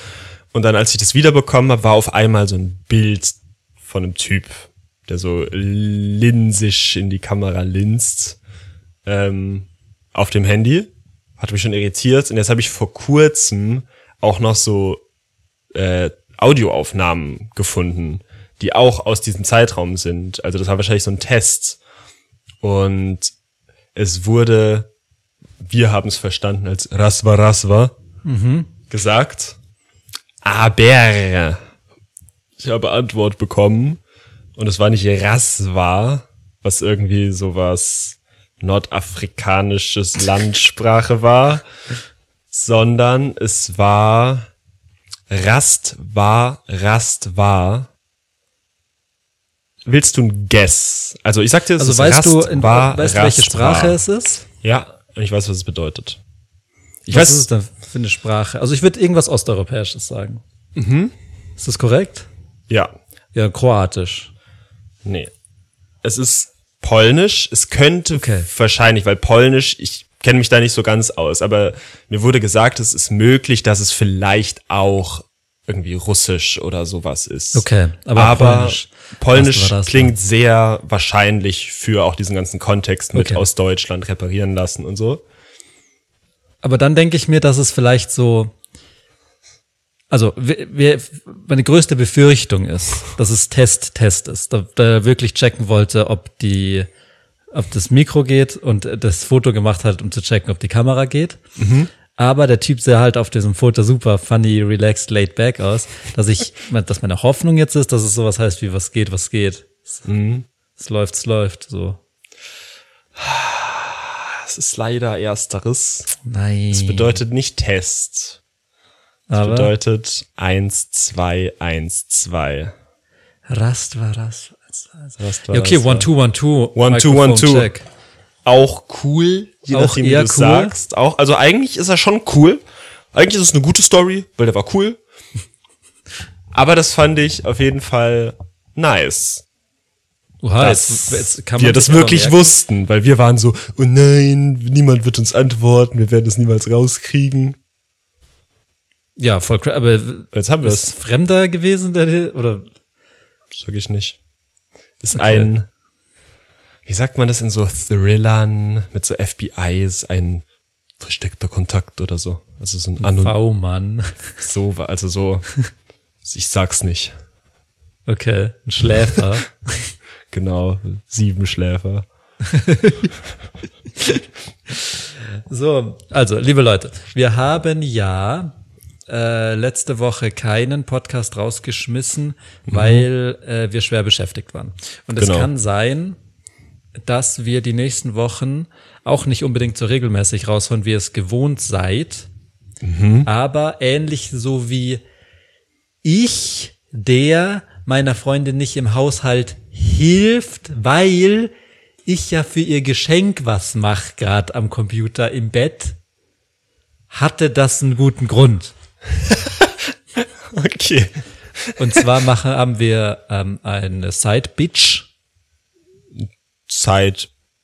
Und 0.54 0.64
dann, 0.64 0.76
als 0.76 0.92
ich 0.92 0.98
das 0.98 1.14
wiederbekommen 1.14 1.72
habe, 1.72 1.84
war 1.84 1.94
auf 1.94 2.14
einmal 2.14 2.48
so 2.48 2.56
ein 2.56 2.80
Bild 2.90 3.32
von 3.80 4.04
einem 4.04 4.16
Typ, 4.16 4.46
der 5.08 5.18
so 5.18 5.46
linsisch 5.52 6.98
in 6.98 7.10
die 7.10 7.20
Kamera 7.20 7.62
linst, 7.62 8.42
ähm, 9.06 9.68
auf 10.14 10.30
dem 10.30 10.44
Handy. 10.44 10.88
Hat 11.38 11.52
mich 11.52 11.62
schon 11.62 11.74
irritiert. 11.74 12.30
Und 12.30 12.38
jetzt 12.38 12.50
habe 12.50 12.60
ich 12.60 12.70
vor 12.70 12.94
kurzem 12.94 13.84
auch 14.20 14.40
noch 14.40 14.56
so 14.56 14.98
äh, 15.74 16.10
Audioaufnahmen 16.42 17.50
gefunden, 17.56 18.20
die 18.62 18.74
auch 18.74 19.06
aus 19.06 19.22
diesem 19.22 19.44
Zeitraum 19.44 19.96
sind. 19.96 20.44
Also 20.44 20.58
das 20.58 20.68
war 20.68 20.78
wahrscheinlich 20.78 21.04
so 21.04 21.12
ein 21.12 21.20
Test. 21.20 21.80
Und 22.60 23.20
es 23.94 24.26
wurde, 24.26 24.94
wir 25.60 25.92
haben 25.92 26.08
es 26.08 26.18
verstanden 26.18 26.68
als 26.68 26.90
Raswa 26.92 27.36
Raswa 27.36 27.96
gesagt. 28.90 29.58
Aber 30.42 31.58
ich 32.58 32.68
habe 32.68 32.92
Antwort 32.92 33.38
bekommen 33.38 34.00
und 34.56 34.68
es 34.68 34.80
war 34.80 34.90
nicht 34.90 35.08
Raswa, 35.08 36.28
was 36.62 36.82
irgendwie 36.82 37.32
sowas 37.32 38.20
nordafrikanisches 38.60 40.26
Landsprache 40.26 41.22
war, 41.22 41.64
sondern 42.48 43.36
es 43.38 43.78
war 43.78 44.51
Rast 45.32 45.96
war, 45.98 46.62
Rast 46.68 47.38
war. 47.38 47.88
Willst 49.86 50.18
du 50.18 50.24
ein 50.24 50.48
Guess? 50.50 51.16
Also 51.24 51.42
ich 51.42 51.50
sag 51.50 51.66
dir, 51.66 51.76
es 51.76 51.82
Also 51.82 51.94
ist 51.94 51.98
weißt 52.00 52.18
Rast 52.20 52.28
du, 52.28 52.42
in, 52.42 52.62
war, 52.62 52.98
weißt 52.98 53.16
du, 53.16 53.22
welche 53.24 53.42
Rast 53.42 53.46
Sprache 53.52 53.88
war. 53.88 53.96
es 53.96 54.08
ist? 54.10 54.48
Ja, 54.62 55.00
ich 55.16 55.32
weiß, 55.32 55.48
was 55.50 55.56
es 55.58 55.64
bedeutet. 55.64 56.22
Ich 57.06 57.16
Was 57.16 57.22
weiß, 57.22 57.30
ist 57.32 57.38
es 57.38 57.48
denn 57.48 57.62
für 57.90 57.98
eine 57.98 58.10
Sprache? 58.10 58.60
Also 58.62 58.74
ich 58.74 58.84
würde 58.84 59.00
irgendwas 59.00 59.28
Osteuropäisches 59.30 60.06
sagen. 60.08 60.44
Ist 61.56 61.68
das 61.68 61.80
korrekt? 61.80 62.26
Ja. 62.70 62.90
Ja, 63.34 63.50
kroatisch. 63.50 64.34
Nee. 65.04 65.28
Es 66.04 66.18
ist 66.18 66.50
polnisch. 66.82 67.50
Es 67.52 67.70
könnte 67.70 68.16
Okay. 68.16 68.44
wahrscheinlich, 68.58 69.06
weil 69.06 69.16
polnisch, 69.16 69.78
ich 69.80 70.06
kenne 70.22 70.40
mich 70.40 70.50
da 70.50 70.60
nicht 70.60 70.74
so 70.74 70.84
ganz 70.84 71.10
aus, 71.12 71.42
aber 71.42 71.74
mir 72.10 72.22
wurde 72.22 72.40
gesagt, 72.40 72.80
es 72.80 72.94
ist 72.94 73.12
möglich, 73.12 73.64
dass 73.64 73.80
es 73.80 73.92
vielleicht 73.92 74.62
auch 74.70 75.24
irgendwie 75.68 75.94
russisch 75.94 76.60
oder 76.62 76.86
sowas 76.86 77.28
ist. 77.28 77.56
Okay, 77.56 77.90
aber 78.06 78.24
aber, 78.24 78.56
polnisch. 78.56 78.90
polnisch, 79.20 79.72
war 79.72 79.78
das 79.80 79.88
klingt 79.88 80.18
sehr 80.20 80.80
wahrscheinlich 80.84 81.72
für 81.72 82.04
auch 82.04 82.16
diesen 82.16 82.36
ganzen 82.36 82.60
Kontext 82.60 83.14
mit 83.14 83.28
Okay. 83.28 83.36
aus 83.36 83.56
Deutschland 83.56 84.08
reparieren 84.08 84.56
lassen 84.56 84.86
und 84.86 84.96
so. 84.96 85.24
Aber 86.62 86.78
dann 86.78 86.96
denke 86.96 87.18
ich 87.18 87.28
mir, 87.28 87.40
dass 87.40 87.58
es 87.58 87.72
vielleicht 87.72 88.12
so, 88.12 88.52
also 90.10 90.34
wir, 90.36 90.68
wir, 90.72 91.02
meine 91.48 91.64
größte 91.64 91.96
Befürchtung 91.96 92.66
ist, 92.66 92.94
dass 93.18 93.30
es 93.30 93.50
Test 93.50 93.96
Test 93.96 94.28
ist, 94.28 94.54
da, 94.54 94.68
da 94.76 94.84
er 94.84 95.06
wirklich 95.06 95.34
checken 95.34 95.68
wollte, 95.68 96.10
ob 96.10 96.38
die, 96.40 96.86
ob 97.54 97.70
das 97.72 97.92
Mikro 97.92 98.24
geht 98.24 98.58
und 98.58 98.88
das 99.04 99.24
Foto 99.24 99.54
gemacht 99.54 99.84
hat, 99.84 100.02
um 100.02 100.12
zu 100.12 100.22
checken, 100.22 100.52
ob 100.52 100.60
die 100.60 100.68
Kamera 100.68 101.06
geht. 101.06 101.38
Aber 102.16 102.46
der 102.46 102.60
Typ 102.60 102.80
sah 102.82 103.00
halt 103.00 103.18
auf 103.18 103.30
diesem 103.30 103.56
Foto 103.56 103.84
super 103.84 104.18
funny, 104.18 104.62
relaxed, 104.62 105.10
laid 105.10 105.36
back 105.36 105.60
aus, 105.60 105.88
dass 106.16 106.28
ich, 106.28 106.54
dass 106.86 107.02
meine 107.02 107.24
Hoffnung 107.24 107.58
jetzt 107.58 107.76
ist, 107.76 107.92
dass 107.92 108.04
es 108.04 108.14
sowas 108.14 108.40
heißt 108.40 108.62
wie 108.62 108.74
was 108.74 108.92
geht, 108.92 109.12
was 109.12 109.30
geht. 109.30 109.66
Es, 109.84 110.04
es 110.78 110.90
läuft, 110.90 111.16
es 111.16 111.26
läuft, 111.26 111.64
so. 111.70 111.98
Das 114.44 114.58
ist 114.58 114.78
leider 114.78 115.18
ersteres. 115.20 116.06
Nein. 116.24 116.72
Das 116.72 116.86
bedeutet 116.86 117.32
nicht 117.32 117.58
Test. 117.58 118.44
Aber 119.28 119.52
bedeutet 119.52 120.26
1, 120.36 120.92
2, 120.92 121.54
1, 121.60 122.08
2. 122.10 122.74
Rast 123.46 124.00
war 124.00 124.16
Rast. 124.16 124.54
War 125.20 125.56
Ja, 125.56 125.62
okay, 125.62 125.78
one, 125.78 126.00
two, 126.00 126.16
one, 126.16 126.32
two. 126.32 126.72
One, 126.76 126.98
two, 126.98 127.14
one, 127.18 127.36
two. 127.36 127.54
check. 127.54 127.82
Auch 128.44 128.84
cool, 129.04 129.48
je 129.64 129.76
Auch 129.76 129.82
nachdem, 129.82 130.06
wie 130.06 130.10
du 130.12 130.18
cool. 130.20 130.28
sagst. 130.28 130.98
Auch, 130.98 131.18
also 131.20 131.36
eigentlich 131.36 131.78
ist 131.78 131.90
er 131.90 131.98
schon 131.98 132.22
cool. 132.36 132.60
Eigentlich 133.14 133.36
ist 133.36 133.50
es 133.50 133.54
eine 133.54 133.62
gute 133.62 133.82
Story, 133.82 134.26
weil 134.38 134.46
der 134.48 134.56
war 134.56 134.74
cool. 134.74 134.98
Aber 136.52 136.76
das 136.76 136.94
fand 136.94 137.20
ich 137.20 137.46
auf 137.46 137.60
jeden 137.60 137.82
Fall 137.82 138.34
nice. 138.74 139.46
Oha, 140.42 140.70
jetzt, 140.70 141.12
jetzt 141.12 141.46
kann 141.46 141.60
man 141.62 141.68
wir 141.68 141.74
das 141.74 141.94
wirklich 141.94 142.22
merken. 142.24 142.38
wussten, 142.38 142.90
weil 142.90 143.04
wir 143.04 143.20
waren 143.20 143.38
so, 143.38 143.54
oh 143.78 143.84
nein, 143.84 144.54
niemand 144.54 145.06
wird 145.06 145.20
uns 145.20 145.36
antworten, 145.36 146.00
wir 146.00 146.10
werden 146.10 146.26
es 146.28 146.40
niemals 146.40 146.70
rauskriegen. 146.70 147.58
Ja, 149.16 149.40
voll 149.40 149.60
aber 149.72 150.00
Jetzt 150.34 150.50
haben 150.50 150.64
wir 150.64 150.70
ist 150.72 150.84
es. 150.88 150.92
Fremder 150.94 151.48
gewesen, 151.48 151.94
der 151.94 152.36
oder 152.36 152.64
Sag 153.54 153.76
ich 153.76 153.90
nicht. 153.90 154.21
Ist 155.02 155.16
Okay. 155.16 155.40
ein, 155.40 155.68
wie 156.86 156.94
sagt 156.94 157.18
man 157.18 157.28
das 157.28 157.42
in 157.42 157.50
so 157.50 157.66
Thrillern 157.66 158.84
mit 158.94 159.06
so 159.06 159.16
FBIs, 159.16 160.06
ein 160.06 160.44
versteckter 161.00 161.48
Kontakt 161.48 162.00
oder 162.02 162.18
so. 162.18 162.42
Also 162.60 162.78
so 162.78 162.92
ein 162.92 163.04
Anon 163.04 163.24
V-Mann. 163.24 164.04
so, 164.40 164.74
also 164.78 165.08
so, 165.08 165.42
ich 166.34 166.48
sag's 166.48 166.84
nicht. 166.84 167.14
Okay, 168.08 168.52
ein 168.66 168.72
Schläfer. 168.72 169.36
Genau, 170.34 170.80
sieben 171.08 171.46
Schläfer. 171.46 172.06
so, 175.50 175.98
also, 176.10 176.40
liebe 176.40 176.62
Leute, 176.62 176.90
wir 177.14 177.36
haben 177.36 177.82
ja 177.82 178.54
äh, 179.12 179.56
letzte 179.56 180.00
Woche 180.00 180.32
keinen 180.32 180.86
Podcast 180.86 181.36
rausgeschmissen, 181.38 182.34
weil 182.66 183.38
äh, 183.46 183.72
wir 183.74 183.82
schwer 183.82 184.04
beschäftigt 184.04 184.54
waren. 184.54 184.72
Und 185.08 185.20
es 185.20 185.28
Genau. 185.28 185.40
kann 185.40 185.58
sein, 185.58 186.16
dass 187.06 187.46
wir 187.46 187.62
die 187.62 187.74
nächsten 187.74 188.16
Wochen 188.16 188.68
auch 189.04 189.26
nicht 189.26 189.44
unbedingt 189.44 189.78
so 189.78 189.86
regelmäßig 189.86 190.48
raushauen, 190.48 190.86
wie 190.86 190.92
ihr 190.92 190.98
es 190.98 191.14
gewohnt 191.14 191.60
seid. 191.62 192.28
Aber 193.26 193.78
ähnlich 193.80 194.32
so 194.32 194.70
wie 194.70 195.00
ich, 196.02 196.80
der 196.92 197.62
meiner 197.86 198.16
Freundin 198.16 198.58
nicht 198.58 198.76
im 198.76 198.96
Haushalt 198.96 199.56
hilft, 199.70 200.72
weil 200.84 201.52
ich 202.06 202.32
ja 202.32 202.44
für 202.44 202.60
ihr 202.60 202.82
Geschenk 202.82 203.42
was 203.46 203.76
mache, 203.76 204.14
gerade 204.18 204.56
am 204.56 204.70
Computer 204.72 205.30
im 205.32 205.52
Bett, 205.52 205.96
hatte 207.08 207.50
das 207.52 207.84
einen 207.84 207.96
guten 207.98 208.28
Grund. 208.28 208.74
Okay. 210.54 211.08
Und 211.80 211.94
zwar 211.94 212.20
machen, 212.22 212.52
haben 212.52 212.78
wir 212.80 213.24
ähm, 213.30 213.60
eine 213.64 214.12
Side-Bitch, 214.12 215.04
Side 216.70 217.18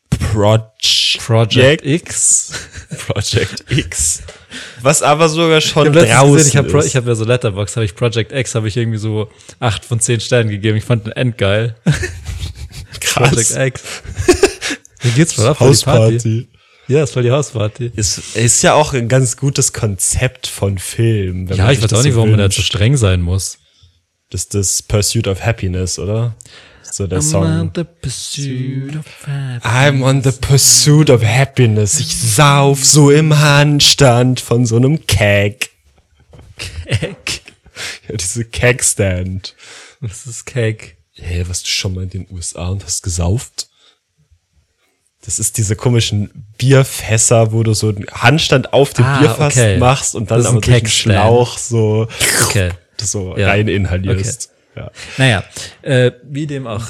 Project, 0.09 1.17
Project 1.19 1.85
X. 1.85 2.51
Project 3.07 3.65
X. 3.69 4.23
Was 4.81 5.01
aber 5.01 5.27
sogar 5.29 5.59
schon 5.61 5.83
Ich 5.93 5.95
habe 5.97 6.05
draußen 6.07 6.33
gesehen, 6.33 6.47
ich 6.49 6.57
habe 6.57 6.69
Pro- 6.69 6.79
ist. 6.79 6.85
ich 6.87 6.95
hab 6.95 7.05
ja 7.05 7.15
so 7.15 7.25
Letterbox, 7.25 7.75
habe 7.75 7.85
ich 7.85 7.95
Project 7.95 8.31
X, 8.31 8.55
habe 8.55 8.67
ich 8.69 8.77
irgendwie 8.77 8.97
so 8.99 9.29
acht 9.59 9.83
von 9.83 9.99
zehn 9.99 10.19
Sternen 10.21 10.49
gegeben. 10.49 10.77
Ich 10.77 10.85
fand 10.85 11.05
den 11.05 11.13
Endgeil. 11.13 11.75
Project 11.83 13.01
Krass. 13.01 13.55
X. 13.55 13.81
Wie 15.01 15.11
geht's 15.11 15.33
voll 15.33 15.47
ab? 15.47 15.57
Party. 15.57 15.69
Hausparty. 15.73 16.47
Ja, 16.87 17.03
ist 17.03 17.13
voll 17.13 17.23
die 17.23 17.31
Hausparty. 17.31 17.91
Ist, 17.95 18.35
ist 18.35 18.61
ja 18.61 18.73
auch 18.73 18.93
ein 18.93 19.07
ganz 19.09 19.35
gutes 19.35 19.73
Konzept 19.73 20.47
von 20.47 20.77
Film. 20.77 21.47
Ja, 21.47 21.71
ich 21.71 21.81
weiß 21.81 21.93
auch 21.93 22.03
nicht, 22.03 22.15
warum 22.15 22.31
man 22.31 22.39
da 22.39 22.49
so 22.49 22.61
streng 22.61 22.95
sein 22.95 23.21
muss. 23.21 23.57
Das 24.29 24.41
ist 24.43 24.53
das 24.53 24.81
Pursuit 24.81 25.27
of 25.27 25.41
Happiness, 25.41 25.99
oder? 25.99 26.35
So 26.89 27.05
der 27.05 27.21
Song. 27.21 27.71
the 27.75 27.83
pursuit 27.83 28.95
of 28.95 29.05
happiness. 29.27 29.63
I'm 29.63 30.03
on 30.03 30.23
the 30.23 30.31
pursuit 30.31 31.09
of 31.09 31.23
happiness. 31.23 31.99
Ich 31.99 32.17
sauf 32.17 32.83
so 32.85 33.11
im 33.11 33.37
Handstand 33.37 34.39
von 34.39 34.65
so 34.65 34.77
einem 34.77 35.05
Keg. 35.05 35.69
Ja, 38.09 38.15
diese 38.15 38.45
Keg-Stand. 38.45 39.55
Das 40.01 40.25
ist 40.25 40.45
Cake. 40.45 40.95
Hey, 41.13 41.47
warst 41.47 41.65
du 41.65 41.69
schon 41.69 41.93
mal 41.93 42.03
in 42.03 42.09
den 42.09 42.27
USA 42.31 42.69
und 42.69 42.83
hast 42.83 43.03
gesauft? 43.03 43.66
Das 45.27 45.39
ist 45.39 45.57
diese 45.57 45.75
komischen 45.75 46.47
Bierfässer, 46.57 47.51
wo 47.51 47.61
du 47.61 47.73
so 47.73 47.89
einen 47.89 48.05
Handstand 48.09 48.71
auf 48.71 48.93
dem 48.93 49.03
Ah, 49.03 49.19
Bierfass 49.19 49.57
okay. 49.57 49.77
machst 49.77 50.15
und 50.15 50.31
dann 50.31 50.45
aber 50.45 50.61
durch 50.61 50.79
den. 50.79 50.87
Schlauch 50.87 51.57
so, 51.57 52.07
Okay. 52.45 52.71
so 52.97 53.37
Ja. 53.37 53.49
rein 53.49 53.67
inhalierst. 53.67 54.51
Ja. 54.75 54.89
Naja, 55.17 55.43
äh, 55.81 56.11
wie 56.23 56.47
dem 56.47 56.65
auch. 56.65 56.85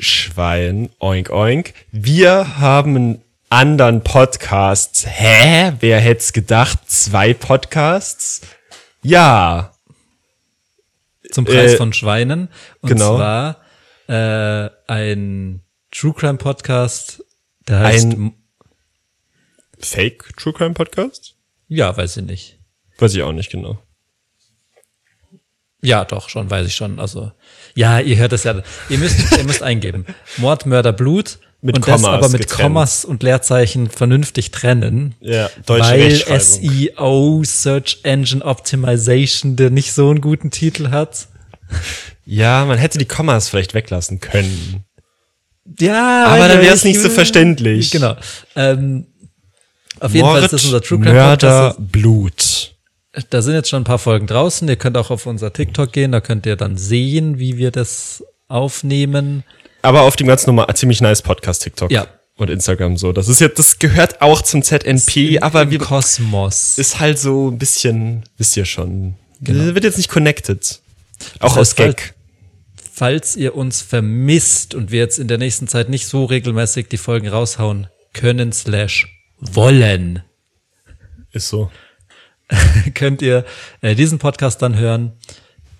Schwein, 0.00 0.90
oink 0.98 1.30
oink. 1.30 1.72
Wir 1.92 2.58
haben 2.58 2.96
einen 2.96 3.22
anderen 3.48 4.02
Podcast. 4.02 5.06
Hä? 5.08 5.72
Wer 5.78 6.00
hätt's 6.00 6.32
gedacht? 6.32 6.78
Zwei 6.90 7.32
Podcasts? 7.32 8.40
Ja. 9.02 9.72
Zum 11.30 11.44
Preis 11.44 11.74
Äh, 11.74 11.76
von 11.76 11.92
Schweinen. 11.92 12.48
Und 12.80 12.88
genau. 12.88 13.16
zwar 13.16 13.56
äh, 14.08 14.68
ein 14.88 15.60
True 15.92 16.12
Crime 16.12 16.38
Podcast, 16.38 17.22
der 17.68 17.80
heißt. 17.80 18.06
Ein- 18.06 18.34
Fake 19.78 20.34
True 20.36 20.52
Crime 20.54 20.74
Podcast? 20.74 21.34
ja, 21.68 21.94
weiß 21.96 22.16
ich 22.18 22.24
nicht. 22.24 22.58
Weiß 22.98 23.14
ich 23.14 23.22
auch 23.22 23.32
nicht 23.32 23.50
genau. 23.50 23.78
Ja, 25.82 26.04
doch, 26.04 26.28
schon, 26.30 26.50
weiß 26.50 26.66
ich 26.66 26.74
schon. 26.74 26.98
Also, 26.98 27.30
ja, 27.74 28.00
ihr 28.00 28.16
hört 28.16 28.32
es 28.32 28.44
ja. 28.44 28.62
Ihr 28.88 28.98
müsst, 28.98 29.36
ihr 29.36 29.44
müsst 29.44 29.62
eingeben. 29.62 30.06
Mord, 30.38 30.66
Mörder, 30.66 30.92
Blut. 30.92 31.38
Mit 31.60 31.76
und 31.76 31.86
das 31.88 32.02
Kommas 32.02 32.14
aber 32.14 32.28
mit 32.28 32.40
getrennt. 32.42 32.62
Kommas 32.62 33.04
und 33.04 33.22
Leerzeichen 33.22 33.90
vernünftig 33.90 34.50
trennen. 34.50 35.14
Ja, 35.20 35.50
deutsche 35.66 35.90
weil. 35.90 36.40
SEO, 36.40 37.42
Search 37.44 38.00
Engine 38.04 38.44
Optimization, 38.44 39.56
der 39.56 39.70
nicht 39.70 39.92
so 39.92 40.10
einen 40.10 40.20
guten 40.20 40.50
Titel 40.50 40.90
hat. 40.90 41.28
Ja, 42.24 42.64
man 42.64 42.78
hätte 42.78 42.98
die 42.98 43.04
Kommas 43.06 43.48
vielleicht 43.48 43.74
weglassen 43.74 44.20
können. 44.20 44.84
Ja, 45.80 46.26
Aber 46.26 46.48
dann 46.48 46.60
wär's 46.60 46.80
ich- 46.84 46.92
nicht 46.94 47.00
so 47.00 47.08
verständlich. 47.10 47.90
Genau. 47.90 48.16
Ähm, 48.54 49.06
auf 50.00 50.12
jeden 50.14 50.26
Fall 50.26 50.42
ist 50.44 50.52
das 50.52 50.64
unser 50.64 50.80
True 50.80 50.98
Crime 51.00 51.14
Mörder, 51.14 51.70
Podcast. 51.70 51.92
Blut. 51.92 52.72
Da 53.30 53.40
sind 53.40 53.54
jetzt 53.54 53.70
schon 53.70 53.80
ein 53.80 53.84
paar 53.84 53.98
Folgen 53.98 54.26
draußen. 54.26 54.68
Ihr 54.68 54.76
könnt 54.76 54.96
auch 54.98 55.10
auf 55.10 55.24
unser 55.26 55.52
TikTok 55.52 55.90
gehen, 55.92 56.12
da 56.12 56.20
könnt 56.20 56.44
ihr 56.44 56.56
dann 56.56 56.76
sehen, 56.76 57.38
wie 57.38 57.56
wir 57.56 57.70
das 57.70 58.22
aufnehmen. 58.48 59.42
Aber 59.82 60.02
auf 60.02 60.16
dem 60.16 60.26
ganz 60.26 60.46
normal, 60.46 60.66
ziemlich 60.74 61.00
nice 61.00 61.22
Podcast 61.22 61.62
TikTok. 61.62 61.90
Ja. 61.90 62.06
Und 62.36 62.50
Instagram 62.50 62.98
so. 62.98 63.12
Das 63.12 63.28
ist 63.28 63.40
jetzt, 63.40 63.58
das 63.58 63.78
gehört 63.78 64.20
auch 64.20 64.42
zum 64.42 64.62
ZNP, 64.62 65.38
aber 65.40 65.70
wir, 65.70 65.78
Kosmos. 65.78 66.76
ist 66.76 67.00
halt 67.00 67.18
so 67.18 67.48
ein 67.50 67.56
bisschen, 67.56 68.24
wisst 68.36 68.56
ihr 68.58 68.66
schon. 68.66 69.14
Wird 69.40 69.84
jetzt 69.84 69.96
nicht 69.96 70.10
connected. 70.10 70.80
Auch 71.40 71.48
Das 71.48 71.52
aus 71.52 71.58
heißt, 71.70 71.78
halt- 71.78 71.96
Gag. 71.96 72.14
Falls 72.98 73.36
ihr 73.36 73.54
uns 73.54 73.82
vermisst 73.82 74.74
und 74.74 74.90
wir 74.90 75.00
jetzt 75.00 75.18
in 75.18 75.28
der 75.28 75.36
nächsten 75.36 75.68
Zeit 75.68 75.90
nicht 75.90 76.06
so 76.06 76.24
regelmäßig 76.24 76.88
die 76.88 76.96
Folgen 76.96 77.28
raushauen 77.28 77.88
können 78.14 78.52
slash 78.54 79.06
wollen, 79.38 80.22
Ist 81.30 81.50
so. 81.50 81.70
könnt 82.94 83.20
ihr 83.20 83.44
äh, 83.82 83.94
diesen 83.94 84.18
Podcast 84.18 84.62
dann 84.62 84.76
hören. 84.78 85.12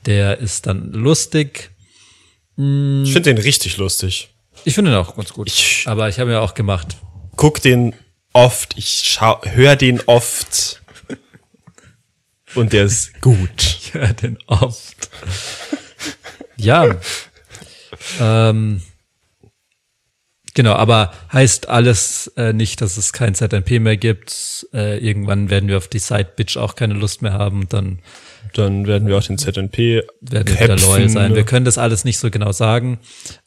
Der 0.05 0.37
ist 0.39 0.67
dann 0.67 0.93
lustig. 0.93 1.71
Ich 2.59 3.13
finde 3.13 3.23
den 3.35 3.39
richtig 3.39 3.79
lustig. 3.79 4.29
Ich 4.67 4.75
finde 4.75 4.91
ihn 4.91 4.97
auch 4.99 5.17
ganz 5.17 5.33
gut. 5.33 5.49
Ich- 5.49 5.85
Aber 5.87 6.11
ich 6.11 6.19
habe 6.19 6.33
ja 6.33 6.41
auch 6.41 6.53
gemacht. 6.53 6.99
Guck 7.37 7.63
den 7.63 7.95
oft, 8.35 8.75
ich 8.77 9.03
schau, 9.07 9.41
hör 9.43 9.75
den 9.77 10.03
oft. 10.07 10.83
Und 12.55 12.75
der 12.75 12.85
ist 12.85 13.23
gut. 13.23 13.49
Ich 13.87 13.95
höre 13.95 14.13
den 14.13 14.37
oft. 14.49 15.09
Ja. 16.57 16.97
ähm, 18.21 18.83
genau, 20.55 20.75
aber 20.75 21.13
heißt 21.33 21.69
alles 21.69 22.29
äh, 22.37 22.53
nicht, 22.53 22.81
dass 22.81 22.97
es 22.97 23.13
kein 23.13 23.35
ZNP 23.35 23.81
mehr 23.81 23.97
gibt. 23.97 24.67
Äh, 24.73 24.99
irgendwann 24.99 25.51
werden 25.51 25.69
wir 25.69 25.77
auf 25.77 25.89
die 25.89 25.99
Side-Bitch 25.99 26.57
auch 26.57 26.75
keine 26.75 26.95
Lust 26.95 27.23
mehr 27.23 27.33
haben. 27.33 27.69
Dann 27.69 28.01
Dann 28.55 28.87
werden 28.87 29.09
wir 29.09 29.19
auch 29.19 29.23
den 29.23 29.39
ZNP 29.39 30.03
werden 30.21 30.49
wir 30.49 30.61
wieder 30.61 30.77
loyal 30.77 31.09
sein. 31.09 31.35
Wir 31.35 31.45
können 31.45 31.65
das 31.65 31.79
alles 31.79 32.05
nicht 32.05 32.19
so 32.19 32.31
genau 32.31 32.53
sagen. 32.53 32.99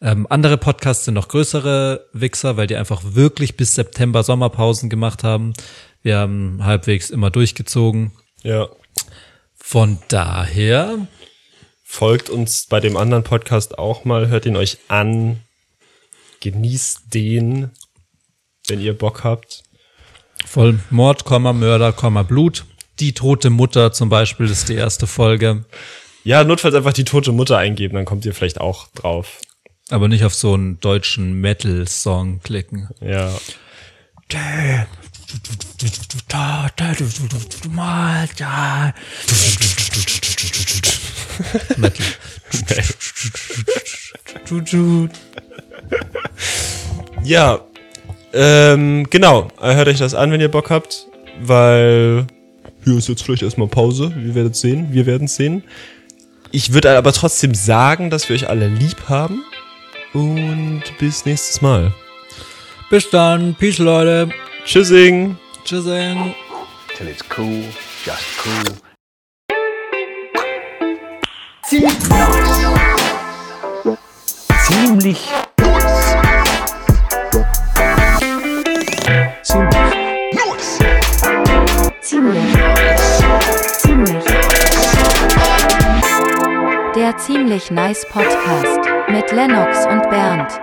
Ähm, 0.01 0.27
andere 0.29 0.57
Podcasts 0.57 1.05
sind 1.05 1.15
noch 1.15 1.27
größere 1.27 2.07
Wichser, 2.13 2.57
weil 2.57 2.67
die 2.67 2.75
einfach 2.75 3.01
wirklich 3.03 3.57
bis 3.57 3.75
September 3.75 4.23
Sommerpausen 4.23 4.89
gemacht 4.89 5.23
haben. 5.23 5.53
Wir 6.01 6.17
haben 6.17 6.63
halbwegs 6.63 7.09
immer 7.09 7.29
durchgezogen. 7.29 8.11
Ja. 8.43 8.69
Von 9.55 9.99
daher, 10.07 11.07
Folgt 11.91 12.29
uns 12.29 12.67
bei 12.67 12.79
dem 12.79 12.95
anderen 12.95 13.23
Podcast 13.23 13.79
auch 13.79 14.05
mal, 14.05 14.27
hört 14.27 14.45
ihn 14.45 14.55
euch 14.55 14.77
an. 14.89 15.39
Genießt 16.39 17.11
den, 17.15 17.71
wenn 18.67 18.79
ihr 18.79 18.95
Bock 18.95 19.23
habt. 19.23 19.63
voll 20.45 20.79
Mord, 20.91 21.25
Komma, 21.25 21.51
Mörder, 21.51 21.91
Komma, 21.91 22.21
Blut. 22.21 22.65
Die 22.99 23.13
tote 23.13 23.49
Mutter 23.49 23.91
zum 23.91 24.07
Beispiel 24.07 24.45
ist 24.45 24.69
die 24.69 24.75
erste 24.75 25.07
Folge. 25.07 25.65
Ja, 26.23 26.43
notfalls 26.43 26.75
einfach 26.75 26.93
die 26.93 27.05
tote 27.05 27.31
Mutter 27.31 27.57
eingeben, 27.57 27.95
dann 27.95 28.05
kommt 28.05 28.23
ihr 28.23 28.35
vielleicht 28.35 28.61
auch 28.61 28.87
drauf. 28.89 29.41
Aber 29.89 30.07
nicht 30.07 30.23
auf 30.23 30.35
so 30.35 30.53
einen 30.53 30.79
deutschen 30.79 31.41
Metal-Song 31.41 32.41
klicken. 32.43 32.87
Ja. 33.01 33.33
Metal. 41.77 42.05
Ja, 47.23 47.59
ähm, 48.33 49.05
genau. 49.09 49.49
Hört 49.59 49.87
euch 49.87 49.97
das 49.97 50.15
an, 50.15 50.31
wenn 50.31 50.39
ihr 50.39 50.49
Bock 50.49 50.69
habt, 50.69 51.07
weil 51.41 52.25
hier 52.83 52.97
ist 52.97 53.09
jetzt 53.09 53.23
vielleicht 53.23 53.43
erstmal 53.43 53.67
Pause. 53.67 54.11
Wir 54.15 54.35
werden 54.35 54.51
es 54.51 54.61
sehen. 54.61 54.87
Wir 54.91 55.05
werden 55.05 55.25
es 55.25 55.35
sehen. 55.35 55.63
Ich 56.51 56.73
würde 56.73 56.97
aber 56.97 57.11
trotzdem 57.11 57.53
sagen, 57.53 58.09
dass 58.09 58.29
wir 58.29 58.35
euch 58.35 58.49
alle 58.49 58.67
lieb 58.67 59.09
haben. 59.09 59.43
Und 60.13 60.83
bis 60.97 61.25
nächstes 61.25 61.61
Mal. 61.61 61.93
Bis 62.89 63.09
dann. 63.09 63.55
Peace, 63.55 63.79
Leute. 63.79 64.29
Tschüssing. 64.65 65.37
Tschüssing. 65.65 66.33
till 66.99 67.07
it's 67.07 67.21
cool, 67.29 67.63
just 68.03 68.45
cool. 68.45 68.88
Ziemlich 71.69 71.85
Ziemlich. 74.71 75.29
Der 86.95 87.15
ziemlich 87.17 87.69
nice 87.69 88.03
Podcast 88.09 88.79
mit 89.09 89.31
Lennox 89.31 89.85
und 89.85 90.09
Bernd. 90.09 90.59